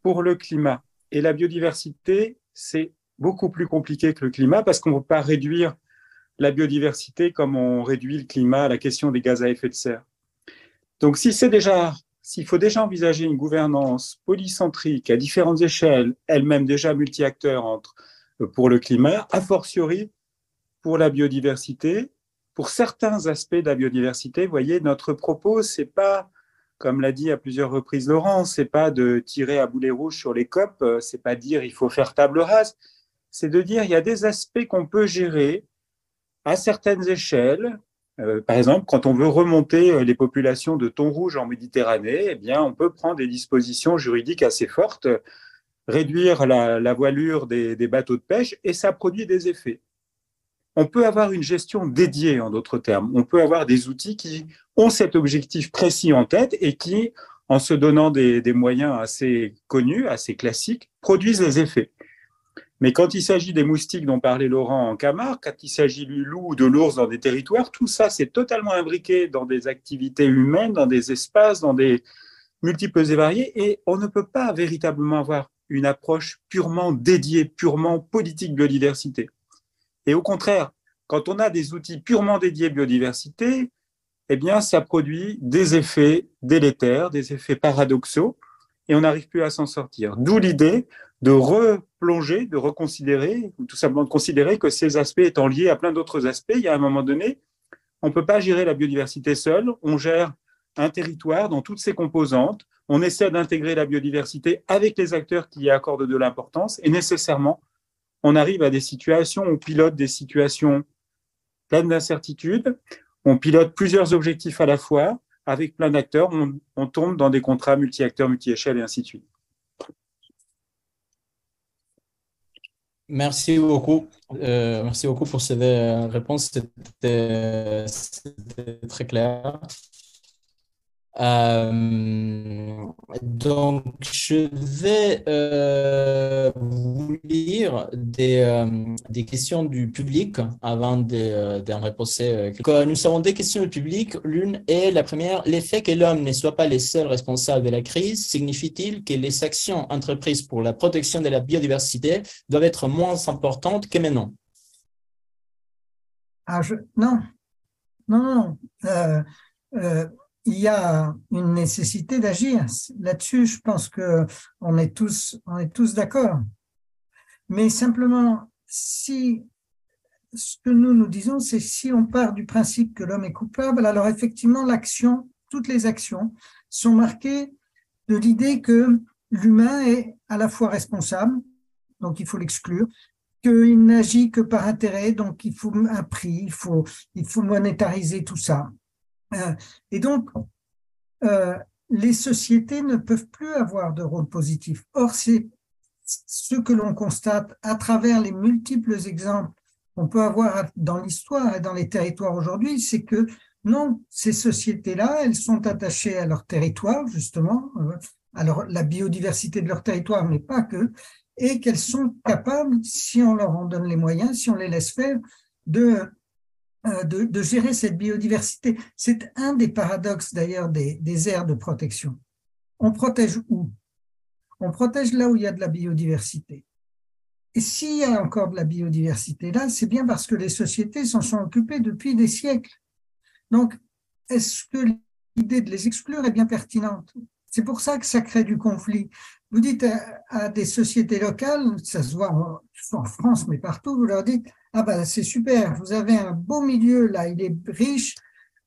pour 0.02 0.22
le 0.22 0.34
climat. 0.34 0.82
Et 1.10 1.20
la 1.20 1.32
biodiversité, 1.32 2.38
c'est 2.52 2.92
beaucoup 3.18 3.48
plus 3.48 3.66
compliqué 3.66 4.12
que 4.12 4.24
le 4.26 4.30
climat 4.30 4.62
parce 4.62 4.78
qu'on 4.78 4.90
ne 4.90 4.98
peut 4.98 5.04
pas 5.04 5.22
réduire 5.22 5.74
la 6.38 6.50
biodiversité 6.50 7.32
comme 7.32 7.56
on 7.56 7.82
réduit 7.82 8.18
le 8.18 8.24
climat 8.24 8.64
à 8.64 8.68
la 8.68 8.76
question 8.76 9.10
des 9.10 9.22
gaz 9.22 9.42
à 9.42 9.48
effet 9.48 9.68
de 9.68 9.74
serre. 9.74 10.04
Donc, 11.00 11.16
si 11.16 11.32
c'est 11.32 11.48
déjà, 11.48 11.94
s'il 12.26 12.44
faut 12.44 12.58
déjà 12.58 12.82
envisager 12.82 13.24
une 13.24 13.36
gouvernance 13.36 14.20
polycentrique 14.24 15.10
à 15.10 15.16
différentes 15.16 15.62
échelles, 15.62 16.16
elle-même 16.26 16.66
déjà 16.66 16.92
multi-acteurs 16.92 17.64
entre, 17.64 17.94
euh, 18.40 18.48
pour 18.48 18.68
le 18.68 18.80
climat, 18.80 19.28
a 19.30 19.40
fortiori 19.40 20.10
pour 20.82 20.98
la 20.98 21.08
biodiversité, 21.08 22.10
pour 22.52 22.68
certains 22.68 23.28
aspects 23.28 23.54
de 23.54 23.66
la 23.66 23.76
biodiversité, 23.76 24.48
voyez, 24.48 24.80
notre 24.80 25.12
propos, 25.12 25.62
c'est 25.62 25.84
pas, 25.84 26.28
comme 26.78 27.00
l'a 27.00 27.12
dit 27.12 27.30
à 27.30 27.36
plusieurs 27.36 27.70
reprises 27.70 28.08
Laurent, 28.08 28.44
c'est 28.44 28.64
pas 28.64 28.90
de 28.90 29.20
tirer 29.20 29.60
à 29.60 29.68
boulet 29.68 29.90
rouge 29.90 30.18
sur 30.18 30.34
les 30.34 30.46
COP, 30.46 30.82
euh, 30.82 30.98
c'est 30.98 31.22
pas 31.22 31.36
dire 31.36 31.62
il 31.62 31.72
faut 31.72 31.88
faire 31.88 32.12
table 32.12 32.40
rase, 32.40 32.76
c'est 33.30 33.50
de 33.50 33.62
dire 33.62 33.84
il 33.84 33.90
y 33.90 33.94
a 33.94 34.00
des 34.00 34.24
aspects 34.24 34.66
qu'on 34.66 34.88
peut 34.88 35.06
gérer 35.06 35.64
à 36.44 36.56
certaines 36.56 37.08
échelles, 37.08 37.78
euh, 38.18 38.40
par 38.40 38.56
exemple, 38.56 38.86
quand 38.86 39.04
on 39.06 39.12
veut 39.12 39.26
remonter 39.26 39.92
euh, 39.92 40.04
les 40.04 40.14
populations 40.14 40.76
de 40.76 40.88
thon 40.88 41.10
rouge 41.10 41.36
en 41.36 41.46
Méditerranée, 41.46 42.28
eh 42.30 42.34
bien, 42.34 42.62
on 42.62 42.72
peut 42.72 42.90
prendre 42.90 43.16
des 43.16 43.26
dispositions 43.26 43.98
juridiques 43.98 44.42
assez 44.42 44.66
fortes, 44.66 45.06
réduire 45.86 46.46
la, 46.46 46.94
voilure 46.94 47.46
des, 47.46 47.76
bateaux 47.88 48.16
de 48.16 48.22
pêche, 48.22 48.56
et 48.64 48.72
ça 48.72 48.92
produit 48.92 49.26
des 49.26 49.48
effets. 49.48 49.80
On 50.76 50.86
peut 50.86 51.06
avoir 51.06 51.32
une 51.32 51.42
gestion 51.42 51.86
dédiée, 51.86 52.40
en 52.40 52.50
d'autres 52.50 52.78
termes. 52.78 53.10
On 53.14 53.24
peut 53.24 53.42
avoir 53.42 53.66
des 53.66 53.88
outils 53.88 54.16
qui 54.16 54.46
ont 54.76 54.90
cet 54.90 55.14
objectif 55.14 55.70
précis 55.70 56.12
en 56.12 56.24
tête 56.24 56.56
et 56.60 56.74
qui, 56.76 57.12
en 57.48 57.58
se 57.58 57.74
donnant 57.74 58.10
des 58.10 58.52
moyens 58.52 58.98
assez 58.98 59.54
connus, 59.68 60.08
assez 60.08 60.36
classiques, 60.36 60.90
produisent 61.00 61.40
les 61.40 61.60
effets. 61.60 61.92
Mais 62.80 62.92
quand 62.92 63.14
il 63.14 63.22
s'agit 63.22 63.54
des 63.54 63.64
moustiques 63.64 64.04
dont 64.04 64.20
parlait 64.20 64.48
Laurent 64.48 64.90
en 64.90 64.96
Camargue, 64.96 65.38
quand 65.42 65.62
il 65.62 65.68
s'agit 65.68 66.06
du 66.06 66.24
loup 66.24 66.50
ou 66.50 66.54
de 66.54 66.66
l'ours 66.66 66.96
dans 66.96 67.06
des 67.06 67.18
territoires, 67.18 67.70
tout 67.70 67.86
ça, 67.86 68.10
c'est 68.10 68.26
totalement 68.26 68.72
imbriqué 68.72 69.28
dans 69.28 69.46
des 69.46 69.66
activités 69.66 70.26
humaines, 70.26 70.74
dans 70.74 70.86
des 70.86 71.10
espaces, 71.10 71.60
dans 71.60 71.72
des 71.72 72.02
multiples 72.62 73.10
et 73.10 73.14
variés, 73.14 73.52
et 73.54 73.80
on 73.86 73.96
ne 73.96 74.06
peut 74.06 74.26
pas 74.26 74.52
véritablement 74.52 75.20
avoir 75.20 75.50
une 75.68 75.86
approche 75.86 76.40
purement 76.48 76.92
dédiée, 76.92 77.44
purement 77.46 77.98
politique 77.98 78.54
biodiversité. 78.54 79.30
Et 80.04 80.14
au 80.14 80.22
contraire, 80.22 80.70
quand 81.06 81.28
on 81.28 81.38
a 81.38 81.50
des 81.50 81.72
outils 81.72 82.00
purement 82.00 82.38
dédiés 82.38 82.70
biodiversité, 82.70 83.70
eh 84.28 84.36
bien, 84.36 84.60
ça 84.60 84.80
produit 84.80 85.38
des 85.40 85.76
effets 85.76 86.28
délétères, 86.42 87.10
des 87.10 87.32
effets 87.32 87.56
paradoxaux, 87.56 88.36
et 88.88 88.94
on 88.94 89.00
n'arrive 89.00 89.28
plus 89.28 89.42
à 89.42 89.50
s'en 89.50 89.66
sortir. 89.66 90.16
D'où 90.16 90.38
l'idée 90.38 90.86
de 91.22 91.30
de 92.06 92.56
reconsidérer, 92.56 93.52
ou 93.58 93.64
tout 93.64 93.76
simplement 93.76 94.04
de 94.04 94.08
considérer 94.08 94.58
que 94.58 94.70
ces 94.70 94.96
aspects 94.96 95.20
étant 95.20 95.48
liés 95.48 95.68
à 95.68 95.76
plein 95.76 95.92
d'autres 95.92 96.26
aspects, 96.26 96.54
il 96.54 96.62
y 96.62 96.68
a 96.68 96.74
un 96.74 96.78
moment 96.78 97.02
donné, 97.02 97.38
on 98.02 98.08
ne 98.08 98.12
peut 98.12 98.26
pas 98.26 98.40
gérer 98.40 98.64
la 98.64 98.74
biodiversité 98.74 99.34
seul, 99.34 99.70
on 99.82 99.98
gère 99.98 100.32
un 100.76 100.90
territoire 100.90 101.48
dans 101.48 101.62
toutes 101.62 101.78
ses 101.78 101.94
composantes, 101.94 102.66
on 102.88 103.02
essaie 103.02 103.30
d'intégrer 103.30 103.74
la 103.74 103.86
biodiversité 103.86 104.62
avec 104.68 104.96
les 104.98 105.14
acteurs 105.14 105.48
qui 105.48 105.60
y 105.60 105.70
accordent 105.70 106.06
de 106.06 106.16
l'importance, 106.16 106.80
et 106.82 106.90
nécessairement, 106.90 107.60
on 108.22 108.36
arrive 108.36 108.62
à 108.62 108.70
des 108.70 108.80
situations, 108.80 109.42
on 109.42 109.56
pilote 109.56 109.96
des 109.96 110.06
situations 110.06 110.84
pleines 111.68 111.88
d'incertitudes, 111.88 112.78
on 113.24 113.38
pilote 113.38 113.74
plusieurs 113.74 114.14
objectifs 114.14 114.60
à 114.60 114.66
la 114.66 114.76
fois, 114.76 115.18
avec 115.46 115.76
plein 115.76 115.90
d'acteurs, 115.90 116.30
on, 116.76 116.86
tombe 116.86 117.16
dans 117.16 117.30
des 117.30 117.40
contrats 117.40 117.76
multi-acteurs, 117.76 118.28
multi-échelles 118.28 118.78
et 118.78 118.82
ainsi 118.82 119.02
de 119.02 119.06
suite. 119.06 119.24
Merci 123.08 123.58
beaucoup. 123.58 124.08
Euh, 124.34 124.82
merci 124.82 125.06
beaucoup 125.06 125.26
pour 125.26 125.40
ces 125.40 125.54
réponses. 126.08 126.50
C'était 126.50 127.86
très 128.88 129.06
clair. 129.06 129.60
Euh, 131.18 132.86
donc, 133.22 133.84
je 134.02 134.48
vais 134.52 135.24
euh, 135.28 136.52
vous 136.54 137.16
lire 137.24 137.88
des, 137.94 138.40
euh, 138.40 138.94
des, 139.08 139.24
questions 139.24 139.64
du 139.64 139.90
public 139.90 140.36
avant 140.60 140.98
d'en 140.98 141.60
de, 141.62 141.72
reposer. 141.72 142.52
Nous 142.86 143.06
avons 143.06 143.20
deux 143.20 143.32
questions 143.32 143.62
du 143.62 143.68
public. 143.70 144.16
L'une 144.24 144.62
est 144.68 144.90
la 144.90 145.02
première. 145.02 145.42
L'effet 145.46 145.82
que 145.82 145.92
l'homme 145.92 146.22
ne 146.22 146.32
soit 146.32 146.54
pas 146.54 146.66
les 146.66 146.78
seuls 146.78 147.06
responsables 147.06 147.64
de 147.64 147.70
la 147.70 147.80
crise 147.80 148.26
signifie-t-il 148.26 149.02
que 149.02 149.14
les 149.14 149.42
actions 149.42 149.90
entreprises 149.90 150.42
pour 150.42 150.60
la 150.60 150.74
protection 150.74 151.22
de 151.22 151.28
la 151.28 151.40
biodiversité 151.40 152.22
doivent 152.50 152.64
être 152.64 152.88
moins 152.88 153.28
importantes 153.28 153.88
que 153.88 153.98
maintenant? 153.98 154.34
Ah. 156.46 156.60
Non, 156.96 157.20
non, 158.06 158.58
non 158.84 159.24
il 160.46 160.58
y 160.60 160.68
a 160.68 161.14
une 161.32 161.54
nécessité 161.54 162.20
d'agir. 162.20 162.64
Là-dessus, 163.00 163.46
je 163.46 163.60
pense 163.60 163.88
que 163.88 164.24
on 164.60 164.78
est 164.78 164.96
tous, 164.96 165.38
on 165.44 165.58
est 165.58 165.70
tous 165.70 165.94
d'accord. 165.94 166.40
Mais 167.48 167.68
simplement, 167.68 168.50
si 168.66 169.44
ce 170.32 170.56
que 170.64 170.70
nous 170.70 170.94
nous 170.94 171.08
disons, 171.08 171.40
c'est 171.40 171.60
si 171.60 171.92
on 171.92 172.06
part 172.06 172.32
du 172.32 172.46
principe 172.46 172.94
que 172.94 173.04
l'homme 173.04 173.24
est 173.24 173.32
coupable, 173.32 173.84
alors 173.86 174.06
effectivement, 174.06 174.64
l'action, 174.64 175.28
toutes 175.50 175.68
les 175.68 175.86
actions 175.86 176.32
sont 176.70 176.94
marquées 176.94 177.52
de 178.08 178.16
l'idée 178.16 178.60
que 178.60 179.00
l'humain 179.30 179.84
est 179.84 180.16
à 180.28 180.36
la 180.36 180.48
fois 180.48 180.68
responsable, 180.68 181.40
donc 182.00 182.20
il 182.20 182.26
faut 182.26 182.38
l'exclure, 182.38 182.86
qu'il 183.42 183.84
n'agit 183.84 184.30
que 184.30 184.40
par 184.40 184.66
intérêt, 184.66 185.12
donc 185.12 185.44
il 185.44 185.54
faut 185.54 185.72
un 185.74 186.02
prix, 186.02 186.40
il 186.42 186.52
faut, 186.52 186.84
il 187.14 187.26
faut 187.26 187.42
monétariser 187.42 188.22
tout 188.22 188.36
ça. 188.36 188.70
Euh, 189.34 189.54
et 189.90 189.98
donc, 189.98 190.30
euh, 191.24 191.58
les 191.90 192.12
sociétés 192.12 192.82
ne 192.82 192.96
peuvent 192.96 193.26
plus 193.26 193.52
avoir 193.54 193.92
de 193.92 194.02
rôle 194.02 194.28
positif. 194.28 194.84
Or, 194.94 195.10
c'est 195.12 195.48
ce 196.04 196.56
que 196.56 196.72
l'on 196.72 196.94
constate 196.94 197.54
à 197.62 197.74
travers 197.74 198.20
les 198.20 198.32
multiples 198.32 198.96
exemples 199.06 199.52
qu'on 199.94 200.08
peut 200.08 200.22
avoir 200.22 200.66
dans 200.76 201.02
l'histoire 201.02 201.56
et 201.56 201.60
dans 201.60 201.72
les 201.72 201.88
territoires 201.88 202.34
aujourd'hui, 202.34 202.80
c'est 202.80 203.02
que 203.02 203.26
non, 203.64 204.00
ces 204.10 204.32
sociétés-là, 204.32 205.22
elles 205.24 205.34
sont 205.34 205.66
attachées 205.66 206.16
à 206.16 206.26
leur 206.26 206.46
territoire, 206.46 207.06
justement, 207.08 207.72
euh, 207.80 207.96
alors 208.34 208.64
la 208.68 208.84
biodiversité 208.84 209.62
de 209.62 209.68
leur 209.68 209.82
territoire, 209.82 210.24
mais 210.28 210.38
pas 210.38 210.62
que, 210.62 210.92
et 211.36 211.60
qu'elles 211.60 211.78
sont 211.78 212.14
capables, 212.24 212.76
si 212.84 213.22
on 213.22 213.34
leur 213.34 213.50
en 213.50 213.64
donne 213.64 213.86
les 213.86 213.96
moyens, 213.96 214.38
si 214.38 214.50
on 214.50 214.54
les 214.54 214.68
laisse 214.68 214.92
faire, 214.92 215.18
de 215.66 216.10
euh, 216.86 217.04
de, 217.04 217.42
gérer 217.42 217.74
cette 217.74 217.98
biodiversité. 217.98 218.78
C'est 218.96 219.32
un 219.36 219.54
des 219.54 219.68
paradoxes 219.68 220.32
d'ailleurs 220.32 220.68
des, 220.68 220.94
des 221.00 221.28
aires 221.28 221.46
de 221.46 221.54
protection. 221.54 222.18
On 222.78 222.92
protège 222.92 223.40
où? 223.48 223.70
On 224.60 224.70
protège 224.70 225.12
là 225.12 225.28
où 225.28 225.36
il 225.36 225.42
y 225.42 225.46
a 225.46 225.52
de 225.52 225.60
la 225.60 225.68
biodiversité. 225.68 226.64
Et 227.54 227.60
s'il 227.60 227.98
y 227.98 228.04
a 228.04 228.22
encore 228.22 228.50
de 228.50 228.56
la 228.56 228.64
biodiversité 228.64 229.50
là, 229.50 229.68
c'est 229.68 229.86
bien 229.86 230.04
parce 230.04 230.26
que 230.26 230.34
les 230.34 230.50
sociétés 230.50 231.04
s'en 231.04 231.22
sont 231.22 231.38
occupées 231.38 231.80
depuis 231.80 232.14
des 232.14 232.28
siècles. 232.28 232.72
Donc, 233.50 233.74
est-ce 234.28 234.64
que 234.70 234.84
l'idée 235.36 235.62
de 235.62 235.70
les 235.70 235.86
exclure 235.86 236.24
est 236.24 236.30
bien 236.30 236.46
pertinente? 236.46 237.14
C'est 237.46 237.64
pour 237.64 237.80
ça 237.80 237.98
que 237.98 238.04
ça 238.04 238.20
crée 238.20 238.44
du 238.44 238.58
conflit. 238.58 239.08
Vous 239.50 239.60
dites 239.60 239.86
à, 240.28 240.48
des 240.48 240.64
sociétés 240.64 241.18
locales, 241.20 241.76
ça 241.82 242.02
se 242.02 242.14
voit 242.14 242.62
en 242.92 243.04
France, 243.04 243.46
mais 243.46 243.58
partout, 243.58 243.96
vous 243.96 244.04
leur 244.04 244.24
dites, 244.24 244.46
ah 244.72 244.82
ben 244.82 245.04
c'est 245.04 245.22
super, 245.22 245.74
vous 245.74 245.92
avez 245.92 246.16
un 246.16 246.32
beau 246.32 246.60
milieu 246.60 247.06
là, 247.06 247.28
il 247.28 247.40
est 247.40 247.56
riche, 247.66 248.16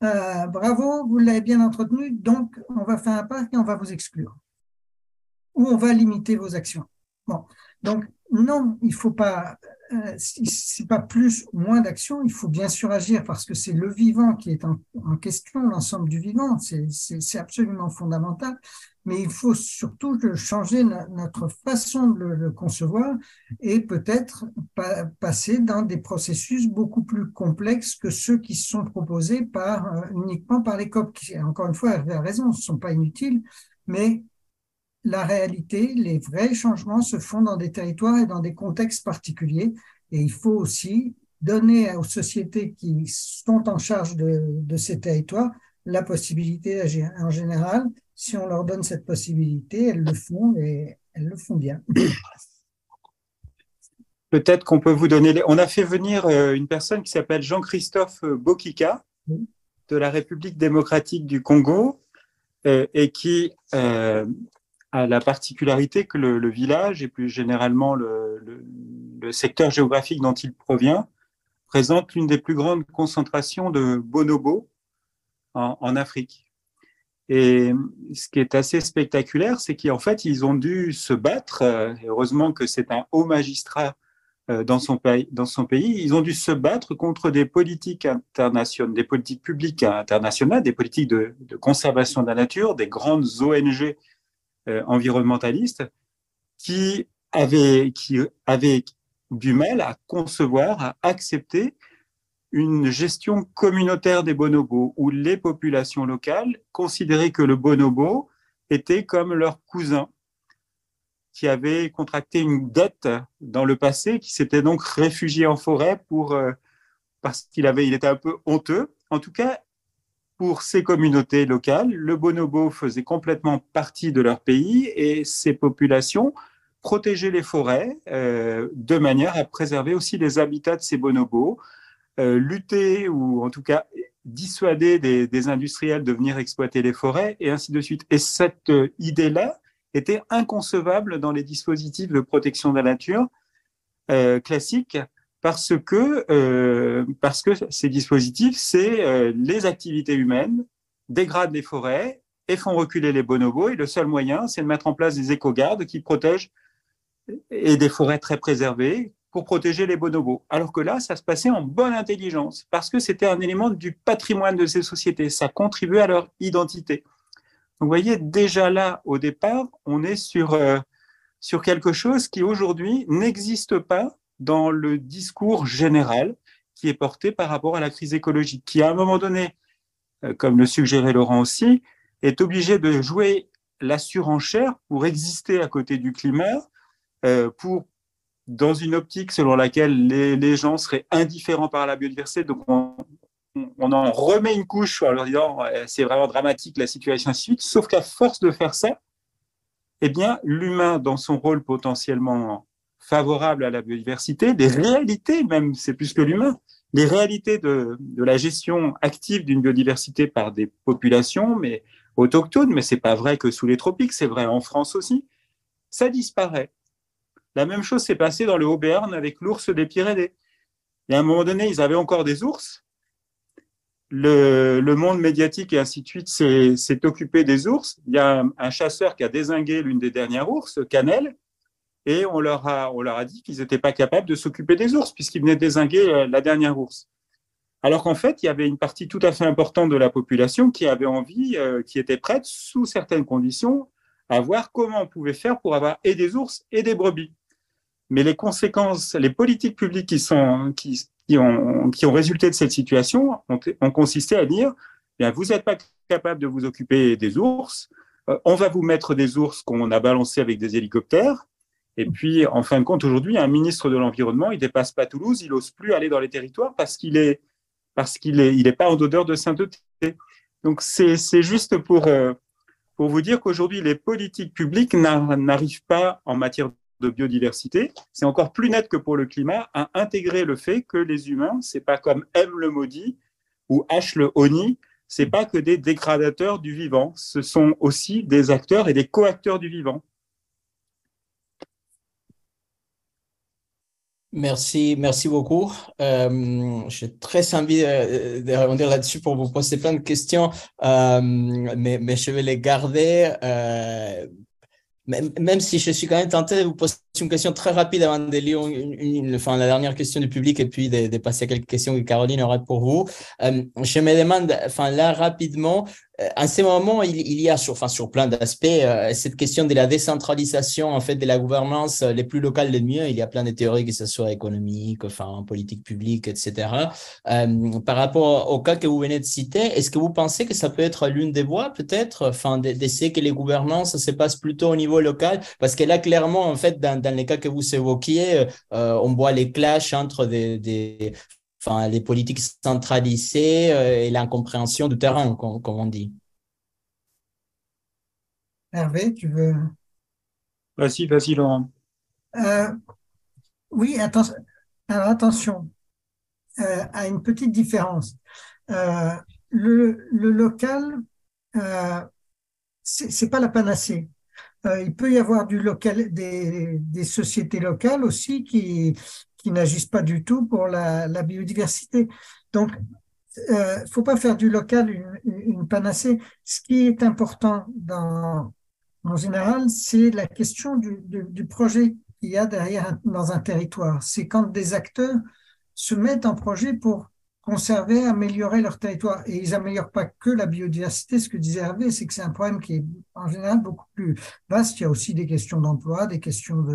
euh, 0.03 0.47
bravo, 0.47 1.05
vous 1.05 1.17
l'avez 1.17 1.41
bien 1.41 1.59
entretenu, 1.59 2.11
donc 2.11 2.57
on 2.69 2.83
va 2.83 2.97
faire 2.97 3.13
un 3.13 3.23
parc 3.23 3.53
et 3.53 3.57
on 3.57 3.63
va 3.63 3.75
vous 3.75 3.91
exclure. 3.91 4.35
Ou 5.55 5.67
on 5.67 5.77
va 5.77 5.91
limiter 5.91 6.37
vos 6.37 6.55
actions. 6.55 6.85
Bon, 7.27 7.45
donc 7.83 8.05
non, 8.31 8.77
il 8.81 8.93
faut 8.93 9.11
pas, 9.11 9.57
euh, 9.91 10.15
c'est 10.17 10.87
pas 10.87 10.99
plus 10.99 11.45
ou 11.51 11.59
moins 11.59 11.81
d'action, 11.81 12.21
il 12.23 12.31
faut 12.31 12.47
bien 12.47 12.69
sûr 12.69 12.91
agir 12.91 13.23
parce 13.23 13.43
que 13.43 13.55
c'est 13.55 13.73
le 13.73 13.91
vivant 13.91 14.35
qui 14.35 14.51
est 14.51 14.63
en, 14.63 15.17
question, 15.17 15.61
l'ensemble 15.61 16.09
du 16.09 16.19
vivant, 16.19 16.59
c'est 16.59 17.39
absolument 17.39 17.89
fondamental. 17.89 18.59
Mais 19.05 19.21
il 19.21 19.29
faut 19.29 19.55
surtout 19.55 20.19
changer 20.35 20.83
notre 20.83 21.47
façon 21.65 22.09
de 22.09 22.23
le, 22.23 22.51
concevoir 22.51 23.15
et 23.61 23.79
peut-être 23.79 24.45
passer 25.19 25.59
dans 25.59 25.81
des 25.81 25.97
processus 25.97 26.67
beaucoup 26.67 27.03
plus 27.03 27.31
complexes 27.31 27.95
que 27.95 28.11
ceux 28.11 28.37
qui 28.37 28.53
sont 28.55 28.85
proposés 28.85 29.49
euh, 29.55 30.01
uniquement 30.11 30.61
par 30.61 30.77
les 30.77 30.89
COP, 30.89 31.13
qui, 31.13 31.39
encore 31.39 31.67
une 31.67 31.73
fois, 31.73 31.91
avez 31.91 32.17
raison, 32.17 32.49
ne 32.49 32.53
sont 32.53 32.77
pas 32.77 32.91
inutiles, 32.91 33.41
mais 33.87 34.23
la 35.03 35.25
réalité, 35.25 35.93
les 35.95 36.19
vrais 36.19 36.53
changements 36.53 37.01
se 37.01 37.19
font 37.19 37.41
dans 37.41 37.57
des 37.57 37.71
territoires 37.71 38.17
et 38.17 38.25
dans 38.25 38.39
des 38.39 38.53
contextes 38.53 39.03
particuliers. 39.03 39.73
Et 40.11 40.19
il 40.19 40.31
faut 40.31 40.55
aussi 40.55 41.15
donner 41.41 41.95
aux 41.95 42.03
sociétés 42.03 42.73
qui 42.73 43.05
sont 43.07 43.69
en 43.69 43.77
charge 43.77 44.15
de, 44.15 44.43
de 44.49 44.77
ces 44.77 44.99
territoires 44.99 45.51
la 45.85 46.03
possibilité 46.03 46.75
d'agir. 46.75 47.11
En 47.19 47.29
général, 47.29 47.85
si 48.15 48.35
on 48.37 48.47
leur 48.47 48.65
donne 48.65 48.83
cette 48.83 49.05
possibilité, 49.05 49.87
elles 49.87 50.03
le 50.03 50.13
font 50.13 50.53
et 50.57 50.97
elles 51.13 51.27
le 51.27 51.37
font 51.37 51.55
bien. 51.55 51.81
Peut-être 54.29 54.63
qu'on 54.63 54.79
peut 54.79 54.91
vous 54.91 55.07
donner. 55.07 55.41
On 55.47 55.57
a 55.57 55.65
fait 55.65 55.83
venir 55.83 56.27
euh, 56.27 56.53
une 56.53 56.67
personne 56.67 57.01
qui 57.01 57.09
s'appelle 57.11 57.41
Jean-Christophe 57.41 58.23
Bokika 58.23 59.03
de 59.27 59.97
la 59.97 60.11
République 60.11 60.57
démocratique 60.57 61.25
du 61.25 61.41
Congo 61.41 61.99
euh, 62.67 62.85
et 62.93 63.09
qui 63.11 63.51
euh, 63.73 64.27
a 64.91 65.07
la 65.07 65.19
particularité 65.19 66.05
que 66.05 66.17
le, 66.17 66.49
village 66.49 67.03
et 67.03 67.07
plus 67.07 67.29
généralement 67.29 67.95
le, 67.95 68.43
secteur 69.31 69.69
géographique 69.69 70.21
dont 70.21 70.33
il 70.33 70.53
provient 70.53 71.07
présente 71.67 72.13
l'une 72.13 72.25
des 72.25 72.39
plus 72.39 72.55
grandes 72.55 72.85
concentrations 72.85 73.69
de 73.69 73.97
bonobos 73.97 74.67
en 75.53 75.95
Afrique. 75.95 76.49
Et 77.29 77.73
ce 78.13 78.27
qui 78.27 78.39
est 78.39 78.55
assez 78.55 78.81
spectaculaire, 78.81 79.59
c'est 79.59 79.75
qu'en 79.75 79.99
fait, 79.99 80.25
ils 80.25 80.45
ont 80.45 80.55
dû 80.55 80.91
se 80.93 81.13
battre. 81.13 81.61
Euh, 81.61 81.93
heureusement 82.03 82.51
que 82.51 82.65
c'est 82.65 82.91
un 82.91 83.05
haut 83.11 83.25
magistrat 83.25 83.95
euh, 84.49 84.63
dans 84.63 84.79
son, 84.79 84.97
pays, 84.97 85.29
dans 85.31 85.45
son 85.45 85.65
pays. 85.65 86.01
Ils 86.03 86.15
ont 86.15 86.21
dû 86.21 86.33
se 86.33 86.51
battre 86.51 86.95
contre 86.95 87.29
des 87.29 87.45
politiques 87.45 88.07
internationales, 88.07 88.95
des 88.95 89.03
politiques 89.03 89.43
publiques 89.43 89.83
internationales, 89.83 90.63
des 90.63 90.73
politiques 90.73 91.07
de, 91.07 91.35
conservation 91.61 92.23
de 92.23 92.27
la 92.27 92.35
nature, 92.35 92.73
des 92.73 92.87
grandes 92.87 93.27
ONG 93.41 93.95
environnementalistes 94.67 95.83
qui 96.57 97.07
avaient, 97.31 97.91
qui 97.91 98.19
avaient 98.45 98.83
du 99.31 99.53
mal 99.53 99.81
à 99.81 99.97
concevoir, 100.07 100.81
à 100.81 100.97
accepter 101.01 101.75
une 102.51 102.89
gestion 102.89 103.45
communautaire 103.53 104.23
des 104.23 104.33
bonobos 104.33 104.93
où 104.97 105.09
les 105.09 105.37
populations 105.37 106.05
locales 106.05 106.59
considéraient 106.71 107.31
que 107.31 107.43
le 107.43 107.55
bonobo 107.55 108.29
était 108.69 109.05
comme 109.05 109.33
leur 109.33 109.63
cousin 109.65 110.09
qui 111.31 111.47
avait 111.47 111.89
contracté 111.89 112.39
une 112.41 112.71
dette 112.71 113.07
dans 113.39 113.65
le 113.65 113.75
passé, 113.77 114.19
qui 114.19 114.33
s'était 114.33 114.61
donc 114.61 114.83
réfugié 114.83 115.45
en 115.45 115.55
forêt 115.55 116.03
pour, 116.07 116.33
euh, 116.33 116.51
parce 117.21 117.43
qu'il 117.43 117.67
avait, 117.67 117.87
il 117.87 117.93
était 117.93 118.07
un 118.07 118.15
peu 118.15 118.37
honteux. 118.45 118.93
En 119.09 119.19
tout 119.19 119.31
cas, 119.31 119.61
pour 120.39 120.61
ces 120.61 120.83
communautés 120.83 121.45
locales, 121.45 121.91
le 121.91 122.15
bonobo 122.15 122.69
faisait 122.69 123.03
complètement 123.03 123.59
partie 123.73 124.13
de 124.13 124.21
leur 124.21 124.39
pays 124.39 124.89
et 124.95 125.25
ces 125.25 125.53
populations 125.53 126.33
protégeaient 126.81 127.29
les 127.29 127.43
forêts 127.43 127.97
euh, 128.09 128.69
de 128.73 128.97
manière 128.97 129.35
à 129.35 129.43
préserver 129.43 129.93
aussi 129.93 130.17
les 130.17 130.39
habitats 130.39 130.77
de 130.77 130.81
ces 130.81 130.95
bonobos, 130.95 131.59
euh, 132.21 132.39
lutter 132.39 133.09
ou 133.09 133.43
en 133.43 133.49
tout 133.49 133.61
cas 133.61 133.85
dissuader 134.23 134.97
des, 134.99 135.47
industriels 135.49 136.05
de 136.05 136.13
venir 136.13 136.37
exploiter 136.37 136.81
les 136.81 136.93
forêts 136.93 137.35
et 137.41 137.49
ainsi 137.49 137.73
de 137.73 137.81
suite. 137.81 138.05
Et 138.09 138.17
cette 138.17 138.69
euh, 138.69 138.87
idée-là 138.97 139.59
était 139.93 140.21
inconcevable 140.29 141.19
dans 141.19 141.33
les 141.33 141.43
dispositifs 141.43 142.09
de 142.09 142.21
protection 142.21 142.71
de 142.71 142.77
la 142.77 142.83
nature 142.83 143.27
euh, 144.09 144.39
classiques 144.39 144.97
parce 145.41 145.73
que, 145.77 147.05
parce 147.21 147.41
que 147.41 147.51
ces 147.69 147.89
dispositifs, 147.89 148.57
c'est 148.57 149.31
les 149.33 149.65
activités 149.65 150.15
humaines 150.15 150.65
dégradent 151.09 151.53
les 151.53 151.61
forêts 151.61 152.21
et 152.47 152.57
font 152.57 152.75
reculer 152.75 153.11
les 153.11 153.23
bonobos. 153.23 153.69
Et 153.69 153.75
le 153.75 153.85
seul 153.85 154.07
moyen, 154.07 154.47
c'est 154.47 154.61
de 154.61 154.67
mettre 154.67 154.87
en 154.87 154.93
place 154.93 155.15
des 155.15 155.31
éco-gardes 155.31 155.85
qui 155.85 155.99
protègent 155.99 156.51
et 157.51 157.77
des 157.77 157.89
forêts 157.89 158.19
très 158.19 158.37
préservées 158.37 159.13
pour 159.31 159.43
protéger 159.45 159.85
les 159.85 159.97
bonobos. 159.97 160.43
Alors 160.49 160.73
que 160.73 160.81
là, 160.81 160.99
ça 160.99 161.15
se 161.15 161.21
passait 161.21 161.51
en 161.51 161.61
bonne 161.61 161.93
intelligence, 161.93 162.65
parce 162.71 162.89
que 162.89 162.97
c'était 162.97 163.27
un 163.27 163.39
élément 163.39 163.69
du 163.69 163.91
patrimoine 163.93 164.55
de 164.55 164.65
ces 164.65 164.81
sociétés. 164.81 165.29
Ça 165.29 165.47
contribuait 165.47 166.01
à 166.01 166.07
leur 166.07 166.29
identité. 166.39 167.03
Vous 167.79 167.87
voyez, 167.87 168.17
déjà 168.17 168.69
là, 168.69 169.01
au 169.05 169.19
départ, 169.19 169.67
on 169.85 170.03
est 170.03 170.15
sur, 170.15 170.53
euh, 170.53 170.79
sur 171.39 171.61
quelque 171.61 171.93
chose 171.93 172.27
qui 172.27 172.41
aujourd'hui 172.41 173.05
n'existe 173.07 173.77
pas 173.77 174.17
dans 174.39 174.71
le 174.71 174.97
discours 174.97 175.65
général 175.65 176.35
qui 176.75 176.87
est 176.87 176.93
porté 176.93 177.31
par 177.31 177.49
rapport 177.49 177.75
à 177.75 177.79
la 177.79 177.89
crise 177.89 178.13
écologique, 178.13 178.63
qui 178.65 178.81
à 178.81 178.91
un 178.91 178.93
moment 178.93 179.17
donné, 179.17 179.55
euh, 180.23 180.33
comme 180.33 180.57
le 180.57 180.65
suggérait 180.65 181.13
Laurent 181.13 181.41
aussi, 181.41 181.83
est 182.21 182.39
obligé 182.41 182.79
de 182.79 183.01
jouer 183.01 183.49
la 183.81 183.97
surenchère 183.97 184.75
pour 184.87 185.05
exister 185.05 185.61
à 185.61 185.67
côté 185.67 185.97
du 185.97 186.13
climat, 186.13 186.69
euh, 187.25 187.49
pour 187.49 187.85
dans 188.47 188.73
une 188.73 188.95
optique 188.95 189.31
selon 189.31 189.55
laquelle 189.55 190.07
les, 190.07 190.55
gens 190.55 190.77
seraient 190.77 191.05
indifférents 191.11 191.69
par 191.69 191.85
la 191.85 191.95
biodiversité. 191.95 192.43
Donc, 192.43 192.63
on, 192.67 192.95
en 193.91 194.11
remet 194.11 194.55
une 194.55 194.65
couche 194.65 195.03
en 195.03 195.11
leur 195.11 195.25
disant 195.25 195.59
c'est 195.85 196.03
vraiment 196.03 196.27
dramatique 196.27 196.77
la 196.77 196.87
situation, 196.87 197.29
ainsi 197.29 197.55
de. 197.55 197.61
Sauf 197.61 197.87
qu'à 197.87 198.01
force 198.01 198.39
de 198.39 198.49
faire 198.49 198.73
ça, 198.73 198.99
eh 200.01 200.09
bien, 200.09 200.39
l'humain, 200.43 200.97
dans 200.97 201.17
son 201.17 201.37
rôle 201.37 201.63
potentiellement 201.63 202.65
favorable 202.99 203.63
à 203.63 203.69
la 203.69 203.81
biodiversité, 203.81 204.53
les 204.53 204.67
réalités, 204.67 205.43
même, 205.43 205.73
c'est 205.73 205.93
plus 205.93 206.13
que 206.13 206.21
l'humain, 206.21 206.59
les 206.93 207.05
réalités 207.05 207.57
de, 207.57 207.97
de 207.99 208.23
la 208.23 208.37
gestion 208.37 208.93
active 209.01 209.45
d'une 209.45 209.61
biodiversité 209.61 210.27
par 210.27 210.51
des 210.51 210.67
populations, 210.85 211.55
mais 211.55 211.83
autochtones, 212.17 212.73
mais 212.73 212.81
c'est 212.81 212.97
pas 212.97 213.15
vrai 213.15 213.37
que 213.37 213.51
sous 213.51 213.67
les 213.67 213.77
tropiques, 213.77 214.13
c'est 214.13 214.27
vrai 214.27 214.45
en 214.45 214.59
France 214.59 214.95
aussi, 214.95 215.25
ça 215.89 216.09
disparaît. 216.09 216.71
La 217.55 217.65
même 217.65 217.83
chose 217.83 218.03
s'est 218.03 218.15
passée 218.15 218.45
dans 218.45 218.57
le 218.57 218.67
Haut-Béarn 218.67 219.13
avec 219.13 219.41
l'ours 219.41 219.69
des 219.69 219.85
Pyrénées. 219.85 220.33
Et 221.09 221.15
à 221.15 221.19
un 221.19 221.23
moment 221.23 221.43
donné, 221.43 221.67
ils 221.67 221.81
avaient 221.81 221.95
encore 221.95 222.23
des 222.23 222.43
ours. 222.43 222.85
Le, 224.11 224.79
le 224.79 224.95
monde 224.95 225.19
médiatique 225.19 225.73
et 225.73 225.79
ainsi 225.79 226.01
de 226.01 226.07
suite 226.07 226.27
s'est 226.27 227.05
occupé 227.05 227.43
des 227.43 227.67
ours. 227.67 227.99
Il 228.07 228.15
y 228.15 228.19
a 228.19 228.41
un, 228.41 228.51
un 228.57 228.69
chasseur 228.69 229.15
qui 229.15 229.23
a 229.23 229.29
désingué 229.29 229.81
l'une 229.81 229.99
des 229.99 230.11
dernières 230.11 230.49
ours, 230.49 230.79
Canel, 230.89 231.35
et 232.09 232.25
on 232.25 232.39
leur 232.39 232.67
a, 232.67 232.91
on 232.91 233.03
leur 233.03 233.17
a 233.17 233.23
dit 233.23 233.43
qu'ils 233.43 233.59
n'étaient 233.59 233.77
pas 233.77 233.91
capables 233.91 234.27
de 234.27 234.33
s'occuper 234.33 234.75
des 234.75 234.95
ours 234.95 235.13
puisqu'ils 235.13 235.41
venaient 235.41 235.55
désinguer 235.55 236.09
euh, 236.09 236.27
la 236.27 236.41
dernière 236.41 236.77
ours. 236.77 237.07
Alors 237.83 238.01
qu'en 238.01 238.15
fait, 238.15 238.41
il 238.41 238.47
y 238.47 238.49
avait 238.49 238.67
une 238.67 238.79
partie 238.79 239.07
tout 239.07 239.19
à 239.21 239.31
fait 239.31 239.45
importante 239.45 239.89
de 239.89 239.95
la 239.95 240.09
population 240.09 240.71
qui 240.71 240.87
avait 240.87 241.05
envie, 241.05 241.55
euh, 241.55 241.83
qui 241.83 241.99
était 241.99 242.17
prête, 242.17 242.45
sous 242.45 242.85
certaines 242.85 243.25
conditions, 243.25 243.89
à 244.27 244.41
voir 244.41 244.71
comment 244.71 245.03
on 245.03 245.07
pouvait 245.07 245.33
faire 245.33 245.61
pour 245.61 245.75
avoir 245.75 245.99
et 246.03 246.15
des 246.15 246.35
ours 246.35 246.65
et 246.71 246.81
des 246.81 246.95
brebis. 246.95 247.31
Mais 248.09 248.23
les 248.23 248.35
conséquences, 248.35 249.13
les 249.13 249.29
politiques 249.29 249.77
publiques 249.77 250.09
qui, 250.09 250.19
sont, 250.19 250.73
qui, 250.75 251.07
qui, 251.27 251.37
ont, 251.37 251.91
qui 251.91 252.07
ont 252.07 252.11
résulté 252.11 252.49
de 252.49 252.55
cette 252.55 252.71
situation 252.71 253.37
ont, 253.49 253.91
consisté 253.91 254.35
à 254.35 254.47
dire 254.47 254.73
vous 255.35 255.45
n'êtes 255.45 255.63
pas 255.63 255.77
capable 256.07 256.41
de 256.41 256.47
vous 256.47 256.65
occuper 256.65 257.17
des 257.17 257.37
ours, 257.37 257.89
euh, 258.29 258.39
on 258.45 258.55
va 258.55 258.69
vous 258.69 258.81
mettre 258.81 259.13
des 259.13 259.37
ours 259.37 259.61
qu'on 259.61 259.91
a 259.91 259.99
balancés 259.99 260.41
avec 260.41 260.57
des 260.57 260.75
hélicoptères, 260.75 261.45
et 261.97 262.05
puis, 262.05 262.45
en 262.45 262.63
fin 262.63 262.79
de 262.79 262.85
compte, 262.85 263.03
aujourd'hui, 263.03 263.37
un 263.37 263.47
ministre 263.47 263.89
de 263.89 263.97
l'Environnement, 263.97 264.51
il 264.51 264.59
dépasse 264.59 264.91
pas 264.91 265.05
Toulouse, 265.05 265.41
il 265.41 265.49
n'ose 265.49 265.71
plus 265.71 265.93
aller 265.93 266.09
dans 266.09 266.19
les 266.19 266.29
territoires 266.29 266.73
parce 266.75 266.95
qu'il 266.95 267.17
est, 267.17 267.41
parce 267.93 268.17
qu'il 268.17 268.39
est, 268.39 268.55
il 268.55 268.73
pas 268.75 268.89
en 268.89 268.95
odeur 268.95 269.25
de 269.25 269.35
sainteté. 269.35 269.79
Donc, 270.63 270.81
c'est, 270.81 271.17
c'est 271.17 271.43
juste 271.43 271.77
pour, 271.77 272.07
euh, 272.07 272.33
pour 272.95 273.09
vous 273.09 273.21
dire 273.21 273.39
qu'aujourd'hui, 273.39 273.81
les 273.81 273.95
politiques 273.95 274.53
publiques 274.53 274.93
n'arrivent 274.93 275.83
pas 275.85 276.21
en 276.25 276.35
matière 276.35 276.71
de 276.99 277.09
biodiversité. 277.09 277.91
C'est 278.11 278.25
encore 278.25 278.51
plus 278.51 278.69
net 278.69 278.87
que 278.87 278.97
pour 278.97 279.17
le 279.17 279.25
climat 279.25 279.69
à 279.73 279.89
intégrer 279.93 280.45
le 280.45 280.55
fait 280.55 280.83
que 280.83 280.97
les 280.97 281.29
humains, 281.29 281.59
c'est 281.61 281.79
pas 281.81 281.97
comme 281.97 282.25
M 282.33 282.51
le 282.57 282.69
maudit 282.69 283.17
ou 283.69 283.85
H 283.89 284.17
le 284.17 284.31
honni, 284.35 284.77
c'est 285.07 285.25
pas 285.25 285.45
que 285.45 285.57
des 285.57 285.77
dégradateurs 285.77 286.59
du 286.59 286.75
vivant, 286.75 287.13
ce 287.15 287.41
sont 287.41 287.75
aussi 287.79 288.23
des 288.23 288.51
acteurs 288.51 288.89
et 288.89 288.93
des 288.93 289.07
coacteurs 289.07 289.59
du 289.59 289.69
vivant. 289.69 290.03
Merci, 294.31 294.95
merci 294.97 295.27
beaucoup. 295.27 295.71
Euh, 296.01 296.87
J'ai 296.87 297.17
très 297.17 297.55
envie 297.55 297.81
de, 297.81 298.41
de 298.41 298.53
rebondir 298.55 298.87
là-dessus 298.87 299.21
pour 299.21 299.35
vous 299.35 299.51
poser 299.51 299.77
plein 299.77 299.93
de 299.93 299.99
questions, 299.99 300.51
euh, 300.83 301.19
mais, 301.21 302.15
je 302.15 302.29
vais 302.31 302.43
les 302.43 302.59
garder. 302.59 303.33
Euh, 303.43 304.27
même, 305.07 305.31
même 305.39 305.59
si 305.59 305.79
je 305.79 305.89
suis 305.91 306.05
quand 306.07 306.17
même 306.17 306.29
tenté 306.29 306.57
de 306.57 306.63
vous 306.63 306.75
poser 306.75 306.95
une 307.21 307.29
question 307.29 307.53
très 307.53 307.71
rapide 307.71 308.03
avant 308.03 308.19
de 308.19 308.37
lire 308.37 308.65
une, 308.67 308.93
une, 308.93 309.31
la 309.31 309.65
dernière 309.65 309.95
question 309.95 310.19
du 310.19 310.29
public 310.29 310.59
et 310.59 310.65
puis 310.65 310.89
de, 310.89 311.17
passer 311.17 311.45
à 311.45 311.47
quelques 311.47 311.67
questions 311.67 311.95
que 311.95 312.01
Caroline 312.01 312.41
aurait 312.41 312.63
pour 312.63 312.79
vous. 312.79 313.07
Euh, 313.41 313.63
je 313.81 313.99
me 313.99 314.17
demande, 314.17 314.55
enfin 314.65 314.89
là 314.91 315.13
rapidement, 315.13 315.85
en 316.35 316.47
ce 316.47 316.61
moment, 316.61 317.01
il, 317.03 317.39
y 317.39 317.49
a 317.49 317.57
sur, 317.57 317.73
enfin, 317.73 317.87
sur 317.87 318.11
plein 318.11 318.27
d'aspects 318.27 318.65
euh, 318.65 319.13
cette 319.13 319.35
question 319.35 319.65
de 319.65 319.73
la 319.73 319.87
décentralisation 319.87 320.89
en 320.89 320.99
fait 320.99 321.15
de 321.15 321.25
la 321.25 321.39
gouvernance 321.39 322.01
les 322.01 322.23
plus 322.23 322.39
locales 322.39 322.71
le 322.71 322.79
mieux. 322.79 323.07
Il 323.07 323.15
y 323.15 323.21
a 323.21 323.27
plein 323.27 323.43
de 323.43 323.51
théories 323.51 323.85
que 323.85 323.93
ce 323.93 324.05
soit 324.05 324.31
économique, 324.31 325.05
enfin 325.05 325.43
politique 325.47 325.83
publique, 325.83 326.27
etc. 326.27 326.67
Euh, 327.29 327.79
par 327.85 327.95
rapport 327.95 328.51
au 328.51 328.61
cas 328.61 328.75
que 328.75 328.87
vous 328.87 328.99
venez 328.99 329.19
de 329.19 329.25
citer, 329.25 329.59
est-ce 329.59 329.89
que 329.89 329.99
vous 329.99 330.09
pensez 330.09 330.45
que 330.45 330.53
ça 330.53 330.69
peut 330.69 330.81
être 330.81 331.07
l'une 331.07 331.31
des 331.31 331.43
voies 331.43 331.71
peut-être, 331.71 332.29
enfin 332.29 332.57
d'essayer 332.57 333.11
que 333.11 333.21
les 333.21 333.31
gouvernances 333.31 333.97
se 333.97 334.11
passent 334.11 334.35
plutôt 334.35 334.69
au 334.69 334.75
niveau 334.75 334.99
local, 334.99 335.39
parce 335.59 335.75
que 335.75 335.83
là 335.83 335.99
clairement 335.99 336.47
en 336.47 336.55
fait 336.55 336.79
dans 336.79 337.01
les 337.15 337.25
cas 337.25 337.37
que 337.37 337.47
vous 337.47 337.75
évoquiez, 337.75 338.47
euh, 338.73 338.99
on 339.01 339.13
voit 339.15 339.31
les 339.31 339.51
clashs 339.51 339.93
entre 339.93 340.25
des, 340.25 340.59
des 340.59 341.13
enfin, 341.61 341.87
les 341.87 342.01
politiques 342.01 342.39
centralisées 342.39 343.73
euh, 343.73 344.03
et 344.03 344.09
l'incompréhension 344.09 344.87
du 344.87 344.97
terrain, 344.97 345.35
comme, 345.35 345.61
comme, 345.61 345.75
on 345.75 345.85
dit. 345.85 346.13
Hervé, 348.71 349.13
tu 349.13 349.27
veux? 349.27 349.55
Vas-y, 350.77 351.07
vas-y, 351.07 351.35
Laurent. 351.35 351.69
Euh, 352.35 352.71
oui, 353.71 353.99
attention, 353.99 354.35
alors 354.87 355.09
attention 355.09 355.69
euh, 356.59 356.85
à 356.93 357.07
une 357.07 357.21
petite 357.21 357.51
différence. 357.51 358.15
Euh, 358.69 359.11
le, 359.49 360.07
le, 360.11 360.31
local, 360.31 360.99
euh, 361.55 362.01
c'est 362.83 363.29
pas 363.29 363.39
la 363.39 363.49
panacée. 363.49 364.09
Il 364.65 364.93
peut 364.95 365.11
y 365.11 365.17
avoir 365.17 365.47
du 365.47 365.59
local, 365.59 366.13
des, 366.13 367.03
sociétés 367.03 367.59
locales 367.59 368.03
aussi 368.03 368.43
qui, 368.43 368.97
qui 369.37 369.51
n'agissent 369.51 369.85
pas 369.85 370.01
du 370.01 370.23
tout 370.23 370.45
pour 370.45 370.67
la, 370.67 371.07
biodiversité. 371.23 372.07
Donc, 372.51 372.71
euh, 373.51 373.85
faut 373.91 374.03
pas 374.03 374.17
faire 374.17 374.35
du 374.35 374.49
local 374.49 374.89
une, 375.23 375.67
panacée. 375.67 376.19
Ce 376.43 376.61
qui 376.61 376.87
est 376.87 377.03
important 377.03 377.65
dans, 377.75 378.53
en 379.03 379.15
général, 379.15 379.69
c'est 379.69 380.11
la 380.11 380.27
question 380.27 380.75
du, 380.75 380.99
du 381.07 381.45
projet 381.45 381.95
qu'il 382.19 382.29
y 382.29 382.37
a 382.37 382.45
derrière 382.45 382.97
dans 383.05 383.31
un 383.31 383.39
territoire. 383.39 384.03
C'est 384.03 384.27
quand 384.27 384.43
des 384.43 384.73
acteurs 384.73 385.15
se 385.73 385.95
mettent 385.95 386.25
en 386.25 386.35
projet 386.35 386.73
pour 386.73 387.09
conserver, 387.41 388.05
améliorer 388.05 388.61
leur 388.61 388.79
territoire. 388.79 389.23
Et 389.27 389.37
ils 389.37 389.55
améliorent 389.55 389.91
pas 389.91 390.05
que 390.05 390.29
la 390.29 390.45
biodiversité. 390.45 391.19
Ce 391.19 391.29
que 391.29 391.37
disait 391.37 391.61
Hervé, 391.61 391.91
c'est 391.91 392.05
que 392.05 392.13
c'est 392.13 392.21
un 392.21 392.29
problème 392.29 392.59
qui 392.59 392.75
est 392.75 392.85
en 393.15 393.27
général 393.27 393.61
beaucoup 393.61 393.87
plus 393.93 394.15
vaste. 394.49 394.79
Il 394.79 394.83
y 394.83 394.85
a 394.85 394.89
aussi 394.89 395.13
des 395.13 395.25
questions 395.25 395.59
d'emploi, 395.59 396.07
des 396.07 396.19
questions 396.19 396.65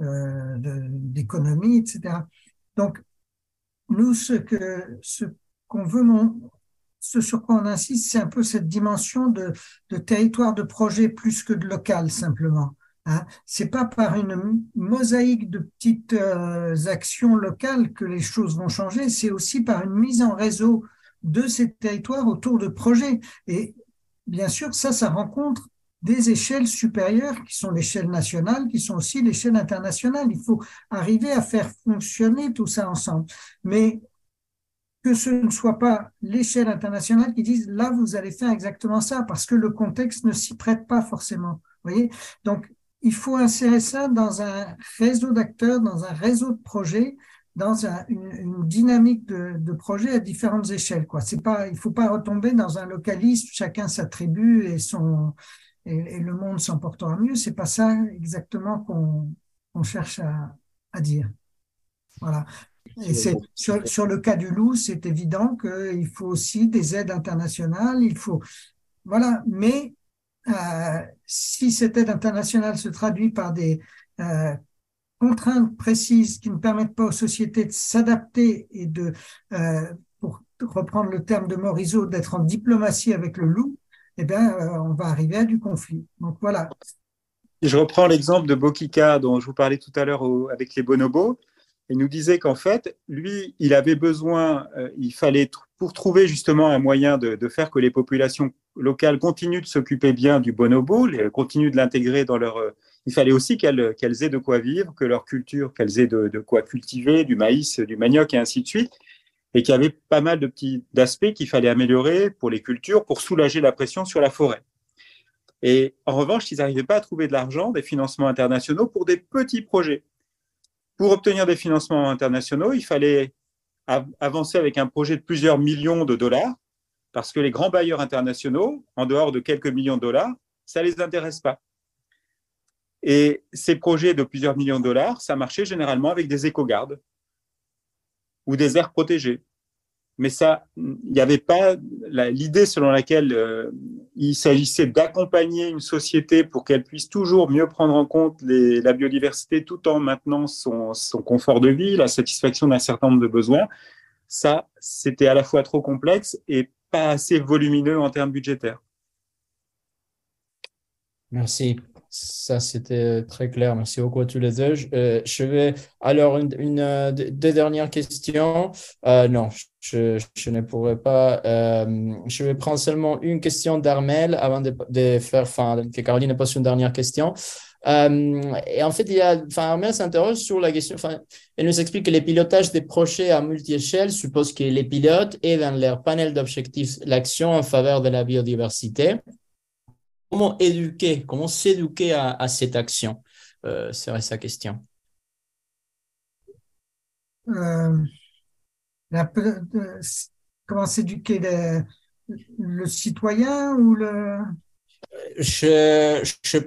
euh, 0.00 0.56
d'économie, 0.58 1.78
etc. 1.78 2.16
Donc, 2.76 3.02
nous, 3.88 4.14
ce 4.14 4.34
que 4.34 4.98
ce 5.00 5.24
qu'on 5.68 5.84
veut, 5.84 6.04
ce 7.00 7.20
sur 7.20 7.42
quoi 7.42 7.56
on 7.56 7.66
insiste, 7.66 8.10
c'est 8.10 8.18
un 8.18 8.26
peu 8.26 8.42
cette 8.42 8.68
dimension 8.68 9.28
de, 9.28 9.52
territoire 9.98 10.54
de 10.54 10.62
projet 10.62 11.08
plus 11.08 11.42
que 11.42 11.52
de 11.52 11.66
local 11.66 12.10
simplement. 12.10 12.74
Hein. 13.06 13.24
C'est 13.46 13.68
pas 13.68 13.84
par 13.84 14.16
une 14.16 14.62
mosaïque 14.74 15.48
de 15.48 15.60
petites 15.60 16.12
euh, 16.12 16.76
actions 16.86 17.36
locales 17.36 17.92
que 17.92 18.04
les 18.04 18.20
choses 18.20 18.56
vont 18.56 18.68
changer, 18.68 19.08
c'est 19.08 19.30
aussi 19.30 19.62
par 19.62 19.84
une 19.84 19.94
mise 19.94 20.22
en 20.22 20.34
réseau 20.34 20.84
de 21.22 21.46
ces 21.46 21.72
territoires 21.72 22.26
autour 22.26 22.58
de 22.58 22.68
projets. 22.68 23.20
Et 23.46 23.74
bien 24.26 24.48
sûr, 24.48 24.74
ça, 24.74 24.92
ça 24.92 25.10
rencontre 25.10 25.68
des 26.02 26.30
échelles 26.30 26.68
supérieures 26.68 27.42
qui 27.44 27.56
sont 27.56 27.70
l'échelle 27.70 28.10
nationale, 28.10 28.68
qui 28.68 28.80
sont 28.80 28.94
aussi 28.96 29.22
l'échelle 29.22 29.56
internationale. 29.56 30.28
Il 30.30 30.42
faut 30.42 30.62
arriver 30.90 31.32
à 31.32 31.42
faire 31.42 31.70
fonctionner 31.84 32.52
tout 32.52 32.66
ça 32.66 32.88
ensemble. 32.88 33.26
Mais 33.64 34.00
que 35.02 35.14
ce 35.14 35.30
ne 35.30 35.50
soit 35.50 35.78
pas 35.78 36.10
l'échelle 36.20 36.68
internationale 36.68 37.32
qui 37.32 37.42
dise 37.42 37.68
là, 37.68 37.90
vous 37.90 38.16
allez 38.16 38.32
faire 38.32 38.50
exactement 38.50 39.00
ça, 39.00 39.22
parce 39.22 39.46
que 39.46 39.54
le 39.54 39.70
contexte 39.70 40.24
ne 40.24 40.32
s'y 40.32 40.56
prête 40.56 40.86
pas 40.86 41.02
forcément. 41.02 41.60
Vous 41.84 41.92
voyez? 41.92 42.10
Donc, 42.44 42.66
il 43.06 43.14
faut 43.14 43.36
insérer 43.36 43.78
ça 43.78 44.08
dans 44.08 44.42
un 44.42 44.76
réseau 44.98 45.30
d'acteurs, 45.30 45.80
dans 45.80 46.02
un 46.02 46.12
réseau 46.12 46.50
de 46.50 46.60
projets, 46.60 47.16
dans 47.54 47.86
un, 47.86 48.04
une, 48.08 48.32
une, 48.32 48.66
dynamique 48.66 49.24
de, 49.26 49.54
de 49.58 49.72
projet 49.72 50.10
à 50.10 50.18
différentes 50.18 50.70
échelles. 50.70 51.06
Quoi. 51.06 51.20
C'est 51.20 51.40
pas, 51.40 51.68
il 51.68 51.76
faut 51.76 51.92
pas 51.92 52.10
retomber 52.10 52.50
dans 52.50 52.78
un 52.78 52.86
localisme, 52.86 53.46
chacun 53.52 53.86
sa 53.86 54.06
tribu 54.06 54.66
et 54.66 54.80
son, 54.80 55.34
et, 55.84 56.16
et 56.16 56.18
le 56.18 56.34
monde 56.34 56.58
s'en 56.58 56.78
portera 56.78 57.16
mieux. 57.16 57.36
C'est 57.36 57.54
pas 57.54 57.64
ça 57.64 57.96
exactement 58.10 58.80
qu'on 58.80 59.32
qu 59.72 59.84
cherche 59.84 60.18
à, 60.18 60.56
à, 60.92 61.00
dire. 61.00 61.30
Voilà. 62.20 62.44
Et 63.04 63.14
c'est 63.14 63.36
sur, 63.54 63.86
sur, 63.86 64.06
le 64.06 64.18
cas 64.18 64.34
du 64.34 64.48
loup, 64.48 64.74
c'est 64.74 65.06
évident 65.06 65.54
qu'il 65.54 66.08
faut 66.08 66.26
aussi 66.26 66.66
des 66.66 66.96
aides 66.96 67.12
internationales. 67.12 68.02
Il 68.02 68.18
faut, 68.18 68.42
voilà. 69.04 69.44
Mais 69.46 69.94
euh, 70.48 71.02
si 71.26 71.72
cette 71.72 71.96
aide 71.96 72.08
internationale 72.08 72.78
se 72.78 72.88
traduit 72.88 73.30
par 73.30 73.52
des 73.52 73.80
euh, 74.20 74.54
contraintes 75.18 75.76
précises 75.76 76.38
qui 76.38 76.50
ne 76.50 76.56
permettent 76.56 76.94
pas 76.94 77.06
aux 77.06 77.12
sociétés 77.12 77.64
de 77.64 77.72
s'adapter 77.72 78.68
et 78.70 78.86
de, 78.86 79.12
euh, 79.52 79.92
pour 80.20 80.42
reprendre 80.60 81.10
le 81.10 81.24
terme 81.24 81.48
de 81.48 81.56
Morisot, 81.56 82.06
d'être 82.06 82.34
en 82.34 82.40
diplomatie 82.40 83.12
avec 83.12 83.36
le 83.36 83.46
loup, 83.46 83.76
eh 84.18 84.24
bien, 84.24 84.54
euh, 84.54 84.78
on 84.78 84.94
va 84.94 85.06
arriver 85.06 85.36
à 85.36 85.44
du 85.44 85.58
conflit. 85.58 86.06
Donc 86.20 86.38
voilà. 86.40 86.68
Je 87.62 87.76
reprends 87.76 88.06
l'exemple 88.06 88.46
de 88.46 88.54
Bokika 88.54 89.18
dont 89.18 89.40
je 89.40 89.46
vous 89.46 89.54
parlais 89.54 89.78
tout 89.78 89.92
à 89.96 90.04
l'heure 90.04 90.22
avec 90.52 90.74
les 90.74 90.82
bonobos. 90.82 91.38
Il 91.88 91.98
nous 91.98 92.08
disait 92.08 92.38
qu'en 92.38 92.54
fait, 92.54 92.96
lui, 93.08 93.54
il 93.58 93.72
avait 93.72 93.94
besoin, 93.94 94.68
il 94.98 95.12
fallait, 95.12 95.50
pour 95.78 95.92
trouver 95.92 96.26
justement 96.26 96.68
un 96.68 96.78
moyen 96.78 97.18
de, 97.18 97.34
de, 97.34 97.48
faire 97.48 97.70
que 97.70 97.78
les 97.78 97.90
populations 97.90 98.52
locales 98.76 99.18
continuent 99.18 99.60
de 99.60 99.66
s'occuper 99.66 100.12
bien 100.12 100.40
du 100.40 100.52
bonobo, 100.52 101.08
continuent 101.32 101.70
de 101.70 101.76
l'intégrer 101.76 102.24
dans 102.24 102.38
leur, 102.38 102.58
il 103.06 103.12
fallait 103.12 103.32
aussi 103.32 103.56
qu'elles 103.56 103.94
aient 104.20 104.28
de 104.28 104.38
quoi 104.38 104.58
vivre, 104.58 104.92
que 104.94 105.04
leur 105.04 105.24
culture, 105.24 105.72
qu'elles 105.72 106.00
aient 106.00 106.08
de, 106.08 106.38
quoi 106.40 106.62
cultiver, 106.62 107.24
du 107.24 107.36
maïs, 107.36 107.78
du 107.78 107.96
manioc 107.96 108.34
et 108.34 108.38
ainsi 108.38 108.62
de 108.62 108.66
suite, 108.66 108.98
et 109.54 109.62
qu'il 109.62 109.72
y 109.72 109.76
avait 109.76 109.96
pas 110.08 110.20
mal 110.20 110.40
de 110.40 110.48
petits 110.48 110.84
aspects 110.96 111.32
qu'il 111.32 111.48
fallait 111.48 111.68
améliorer 111.68 112.30
pour 112.30 112.50
les 112.50 112.62
cultures, 112.62 113.04
pour 113.04 113.20
soulager 113.20 113.60
la 113.60 113.70
pression 113.70 114.04
sur 114.04 114.20
la 114.20 114.28
forêt. 114.28 114.62
Et 115.62 115.94
en 116.04 116.16
revanche, 116.16 116.50
ils 116.50 116.58
n'arrivaient 116.58 116.82
pas 116.82 116.96
à 116.96 117.00
trouver 117.00 117.28
de 117.28 117.32
l'argent, 117.32 117.70
des 117.70 117.82
financements 117.82 118.26
internationaux 118.26 118.86
pour 118.86 119.04
des 119.04 119.16
petits 119.16 119.62
projets. 119.62 120.02
Pour 120.96 121.12
obtenir 121.12 121.46
des 121.46 121.56
financements 121.56 122.10
internationaux, 122.10 122.72
il 122.72 122.82
fallait 122.82 123.32
avancer 123.86 124.58
avec 124.58 124.78
un 124.78 124.86
projet 124.86 125.16
de 125.16 125.22
plusieurs 125.22 125.58
millions 125.58 126.04
de 126.04 126.16
dollars, 126.16 126.54
parce 127.12 127.32
que 127.32 127.40
les 127.40 127.50
grands 127.50 127.70
bailleurs 127.70 128.00
internationaux, 128.00 128.84
en 128.96 129.06
dehors 129.06 129.32
de 129.32 129.40
quelques 129.40 129.68
millions 129.68 129.96
de 129.96 130.02
dollars, 130.02 130.34
ça 130.64 130.82
ne 130.82 130.86
les 130.88 131.00
intéresse 131.00 131.40
pas. 131.40 131.60
Et 133.02 133.44
ces 133.52 133.76
projets 133.76 134.14
de 134.14 134.24
plusieurs 134.24 134.56
millions 134.56 134.80
de 134.80 134.84
dollars, 134.84 135.20
ça 135.20 135.36
marchait 135.36 135.64
généralement 135.64 136.10
avec 136.10 136.28
des 136.28 136.46
éco-gardes 136.46 137.00
ou 138.46 138.56
des 138.56 138.76
aires 138.76 138.92
protégées. 138.92 139.42
Mais 140.18 140.30
ça, 140.30 140.66
il 140.76 140.96
n'y 141.12 141.20
avait 141.20 141.38
pas 141.38 141.76
l'idée 142.30 142.64
selon 142.64 142.90
laquelle 142.90 143.32
euh, 143.34 143.70
il 144.14 144.34
s'agissait 144.34 144.86
d'accompagner 144.86 145.68
une 145.68 145.80
société 145.80 146.42
pour 146.42 146.64
qu'elle 146.64 146.84
puisse 146.84 147.10
toujours 147.10 147.50
mieux 147.50 147.68
prendre 147.68 147.94
en 147.94 148.06
compte 148.06 148.40
la 148.42 148.92
biodiversité 148.94 149.64
tout 149.64 149.86
en 149.88 150.00
maintenant 150.00 150.46
son, 150.46 150.94
son 150.94 151.20
confort 151.20 151.60
de 151.60 151.68
vie, 151.68 151.96
la 151.96 152.08
satisfaction 152.08 152.68
d'un 152.68 152.78
certain 152.78 153.10
nombre 153.10 153.20
de 153.20 153.26
besoins. 153.26 153.66
Ça, 154.26 154.68
c'était 154.80 155.26
à 155.26 155.34
la 155.34 155.44
fois 155.44 155.62
trop 155.62 155.82
complexe 155.82 156.38
et 156.48 156.70
pas 156.90 157.10
assez 157.10 157.38
volumineux 157.38 157.98
en 157.98 158.08
termes 158.08 158.32
budgétaires. 158.32 158.82
Merci. 161.30 161.76
Ça, 162.18 162.60
c'était 162.60 163.24
très 163.24 163.50
clair. 163.50 163.76
Merci 163.76 164.00
beaucoup 164.00 164.20
à 164.20 164.24
tous 164.24 164.38
les 164.38 164.52
deux. 164.52 164.74
Euh, 164.94 165.20
je 165.26 165.44
vais 165.44 165.74
alors 166.00 166.38
une, 166.38 166.54
une 166.58 166.80
euh, 166.80 167.12
deux 167.12 167.52
dernières 167.52 167.90
questions. 167.90 168.72
Euh, 169.04 169.28
non, 169.28 169.50
je, 169.80 170.18
ne 170.48 170.60
pourrais 170.62 170.96
pas. 170.96 171.42
Euh, 171.44 172.14
je 172.26 172.42
vais 172.42 172.54
prendre 172.54 172.78
seulement 172.78 173.20
une 173.20 173.40
question 173.42 173.76
d'Armel 173.78 174.34
avant 174.40 174.62
de, 174.62 175.18
faire, 175.18 175.42
enfin, 175.42 175.82
que 175.94 176.00
Caroline 176.00 176.34
pose 176.34 176.54
une 176.54 176.62
dernière 176.62 176.94
question. 176.94 177.34
Euh, 177.86 178.40
et 178.66 178.82
en 178.82 178.90
fait, 178.92 179.04
il 179.08 179.16
y 179.16 179.20
a, 179.20 179.42
enfin, 179.46 179.64
Armel 179.72 179.92
s'interroge 179.92 180.38
sur 180.38 180.58
la 180.58 180.72
question. 180.72 180.94
Enfin, 180.94 181.20
elle 181.58 181.66
nous 181.66 181.80
explique 181.80 182.06
que 182.06 182.10
les 182.10 182.22
pilotages 182.22 182.72
des 182.72 182.80
projets 182.80 183.30
à 183.30 183.42
multi-échelle 183.42 184.10
suppose 184.10 184.54
que 184.54 184.64
les 184.64 184.84
pilotes 184.84 185.36
aient 185.42 185.58
dans 185.58 185.78
leur 185.78 186.02
panel 186.02 186.32
d'objectifs 186.32 186.96
l'action 187.04 187.50
en 187.50 187.62
faveur 187.62 188.00
de 188.00 188.08
la 188.08 188.24
biodiversité 188.24 189.16
comment 190.30 190.56
éduquer, 190.58 191.24
comment 191.24 191.48
s'éduquer 191.48 192.12
à, 192.12 192.48
cette 192.48 192.76
action 192.76 193.22
euh, 193.64 193.92
serait 193.92 194.20
sa 194.20 194.38
question. 194.38 194.84
Euh, 197.48 197.96
comment 200.66 200.86
s'éduquer 200.86 201.40
le, 202.58 202.86
citoyen 202.86 203.74
ou 203.74 203.94
le 203.94 204.38
je, 205.38 206.28
je, 206.42 206.58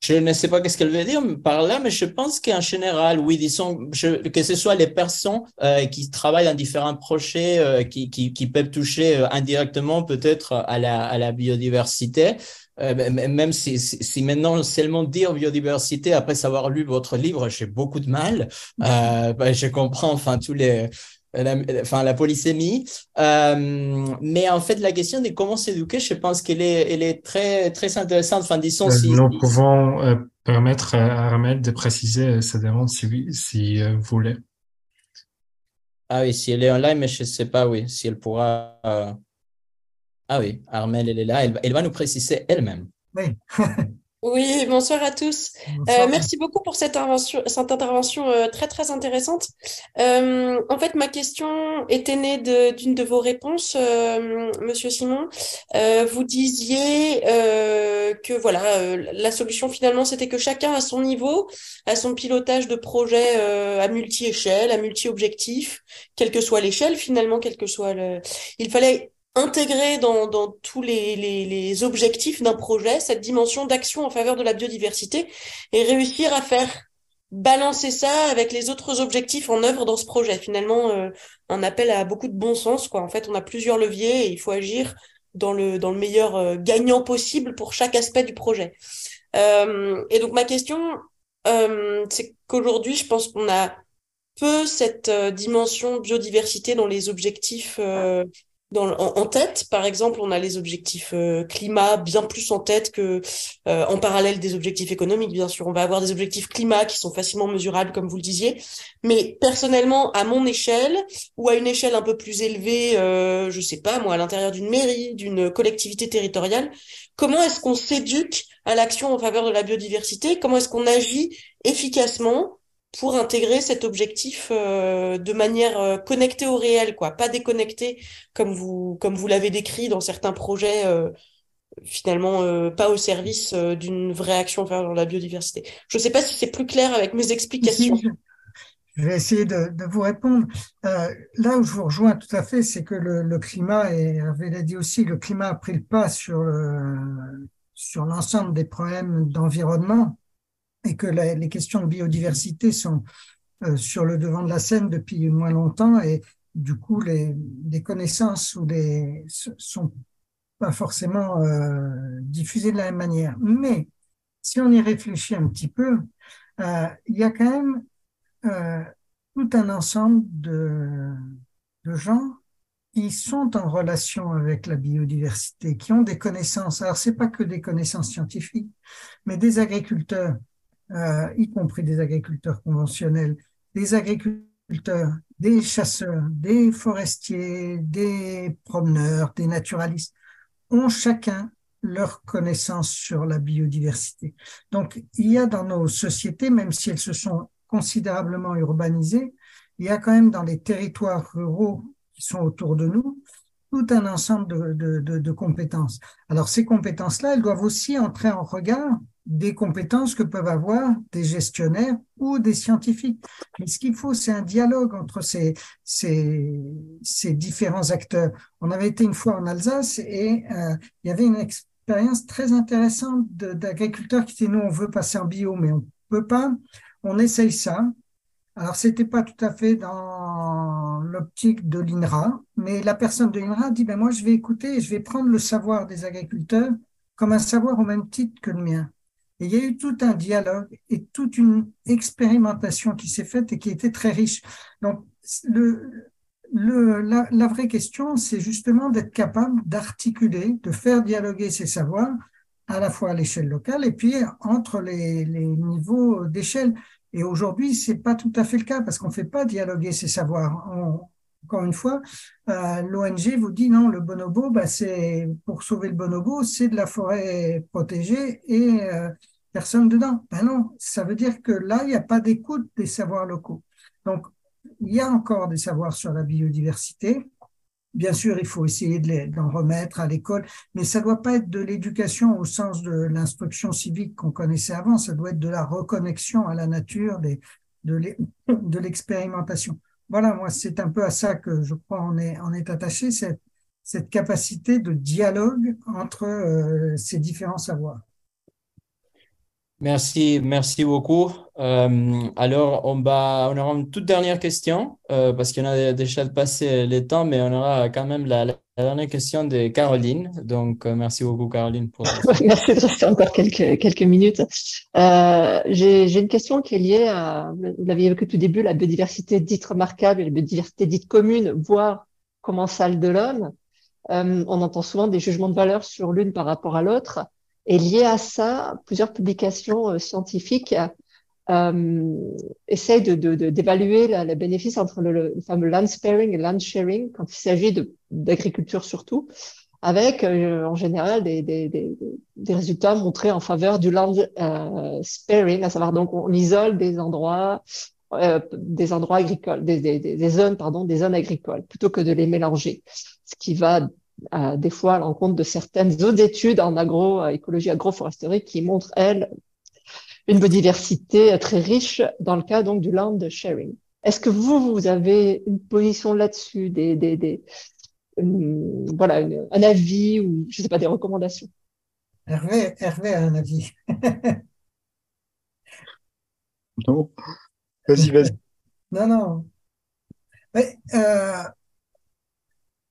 je, 0.00 0.14
ne 0.14 0.32
sais 0.32 0.48
pas 0.48 0.60
qu'est-ce 0.60 0.78
qu'elle 0.78 0.90
veut 0.90 1.04
dire 1.04 1.20
par 1.42 1.62
là, 1.62 1.80
mais 1.80 1.90
je 1.90 2.04
pense 2.04 2.40
qu'en 2.40 2.60
général, 2.60 3.18
oui, 3.18 3.36
disons, 3.36 3.90
que 3.90 4.42
ce 4.42 4.54
soit 4.54 4.74
les 4.74 4.86
personnes 4.86 5.42
euh, 5.62 5.84
qui 5.86 6.10
travaillent 6.10 6.44
dans 6.46 6.54
différents 6.54 6.96
projets 6.96 7.86
qui, 7.90 8.08
qui, 8.08 8.32
qui, 8.32 8.46
peuvent 8.46 8.70
toucher 8.70 9.26
indirectement 9.32 10.04
peut-être 10.04 10.52
à 10.52 10.78
la, 10.78 11.04
à 11.04 11.18
la 11.18 11.32
biodiversité, 11.32 12.36
euh, 12.69 12.69
même 12.80 13.52
si, 13.52 13.78
si, 13.78 14.22
maintenant 14.22 14.62
seulement 14.62 15.04
dire 15.04 15.34
biodiversité 15.34 16.12
après 16.12 16.34
savoir 16.34 16.70
lu 16.70 16.84
votre 16.84 17.16
livre, 17.16 17.48
j'ai 17.48 17.66
beaucoup 17.66 18.00
de 18.00 18.08
mal. 18.08 18.48
Euh, 18.82 19.32
ben, 19.32 19.52
je 19.52 19.66
comprends 19.66 20.12
enfin 20.12 20.38
tous 20.38 20.54
les 20.54 20.88
la, 21.34 21.56
enfin 21.80 22.02
la 22.02 22.14
polysémie, 22.14 22.84
euh, 23.18 24.06
mais 24.20 24.48
en 24.48 24.60
fait 24.60 24.76
la 24.76 24.92
question 24.92 25.20
de 25.20 25.28
comment 25.28 25.56
s'éduquer, 25.56 26.00
je 26.00 26.14
pense 26.14 26.42
qu'elle 26.42 26.60
est, 26.60 26.92
elle 26.92 27.02
est 27.02 27.24
très 27.24 27.70
très 27.70 27.96
intéressante. 27.98 28.42
Enfin 28.42 28.58
disons 28.58 28.88
euh, 28.88 28.90
si 28.90 29.10
nous 29.10 29.38
pouvons 29.38 30.02
euh, 30.02 30.16
permettre 30.44 30.94
à 30.94 31.28
Armel 31.28 31.60
de 31.60 31.70
préciser 31.70 32.40
sa 32.40 32.58
demande 32.58 32.88
si 32.88 33.32
si 33.32 33.82
vous 33.82 34.02
voulez. 34.02 34.36
Ah 36.08 36.22
oui, 36.22 36.34
si 36.34 36.50
elle 36.50 36.64
est 36.64 36.70
en 36.72 36.78
live, 36.78 36.96
mais 36.96 37.06
je 37.06 37.22
sais 37.22 37.46
pas, 37.46 37.68
oui, 37.68 37.88
si 37.88 38.08
elle 38.08 38.18
pourra. 38.18 38.80
Ah 40.32 40.38
oui, 40.38 40.60
Armelle, 40.68 41.08
elle 41.08 41.18
est 41.18 41.24
là. 41.24 41.44
Elle, 41.44 41.72
va 41.72 41.82
nous 41.82 41.90
préciser 41.90 42.44
elle-même. 42.46 42.86
Oui. 43.16 43.24
oui, 44.22 44.64
bonsoir 44.68 45.02
à 45.02 45.10
tous. 45.10 45.54
Euh, 45.88 46.06
merci 46.08 46.36
beaucoup 46.36 46.62
pour 46.62 46.76
cette 46.76 46.96
intervention, 46.96 47.42
cette 47.46 47.72
intervention 47.72 48.28
euh, 48.28 48.46
très 48.46 48.68
très 48.68 48.92
intéressante. 48.92 49.48
Euh, 49.98 50.60
en 50.68 50.78
fait, 50.78 50.94
ma 50.94 51.08
question 51.08 51.84
était 51.88 52.14
née 52.14 52.38
d'une 52.38 52.94
de, 52.94 53.02
vos 53.02 53.18
réponses, 53.18 53.76
Monsieur 54.60 54.88
Simon. 54.88 55.28
vous 55.74 56.22
disiez 56.22 57.22
que 57.22 58.34
voilà, 58.34 58.62
la 59.12 59.32
solution 59.32 59.68
finalement, 59.68 60.04
c'était 60.04 60.28
que 60.28 60.38
chacun 60.38 60.72
à 60.74 60.80
son 60.80 61.00
niveau, 61.00 61.50
à 61.86 61.96
son 61.96 62.14
pilotage 62.14 62.68
de 62.68 62.76
projet 62.76 63.34
à 63.80 63.88
multi-échelle, 63.88 64.70
à 64.70 64.76
multi-objectif, 64.76 65.82
quelle 66.14 66.30
que 66.30 66.40
soit 66.40 66.60
l'échelle 66.60 66.94
finalement, 66.94 67.40
quel 67.40 67.56
que 67.56 67.66
soit 67.66 67.94
le, 67.94 68.20
il 68.60 68.70
fallait 68.70 69.10
intégrer 69.34 69.98
dans, 69.98 70.26
dans 70.26 70.56
tous 70.62 70.82
les, 70.82 71.16
les, 71.16 71.44
les 71.44 71.84
objectifs 71.84 72.42
d'un 72.42 72.54
projet 72.54 73.00
cette 73.00 73.20
dimension 73.20 73.64
d'action 73.66 74.04
en 74.04 74.10
faveur 74.10 74.36
de 74.36 74.42
la 74.42 74.54
biodiversité 74.54 75.28
et 75.72 75.84
réussir 75.84 76.32
à 76.34 76.42
faire 76.42 76.68
balancer 77.30 77.90
ça 77.90 78.30
avec 78.30 78.50
les 78.52 78.70
autres 78.70 79.00
objectifs 79.00 79.50
en 79.50 79.62
œuvre 79.62 79.84
dans 79.84 79.96
ce 79.96 80.04
projet. 80.04 80.36
Finalement, 80.38 80.90
euh, 80.90 81.10
un 81.48 81.62
appel 81.62 81.90
à 81.90 82.04
beaucoup 82.04 82.26
de 82.28 82.36
bon 82.36 82.54
sens. 82.54 82.88
Quoi. 82.88 83.02
En 83.02 83.08
fait, 83.08 83.28
on 83.28 83.34
a 83.34 83.40
plusieurs 83.40 83.78
leviers 83.78 84.26
et 84.26 84.30
il 84.30 84.38
faut 84.38 84.50
agir 84.50 84.94
dans 85.34 85.52
le, 85.52 85.78
dans 85.78 85.92
le 85.92 85.98
meilleur 85.98 86.36
euh, 86.36 86.56
gagnant 86.56 87.02
possible 87.02 87.54
pour 87.54 87.72
chaque 87.72 87.94
aspect 87.94 88.24
du 88.24 88.34
projet. 88.34 88.74
Euh, 89.36 90.04
et 90.10 90.18
donc 90.18 90.32
ma 90.32 90.44
question, 90.44 90.80
euh, 91.46 92.04
c'est 92.10 92.34
qu'aujourd'hui, 92.46 92.96
je 92.96 93.06
pense 93.06 93.28
qu'on 93.28 93.48
a 93.48 93.74
peu 94.38 94.66
cette 94.66 95.10
dimension 95.10 96.00
biodiversité 96.00 96.74
dans 96.74 96.86
les 96.86 97.08
objectifs 97.08 97.78
en, 98.78 99.26
tête. 99.26 99.64
Par 99.70 99.84
exemple, 99.84 100.20
on 100.22 100.30
a 100.30 100.38
les 100.38 100.56
objectifs 100.56 101.10
euh, 101.12 101.44
climat 101.44 101.96
bien 101.96 102.22
plus 102.22 102.50
en 102.52 102.60
tête 102.60 102.92
que 102.92 103.20
euh, 103.66 103.86
en 103.86 103.98
parallèle 103.98 104.38
des 104.38 104.54
objectifs 104.54 104.92
économiques. 104.92 105.32
Bien 105.32 105.48
sûr, 105.48 105.66
on 105.66 105.72
va 105.72 105.82
avoir 105.82 106.00
des 106.00 106.12
objectifs 106.12 106.48
climat 106.48 106.84
qui 106.84 106.96
sont 106.96 107.12
facilement 107.12 107.48
mesurables, 107.48 107.92
comme 107.92 108.08
vous 108.08 108.16
le 108.16 108.22
disiez. 108.22 108.62
Mais 109.02 109.36
personnellement, 109.40 110.12
à 110.12 110.24
mon 110.24 110.46
échelle 110.46 110.96
ou 111.36 111.48
à 111.48 111.56
une 111.56 111.66
échelle 111.66 111.94
un 111.94 112.02
peu 112.02 112.16
plus 112.16 112.42
élevée, 112.42 112.96
euh, 112.96 113.50
je 113.50 113.60
sais 113.60 113.80
pas 113.80 113.98
moi, 113.98 114.14
à 114.14 114.16
l'intérieur 114.16 114.52
d'une 114.52 114.70
mairie, 114.70 115.14
d'une 115.14 115.50
collectivité 115.50 116.08
territoriale, 116.08 116.70
comment 117.16 117.42
est-ce 117.42 117.60
qu'on 117.60 117.74
s'éduque 117.74 118.44
à 118.64 118.74
l'action 118.74 119.12
en 119.12 119.18
faveur 119.18 119.44
de 119.44 119.50
la 119.50 119.64
biodiversité? 119.64 120.38
Comment 120.38 120.58
est-ce 120.58 120.68
qu'on 120.68 120.86
agit 120.86 121.36
efficacement 121.64 122.59
pour 122.98 123.14
intégrer 123.16 123.60
cet 123.60 123.84
objectif 123.84 124.48
euh, 124.50 125.18
de 125.18 125.32
manière 125.32 125.78
euh, 125.78 125.98
connectée 125.98 126.46
au 126.46 126.56
réel, 126.56 126.96
quoi, 126.96 127.12
pas 127.12 127.28
déconnectée 127.28 128.02
comme 128.34 128.52
vous 128.52 128.98
comme 129.00 129.14
vous 129.14 129.26
l'avez 129.26 129.50
décrit 129.50 129.88
dans 129.88 130.00
certains 130.00 130.32
projets, 130.32 130.86
euh, 130.86 131.10
finalement 131.84 132.70
pas 132.72 132.90
au 132.90 132.96
service 132.96 133.54
d'une 133.54 134.12
vraie 134.12 134.36
action 134.36 134.64
vers 134.64 134.92
la 134.92 135.04
biodiversité. 135.04 135.64
Je 135.88 135.98
ne 135.98 136.02
sais 136.02 136.10
pas 136.10 136.20
si 136.20 136.34
c'est 136.34 136.50
plus 136.50 136.66
clair 136.66 136.92
avec 136.92 137.14
mes 137.14 137.30
explications. 137.30 137.96
Je 138.96 139.04
vais 139.04 139.16
essayer 139.16 139.44
de, 139.44 139.68
de 139.72 139.84
vous 139.84 140.00
répondre. 140.00 140.46
là 140.82 141.56
où 141.56 141.62
je 141.62 141.72
vous 141.72 141.84
rejoins 141.84 142.16
tout 142.16 142.34
à 142.34 142.42
fait, 142.42 142.64
c'est 142.64 142.82
que 142.82 142.96
le, 142.96 143.22
le, 143.22 143.38
climat, 143.38 143.94
et 143.94 144.16
Hervé 144.16 144.50
l'a 144.50 144.62
dit 144.62 144.76
aussi, 144.76 145.04
le 145.04 145.16
climat 145.16 145.46
a 145.46 145.54
pris 145.54 145.74
le 145.74 145.82
pas 145.82 146.08
sur 146.08 146.44
sur 147.72 148.04
l'ensemble 148.04 148.52
des 148.52 148.64
problèmes 148.64 149.30
d'environnement 149.30 150.18
et 150.84 150.96
que 150.96 151.06
les 151.06 151.48
questions 151.48 151.80
de 151.82 151.86
biodiversité 151.86 152.72
sont, 152.72 153.04
sur 153.76 154.04
le 154.04 154.18
devant 154.18 154.42
de 154.42 154.48
la 154.48 154.58
scène 154.58 154.88
depuis 154.88 155.28
moins 155.28 155.50
longtemps 155.50 156.00
et 156.00 156.22
du 156.54 156.76
coup, 156.76 157.00
les, 157.00 157.36
les 157.70 157.82
connaissances 157.82 158.56
ou 158.56 158.66
les 158.66 159.24
sont 159.28 159.92
pas 160.58 160.72
forcément 160.72 161.36
diffusées 162.22 162.72
de 162.72 162.78
la 162.78 162.86
même 162.86 162.96
manière. 162.96 163.36
Mais 163.38 163.88
si 164.42 164.60
on 164.60 164.70
y 164.70 164.80
réfléchit 164.80 165.34
un 165.34 165.46
petit 165.48 165.68
peu, 165.68 165.98
il 166.58 167.16
y 167.16 167.22
a 167.22 167.30
quand 167.30 167.50
même 167.50 167.84
tout 168.42 169.50
un 169.52 169.68
ensemble 169.68 170.24
de, 170.28 171.14
de 171.84 171.94
gens 171.94 172.36
qui 172.92 173.12
sont 173.12 173.56
en 173.56 173.68
relation 173.68 174.32
avec 174.32 174.66
la 174.66 174.74
biodiversité, 174.74 175.76
qui 175.76 175.92
ont 175.92 176.02
des 176.02 176.18
connaissances. 176.18 176.82
Alors, 176.82 176.96
c'est 176.96 177.14
pas 177.14 177.28
que 177.28 177.44
des 177.44 177.60
connaissances 177.60 178.10
scientifiques, 178.10 178.70
mais 179.24 179.36
des 179.36 179.60
agriculteurs, 179.60 180.36
euh, 180.94 181.32
y 181.36 181.50
compris 181.50 181.82
des 181.82 182.00
agriculteurs 182.00 182.62
conventionnels, 182.62 183.36
des 183.74 183.94
agriculteurs, 183.94 185.12
des 185.38 185.62
chasseurs, 185.62 186.24
des 186.30 186.72
forestiers, 186.72 187.78
des 187.78 188.58
promeneurs, 188.64 189.32
des 189.34 189.46
naturalistes, 189.46 190.14
ont 190.70 190.88
chacun 190.88 191.50
leur 191.82 192.22
connaissance 192.24 192.90
sur 192.90 193.24
la 193.24 193.38
biodiversité. 193.38 194.34
Donc, 194.70 195.02
il 195.14 195.32
y 195.32 195.38
a 195.38 195.46
dans 195.46 195.64
nos 195.64 195.88
sociétés, 195.88 196.50
même 196.50 196.72
si 196.72 196.90
elles 196.90 196.98
se 196.98 197.12
sont 197.12 197.48
considérablement 197.68 198.54
urbanisées, 198.56 199.34
il 199.78 199.86
y 199.86 199.88
a 199.88 199.98
quand 199.98 200.12
même 200.12 200.30
dans 200.30 200.42
les 200.42 200.60
territoires 200.60 201.30
ruraux 201.32 201.84
qui 202.12 202.22
sont 202.22 202.40
autour 202.40 202.76
de 202.76 202.86
nous 202.86 203.22
tout 203.70 203.86
un 203.90 204.04
ensemble 204.06 204.76
de, 204.76 204.98
de, 205.00 205.18
de, 205.18 205.32
compétences. 205.32 206.00
Alors 206.28 206.48
ces 206.48 206.64
compétences-là, 206.64 207.34
elles 207.34 207.42
doivent 207.42 207.62
aussi 207.62 207.98
entrer 207.98 208.30
en 208.30 208.42
regard 208.42 208.98
des 209.26 209.54
compétences 209.54 210.14
que 210.14 210.22
peuvent 210.22 210.48
avoir 210.48 210.94
des 211.12 211.24
gestionnaires 211.24 211.96
ou 212.18 212.38
des 212.38 212.54
scientifiques. 212.54 213.24
Mais 213.58 213.66
ce 213.66 213.78
qu'il 213.78 213.94
faut, 213.94 214.14
c'est 214.14 214.32
un 214.32 214.42
dialogue 214.42 214.94
entre 214.94 215.20
ces, 215.20 215.54
ces, 215.84 217.34
différents 217.34 217.90
acteurs. 217.90 218.32
On 218.60 218.70
avait 218.70 218.88
été 218.88 219.04
une 219.04 219.14
fois 219.14 219.36
en 219.36 219.46
Alsace 219.46 219.98
et 219.98 220.44
euh, 220.50 220.74
il 221.04 221.08
y 221.08 221.10
avait 221.10 221.26
une 221.26 221.36
expérience 221.36 222.26
très 222.26 222.52
intéressante 222.52 223.26
d'agriculteurs 223.30 224.24
qui 224.24 224.34
disaient, 224.34 224.50
nous, 224.50 224.60
on 224.60 224.70
veut 224.70 224.90
passer 224.90 225.18
en 225.18 225.26
bio, 225.26 225.54
mais 225.54 225.72
on 225.72 225.84
peut 226.08 226.26
pas. 226.26 226.52
On 227.02 227.18
essaye 227.18 227.52
ça. 227.52 227.86
Alors, 228.56 228.76
c'était 228.76 229.04
pas 229.04 229.22
tout 229.22 229.44
à 229.44 229.52
fait 229.52 229.76
dans 229.76 231.00
l'optique 231.00 231.68
de 231.68 231.78
l'INRA, 231.78 232.42
mais 232.56 232.82
la 232.82 232.94
personne 232.94 233.30
de 233.30 233.40
l'INRA 233.40 233.70
dit, 233.70 233.84
ben 233.84 233.96
moi, 233.96 234.10
je 234.10 234.24
vais 234.24 234.32
écouter 234.32 234.76
et 234.76 234.80
je 234.80 234.90
vais 234.90 235.00
prendre 235.00 235.28
le 235.28 235.38
savoir 235.38 235.86
des 235.86 236.04
agriculteurs 236.04 236.70
comme 237.16 237.32
un 237.32 237.38
savoir 237.38 237.78
au 237.78 237.84
même 237.84 238.08
titre 238.08 238.40
que 238.40 238.50
le 238.50 238.62
mien. 238.62 238.90
Et 239.40 239.46
il 239.46 239.52
y 239.52 239.56
a 239.56 239.64
eu 239.64 239.76
tout 239.76 239.96
un 240.00 240.14
dialogue 240.14 240.68
et 240.88 241.04
toute 241.04 241.38
une 241.38 241.70
expérimentation 241.86 242.94
qui 242.94 243.08
s'est 243.08 243.24
faite 243.24 243.52
et 243.52 243.58
qui 243.58 243.70
était 243.70 243.90
très 243.90 244.12
riche. 244.12 244.42
Donc, 244.82 245.04
le, 245.44 245.90
le, 246.52 247.00
la, 247.00 247.46
vraie 247.46 247.68
question, 247.68 248.16
c'est 248.16 248.40
justement 248.40 248.90
d'être 248.90 249.12
capable 249.12 249.60
d'articuler, 249.66 250.58
de 250.62 250.72
faire 250.72 251.02
dialoguer 251.02 251.50
ces 251.50 251.66
savoirs 251.66 252.14
à 252.66 252.80
la 252.80 252.90
fois 252.90 253.10
à 253.10 253.14
l'échelle 253.14 253.48
locale 253.48 253.84
et 253.84 253.92
puis 253.92 254.14
entre 254.40 254.80
les, 254.80 255.24
les 255.24 255.46
niveaux 255.46 256.24
d'échelle. 256.24 256.74
Et 257.12 257.24
aujourd'hui, 257.24 257.74
c'est 257.74 257.96
pas 257.96 258.14
tout 258.14 258.32
à 258.36 258.44
fait 258.44 258.58
le 258.58 258.64
cas 258.64 258.82
parce 258.82 258.98
qu'on 258.98 259.10
fait 259.10 259.24
pas 259.24 259.44
dialoguer 259.44 259.92
ces 259.92 260.08
savoirs. 260.08 260.68
encore 261.44 261.64
une 261.64 261.72
fois, 261.72 262.00
euh, 262.48 262.82
l'ONG 262.82 263.36
vous 263.38 263.50
dit 263.50 263.70
non, 263.70 263.88
le 263.88 264.00
bonobo, 264.00 264.50
bah, 264.50 264.66
c'est 264.66 265.28
pour 265.44 265.62
sauver 265.62 265.88
le 265.88 265.94
bonobo, 265.94 266.44
c'est 266.44 266.68
de 266.68 266.76
la 266.76 266.86
forêt 266.86 267.66
protégée 267.72 268.40
et 268.46 268.82
euh, 268.84 269.08
personne 269.52 269.88
dedans. 269.88 270.24
Ben 270.30 270.44
non, 270.44 270.70
ça 270.78 271.04
veut 271.04 271.16
dire 271.16 271.42
que 271.42 271.52
là, 271.52 271.80
il 271.84 271.88
n'y 271.88 271.94
a 271.94 272.00
pas 272.00 272.20
d'écoute 272.20 272.70
des 272.76 272.86
savoirs 272.86 273.26
locaux. 273.26 273.62
Donc, 274.04 274.26
il 274.80 274.92
y 274.92 275.00
a 275.00 275.10
encore 275.10 275.48
des 275.48 275.56
savoirs 275.56 275.92
sur 275.92 276.12
la 276.12 276.22
biodiversité, 276.22 277.26
Bien 277.92 278.12
sûr, 278.12 278.38
il 278.38 278.46
faut 278.46 278.64
essayer 278.64 279.00
d'en 279.00 279.50
remettre 279.50 279.98
à 279.98 280.06
l'école, 280.06 280.46
mais 280.74 280.84
ça 280.84 281.00
ne 281.00 281.04
doit 281.04 281.22
pas 281.22 281.36
être 281.36 281.50
de 281.50 281.58
l'éducation 281.58 282.38
au 282.38 282.44
sens 282.44 282.82
de 282.82 282.92
l'instruction 282.92 283.72
civique 283.72 284.14
qu'on 284.14 284.30
connaissait 284.30 284.74
avant, 284.74 284.96
ça 284.96 285.12
doit 285.12 285.30
être 285.30 285.40
de 285.40 285.48
la 285.48 285.64
reconnexion 285.64 286.46
à 286.46 286.54
la 286.54 286.68
nature, 286.68 287.18
de 287.18 288.78
l'expérimentation. 288.78 289.80
Voilà, 290.08 290.34
moi, 290.34 290.50
c'est 290.50 290.78
un 290.78 290.88
peu 290.88 291.04
à 291.04 291.10
ça 291.10 291.34
que 291.34 291.62
je 291.62 291.74
crois 291.74 292.02
on 292.02 292.16
est, 292.16 292.38
on 292.40 292.52
attaché, 292.52 293.10
cette, 293.10 293.40
cette 293.82 294.08
capacité 294.08 294.78
de 294.78 294.92
dialogue 294.92 295.76
entre 295.86 296.24
euh, 296.26 296.96
ces 296.96 297.18
différents 297.18 297.58
savoirs. 297.58 298.00
Merci, 299.82 300.40
merci 300.42 300.84
beaucoup. 300.84 301.32
Euh, 301.58 302.28
alors, 302.36 302.84
on, 302.84 303.00
va, 303.00 303.48
on 303.50 303.56
aura 303.56 303.72
une 303.72 303.88
toute 303.88 304.04
dernière 304.04 304.38
question, 304.38 304.98
euh, 305.10 305.32
parce 305.32 305.54
qu'on 305.54 305.64
a 305.64 305.94
déjà 305.94 306.26
passé 306.26 306.86
le 306.86 307.06
temps, 307.06 307.24
mais 307.24 307.40
on 307.40 307.50
aura 307.50 307.88
quand 307.88 308.04
même 308.04 308.26
la, 308.26 308.46
dernière 308.76 309.08
question 309.08 309.44
de 309.44 309.68
Caroline. 309.68 310.30
Donc, 310.42 310.84
euh, 310.84 310.94
merci 310.94 311.24
beaucoup, 311.24 311.48
Caroline. 311.48 311.90
Pour... 311.90 312.06
merci 312.44 312.74
de 312.74 312.80
rester 312.80 313.06
encore 313.06 313.32
quelques, 313.32 313.78
quelques 313.78 314.02
minutes. 314.02 314.42
J'ai 314.94 316.18
une 316.20 316.28
question 316.28 316.60
qui 316.60 316.74
est 316.74 316.78
liée 316.78 317.08
à, 317.08 317.50
vous 317.56 317.84
l'aviez 317.84 318.08
évoqué 318.08 318.26
tout 318.26 318.36
début, 318.36 318.62
la 318.62 318.74
biodiversité 318.74 319.40
dite 319.40 319.64
remarquable 319.64 320.20
et 320.20 320.24
la 320.24 320.30
biodiversité 320.30 320.86
dite 320.86 321.08
commune, 321.08 321.52
voire 321.52 322.06
commensale 322.42 323.00
de 323.00 323.08
l'homme. 323.08 323.52
on 324.10 324.60
entend 324.60 324.82
souvent 324.82 325.08
des 325.08 325.20
jugements 325.20 325.48
de 325.48 325.54
valeur 325.54 325.84
sur 325.84 326.12
l'une 326.12 326.34
par 326.34 326.44
rapport 326.44 326.76
à 326.76 326.82
l'autre. 326.82 327.20
Et 327.66 327.78
lié 327.78 328.04
à 328.04 328.18
ça, 328.18 328.80
plusieurs 328.86 329.12
publications 329.12 329.90
euh, 329.90 329.98
scientifiques 329.98 330.74
euh, 331.50 332.14
essayent 332.68 333.02
d'évaluer 333.02 334.08
de, 334.08 334.14
de, 334.14 334.28
le 334.28 334.34
bénéfice 334.34 334.78
entre 334.78 335.02
le, 335.02 335.34
fameux 335.46 335.68
land 335.68 335.86
sparing 335.86 336.32
et 336.32 336.38
land 336.38 336.58
sharing 336.58 337.10
quand 337.12 337.30
il 337.30 337.36
s'agit 337.36 337.76
d'agriculture 338.10 338.84
surtout, 338.84 339.28
avec 339.82 340.24
euh, 340.24 340.64
en 340.64 340.74
général 340.74 341.24
des, 341.24 341.42
des, 341.42 341.68
des, 341.68 341.96
des, 342.36 342.54
résultats 342.54 342.94
montrés 342.94 343.30
en 343.30 343.40
faveur 343.40 343.78
du 343.78 343.90
land 343.90 344.14
euh, 344.38 345.00
sparing, 345.02 345.64
à 345.64 345.70
savoir 345.70 345.92
donc 345.92 346.12
on 346.12 346.32
isole 346.32 346.76
des 346.76 346.98
endroits 346.98 347.62
euh, 348.12 348.40
des 348.52 348.92
endroits 348.92 349.18
agricoles, 349.18 349.64
des, 349.64 349.80
des, 349.80 350.00
des, 350.00 350.30
zones, 350.30 350.56
pardon, 350.56 350.84
des 350.84 350.98
zones 350.98 351.14
agricoles, 351.14 351.62
plutôt 351.62 351.90
que 351.90 352.00
de 352.00 352.10
les 352.10 352.26
mélanger, 352.26 352.82
ce 352.86 353.36
qui 353.38 353.54
va 353.54 353.88
des 354.56 354.70
fois 354.70 354.94
à 354.94 354.98
l'encontre 354.98 355.34
de 355.34 355.42
certaines 355.42 356.02
autres 356.04 356.20
études 356.20 356.60
en 356.60 356.76
agroécologie, 356.76 357.70
agroforesterie 357.70 358.44
qui 358.44 358.62
montrent, 358.62 358.92
elles, 358.96 359.30
une 360.28 360.38
biodiversité 360.38 361.38
très 361.38 361.60
riche 361.60 362.02
dans 362.20 362.36
le 362.36 362.42
cas 362.42 362.62
donc 362.62 362.80
du 362.80 362.90
land 362.90 363.18
sharing. 363.28 363.74
Est-ce 364.02 364.20
que 364.20 364.30
vous, 364.30 364.72
vous 364.72 364.86
avez 364.86 365.42
une 365.46 365.60
position 365.60 366.14
là-dessus, 366.14 366.70
des, 366.70 366.96
des, 366.96 367.16
des 367.16 367.42
voilà, 368.16 369.26
un 369.50 369.62
avis 369.62 370.20
ou 370.20 370.46
je 370.48 370.62
sais 370.62 370.68
pas 370.68 370.78
des 370.78 370.86
recommandations? 370.86 371.48
Hervé, 372.26 372.74
Hervé 372.78 373.14
a 373.14 373.24
un 373.24 373.34
avis. 373.34 373.72
non, 376.86 377.10
vas-y, 377.88 378.10
vas-y. 378.10 378.38
Non, 378.92 379.06
non. 379.06 379.44
Mais, 380.54 380.78
euh, 380.94 381.42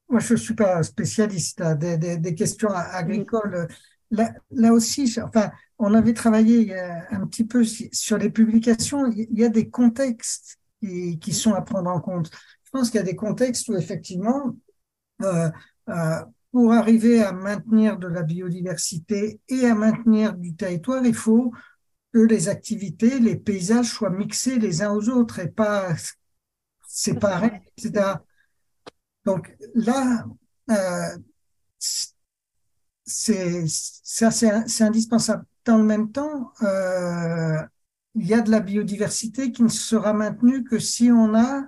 moi, 0.10 0.20
je 0.20 0.34
ne 0.34 0.40
suis 0.40 0.56
pas 0.56 0.82
spécialiste 0.84 1.62
des, 1.62 1.98
des, 1.98 2.18
des, 2.18 2.36
questions 2.36 2.70
agricoles. 2.70 3.68
Là, 4.12 4.34
là, 4.52 4.74
aussi, 4.74 5.14
enfin, 5.24 5.52
on 5.78 5.94
avait 5.94 6.14
travaillé 6.14 6.76
un 7.12 7.28
petit 7.28 7.46
peu 7.46 7.64
sur 7.64 8.18
les 8.18 8.30
publications. 8.30 9.06
Il 9.12 9.38
y 9.38 9.44
a 9.44 9.50
des 9.50 9.70
contextes 9.70 10.60
qui, 10.82 11.20
qui 11.20 11.34
sont 11.34 11.54
à 11.54 11.62
prendre 11.62 11.90
en 11.90 12.02
compte. 12.02 12.32
Je 12.72 12.78
pense 12.78 12.92
qu'il 12.92 13.00
y 13.00 13.04
a 13.04 13.06
des 13.06 13.16
contextes 13.16 13.68
où 13.70 13.76
effectivement, 13.76 14.56
euh, 15.24 15.50
euh, 15.90 16.24
pour 16.52 16.72
arriver 16.72 17.22
à 17.24 17.32
maintenir 17.32 17.98
de 17.98 18.08
la 18.08 18.22
biodiversité 18.22 19.40
et 19.48 19.66
à 19.66 19.74
maintenir 19.74 20.36
du 20.36 20.56
territoire, 20.56 21.04
il 21.04 21.16
faut 21.16 21.52
que 22.14 22.20
les 22.20 22.48
activités, 22.48 23.20
les 23.20 23.36
paysages 23.36 23.88
soient 23.88 24.12
mixés 24.12 24.60
les 24.60 24.84
uns 24.84 24.92
aux 24.92 25.10
autres 25.10 25.40
et 25.40 25.48
pas 25.48 25.96
séparés, 26.88 27.62
etc. 27.78 28.18
Donc 29.30 29.56
là, 29.76 30.26
euh, 30.72 31.18
c'est 33.06 34.82
indispensable. 34.82 35.46
Dans 35.66 35.78
le 35.78 35.84
même 35.84 36.12
temps, 36.12 36.52
euh, 36.64 37.62
il 38.16 38.26
y 38.26 38.34
a 38.34 38.42
de 38.42 38.50
la 38.50 38.60
biodiversité 38.60 39.52
qui 39.52 39.62
ne 39.62 39.68
sera 39.68 40.14
maintenue 40.14 40.64
que 40.64 40.80
si 40.80 41.12
on 41.12 41.36
a, 41.36 41.62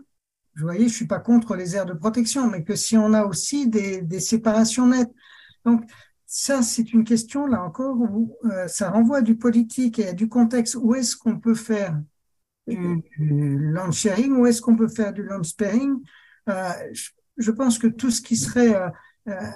vous 0.56 0.64
voyez, 0.64 0.88
je 0.88 0.94
suis 0.96 1.06
pas 1.06 1.20
contre 1.20 1.56
les 1.56 1.76
aires 1.76 1.86
de 1.86 1.94
protection, 1.94 2.50
mais 2.50 2.64
que 2.64 2.76
si 2.76 2.98
on 2.98 3.14
a 3.14 3.26
aussi 3.26 3.68
des, 3.68 4.02
des 4.02 4.20
séparations 4.20 4.88
nettes. 4.88 5.14
Donc 5.64 5.84
ça, 6.26 6.64
c'est 6.64 6.94
une 6.94 7.04
question 7.04 7.46
là 7.46 7.64
encore 7.64 7.96
où 7.96 8.36
euh, 8.46 8.68
ça 8.68 8.90
renvoie 8.90 9.22
du 9.22 9.36
politique 9.36 10.00
et 10.00 10.08
à 10.08 10.14
du 10.14 10.28
contexte. 10.28 10.74
Où 10.82 10.96
est-ce 10.96 11.16
qu'on 11.16 11.38
peut 11.38 11.54
faire 11.54 12.02
du, 12.66 13.04
land 13.20 13.92
sharing? 13.92 14.32
Où 14.32 14.48
est-ce 14.48 14.64
qu'on 14.64 14.76
peut 14.76 14.88
faire 14.88 15.14
du 15.14 15.22
land 15.22 15.44
sparing? 15.44 16.00
Pense 17.52 17.80
que 17.80 17.88
tout 17.88 18.12
ce 18.12 18.22
qui 18.22 18.36
serait 18.36 18.76
euh, 18.76 18.90
euh, 19.28 19.52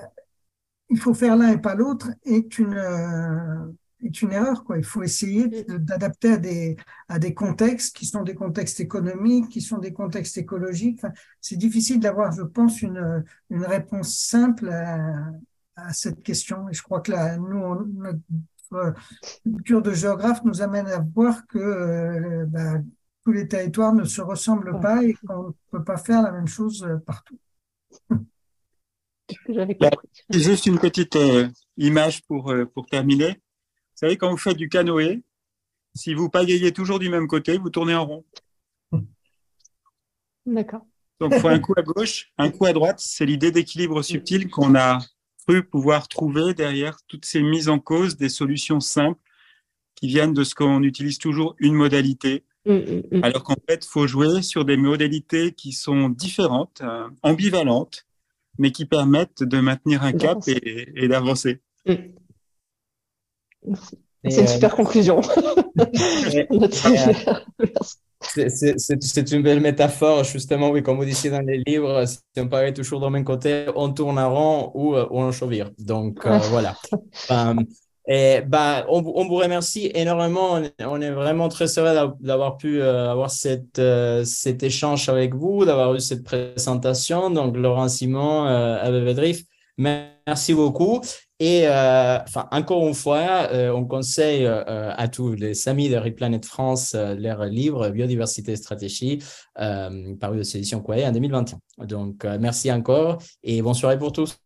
il 0.90 1.00
faut 1.00 1.14
faire 1.14 1.36
l'un 1.36 1.50
et 1.50 1.58
pas 1.58 1.76
l'autre 1.76 2.10
est 2.24 2.60
une 2.60 2.76
euh, 2.76 3.72
est 4.04 4.22
une 4.22 4.32
erreur. 4.32 4.64
Quoi. 4.64 4.78
Il 4.78 4.84
faut 4.84 5.04
essayer 5.04 5.48
d'adapter 5.68 6.34
à 6.34 6.38
des, 6.38 6.76
à 7.08 7.18
des 7.18 7.34
contextes 7.34 7.96
qui 7.96 8.06
sont 8.06 8.24
des 8.24 8.36
contextes 8.36 8.80
économiques, 8.80 9.50
qui 9.50 9.62
sont 9.62 9.80
des 9.80 9.94
contextes 9.94 10.38
écologiques. 10.38 11.02
c'est 11.42 11.56
difficile 11.56 12.00
d'avoir, 12.00 12.32
je 12.32 12.44
pense, 12.44 12.82
une, 12.82 13.24
une 13.50 13.64
réponse 13.64 14.16
simple 14.16 14.70
à, 14.70 15.32
à, 15.76 15.94
cette 15.94 16.22
question. 16.22 16.70
Et 16.70 16.74
je 16.74 16.84
crois 16.84 17.02
que 17.02 17.12
là, 17.12 17.38
nous, 17.38 17.86
notre 17.96 18.94
culture 19.44 19.82
de 19.82 19.92
géographe 19.92 20.44
nous 20.44 20.62
amène 20.62 20.88
à 20.88 21.00
voir 21.00 21.46
que 21.48 21.58
euh, 21.58 22.46
bah, 22.48 22.80
tous 23.24 23.32
les 23.32 23.48
territoires 23.48 23.94
ne 23.94 24.04
se 24.04 24.22
ressemblent 24.22 24.80
pas 24.80 25.04
et 25.04 25.14
qu'on 25.14 25.48
ne 25.48 25.54
peut 25.72 25.84
pas 25.84 25.98
faire 25.98 26.22
la 26.22 26.32
même 26.32 26.48
chose 26.48 26.84
euh, 26.84 26.98
partout. 29.80 30.08
Juste 30.30 30.66
une 30.66 30.80
petite 30.80 31.16
euh, 31.16 31.48
image 31.78 32.24
pour, 32.24 32.52
euh, 32.52 32.66
pour 32.66 32.86
terminer. 32.86 33.30
Vous 33.30 34.00
savez, 34.00 34.18
quand 34.18 34.30
vous 34.30 34.38
faites 34.38 34.58
du 34.58 34.70
canoë, 34.70 35.24
si 35.96 36.14
vous 36.14 36.30
pagayez 36.30 36.72
toujours 36.72 37.00
du 37.00 37.10
même 37.10 37.28
côté, 37.28 37.58
vous 37.58 37.70
tournez 37.70 37.96
en 37.96 38.06
rond. 38.06 38.26
D'accord. 40.46 40.86
Donc, 41.20 41.34
il 41.34 41.40
faut 41.40 41.48
un 41.48 41.60
coup 41.60 41.74
à 41.78 41.82
gauche, 41.82 42.32
un 42.38 42.52
coup 42.52 42.66
à 42.66 42.74
droite. 42.74 43.00
C'est 43.00 43.26
l'idée 43.26 43.52
d'équilibre 43.52 44.02
subtil 44.02 44.50
qu'on 44.50 44.76
a 44.76 45.00
cru 45.48 45.64
pouvoir 45.64 46.08
trouver 46.08 46.54
derrière 46.54 46.98
toutes 47.08 47.26
ces 47.26 47.42
mises 47.42 47.70
en 47.70 47.80
cause 47.80 48.18
des 48.18 48.30
solutions 48.30 48.80
simples 48.80 49.22
qui 49.96 50.08
viennent 50.08 50.34
de 50.34 50.44
ce 50.44 50.54
qu'on 50.54 50.84
utilise 50.84 51.18
toujours 51.18 51.56
une 51.60 51.74
modalité. 51.74 52.44
Mm, 52.66 52.74
mm, 52.74 53.04
mm. 53.12 53.24
Alors 53.24 53.44
qu'en 53.44 53.56
fait, 53.68 53.86
il 53.86 53.88
faut 53.88 54.08
jouer 54.08 54.42
sur 54.42 54.66
des 54.66 54.78
modalités 54.78 55.52
qui 55.52 55.72
sont 55.72 56.10
différentes, 56.10 56.82
euh, 56.82 57.08
ambivalentes, 57.22 58.06
mais 58.58 58.72
qui 58.72 58.86
permettent 58.86 59.44
de 59.44 59.60
maintenir 59.60 60.04
un 60.04 60.14
cap 60.14 60.40
et, 60.48 61.08
d'avancer. 61.08 61.62
C'est 64.28 64.42
une 64.42 64.48
super 64.48 64.76
conclusion. 64.76 65.22
C'est 68.22 69.32
une 69.32 69.44
belle 69.44 69.60
métaphore, 69.60 70.24
justement, 70.24 70.70
oui, 70.70 70.82
comme 70.82 70.98
vous 70.98 71.06
disiez 71.06 71.30
dans 71.30 71.42
les 71.42 71.62
livres, 71.66 72.06
si 72.06 72.18
on 72.40 72.48
paraît 72.48 72.74
toujours 72.74 73.00
dans 73.00 73.08
le 73.08 73.14
même 73.14 73.24
côté, 73.24 73.68
on 73.76 73.94
tourne 73.94 74.18
en 74.18 74.34
rond 74.34 74.72
ou, 74.74 74.96
euh, 74.96 75.06
on 75.12 75.32
chavire. 75.32 75.70
Donc, 75.78 76.26
euh, 76.26 76.38
voilà. 76.50 76.76
Et 78.08 78.42
bah, 78.42 78.86
on, 78.90 79.04
on, 79.16 79.28
vous 79.28 79.36
remercie 79.36 79.92
énormément. 79.94 80.62
On 80.80 81.02
est 81.02 81.12
vraiment 81.12 81.50
très 81.50 81.66
heureux 81.80 82.14
d'avoir 82.20 82.58
pu 82.58 82.82
euh, 82.82 83.12
avoir 83.12 83.32
cette, 83.32 83.80
euh, 83.80 84.24
cet 84.24 84.62
échange 84.62 85.10
avec 85.10 85.34
vous, 85.34 85.66
d'avoir 85.66 85.96
eu 85.96 86.00
cette 86.00 86.24
présentation. 86.24 87.32
Donc, 87.32 87.58
Laurent 87.58 87.88
Simon, 87.88 88.46
euh, 88.46 88.78
Abbé 88.80 89.44
merci 89.78 90.54
beaucoup. 90.54 91.02
Et 91.40 91.68
enfin, 91.68 92.48
encore 92.52 92.88
une 92.88 92.94
fois, 92.94 93.50
on 93.52 93.84
conseille 93.84 94.46
à 94.48 95.08
tous 95.10 95.34
les 95.34 95.68
amis 95.68 95.90
de 95.90 95.98
Replanet 95.98 96.46
France 96.46 96.96
leur 96.96 97.44
livre 97.44 97.90
Biodiversité 97.90 98.54
et 98.54 98.56
stratégie, 98.56 99.20
paru 99.54 100.40
aux 100.40 100.44
éditions 100.44 100.80
Kouaï 100.80 101.06
en 101.06 101.12
2021. 101.12 101.60
Donc, 101.86 102.24
merci 102.40 102.72
encore 102.72 103.18
et 103.44 103.62
bonne 103.62 103.74
soirée 103.74 104.00
pour 104.00 104.14
tous. 104.14 104.45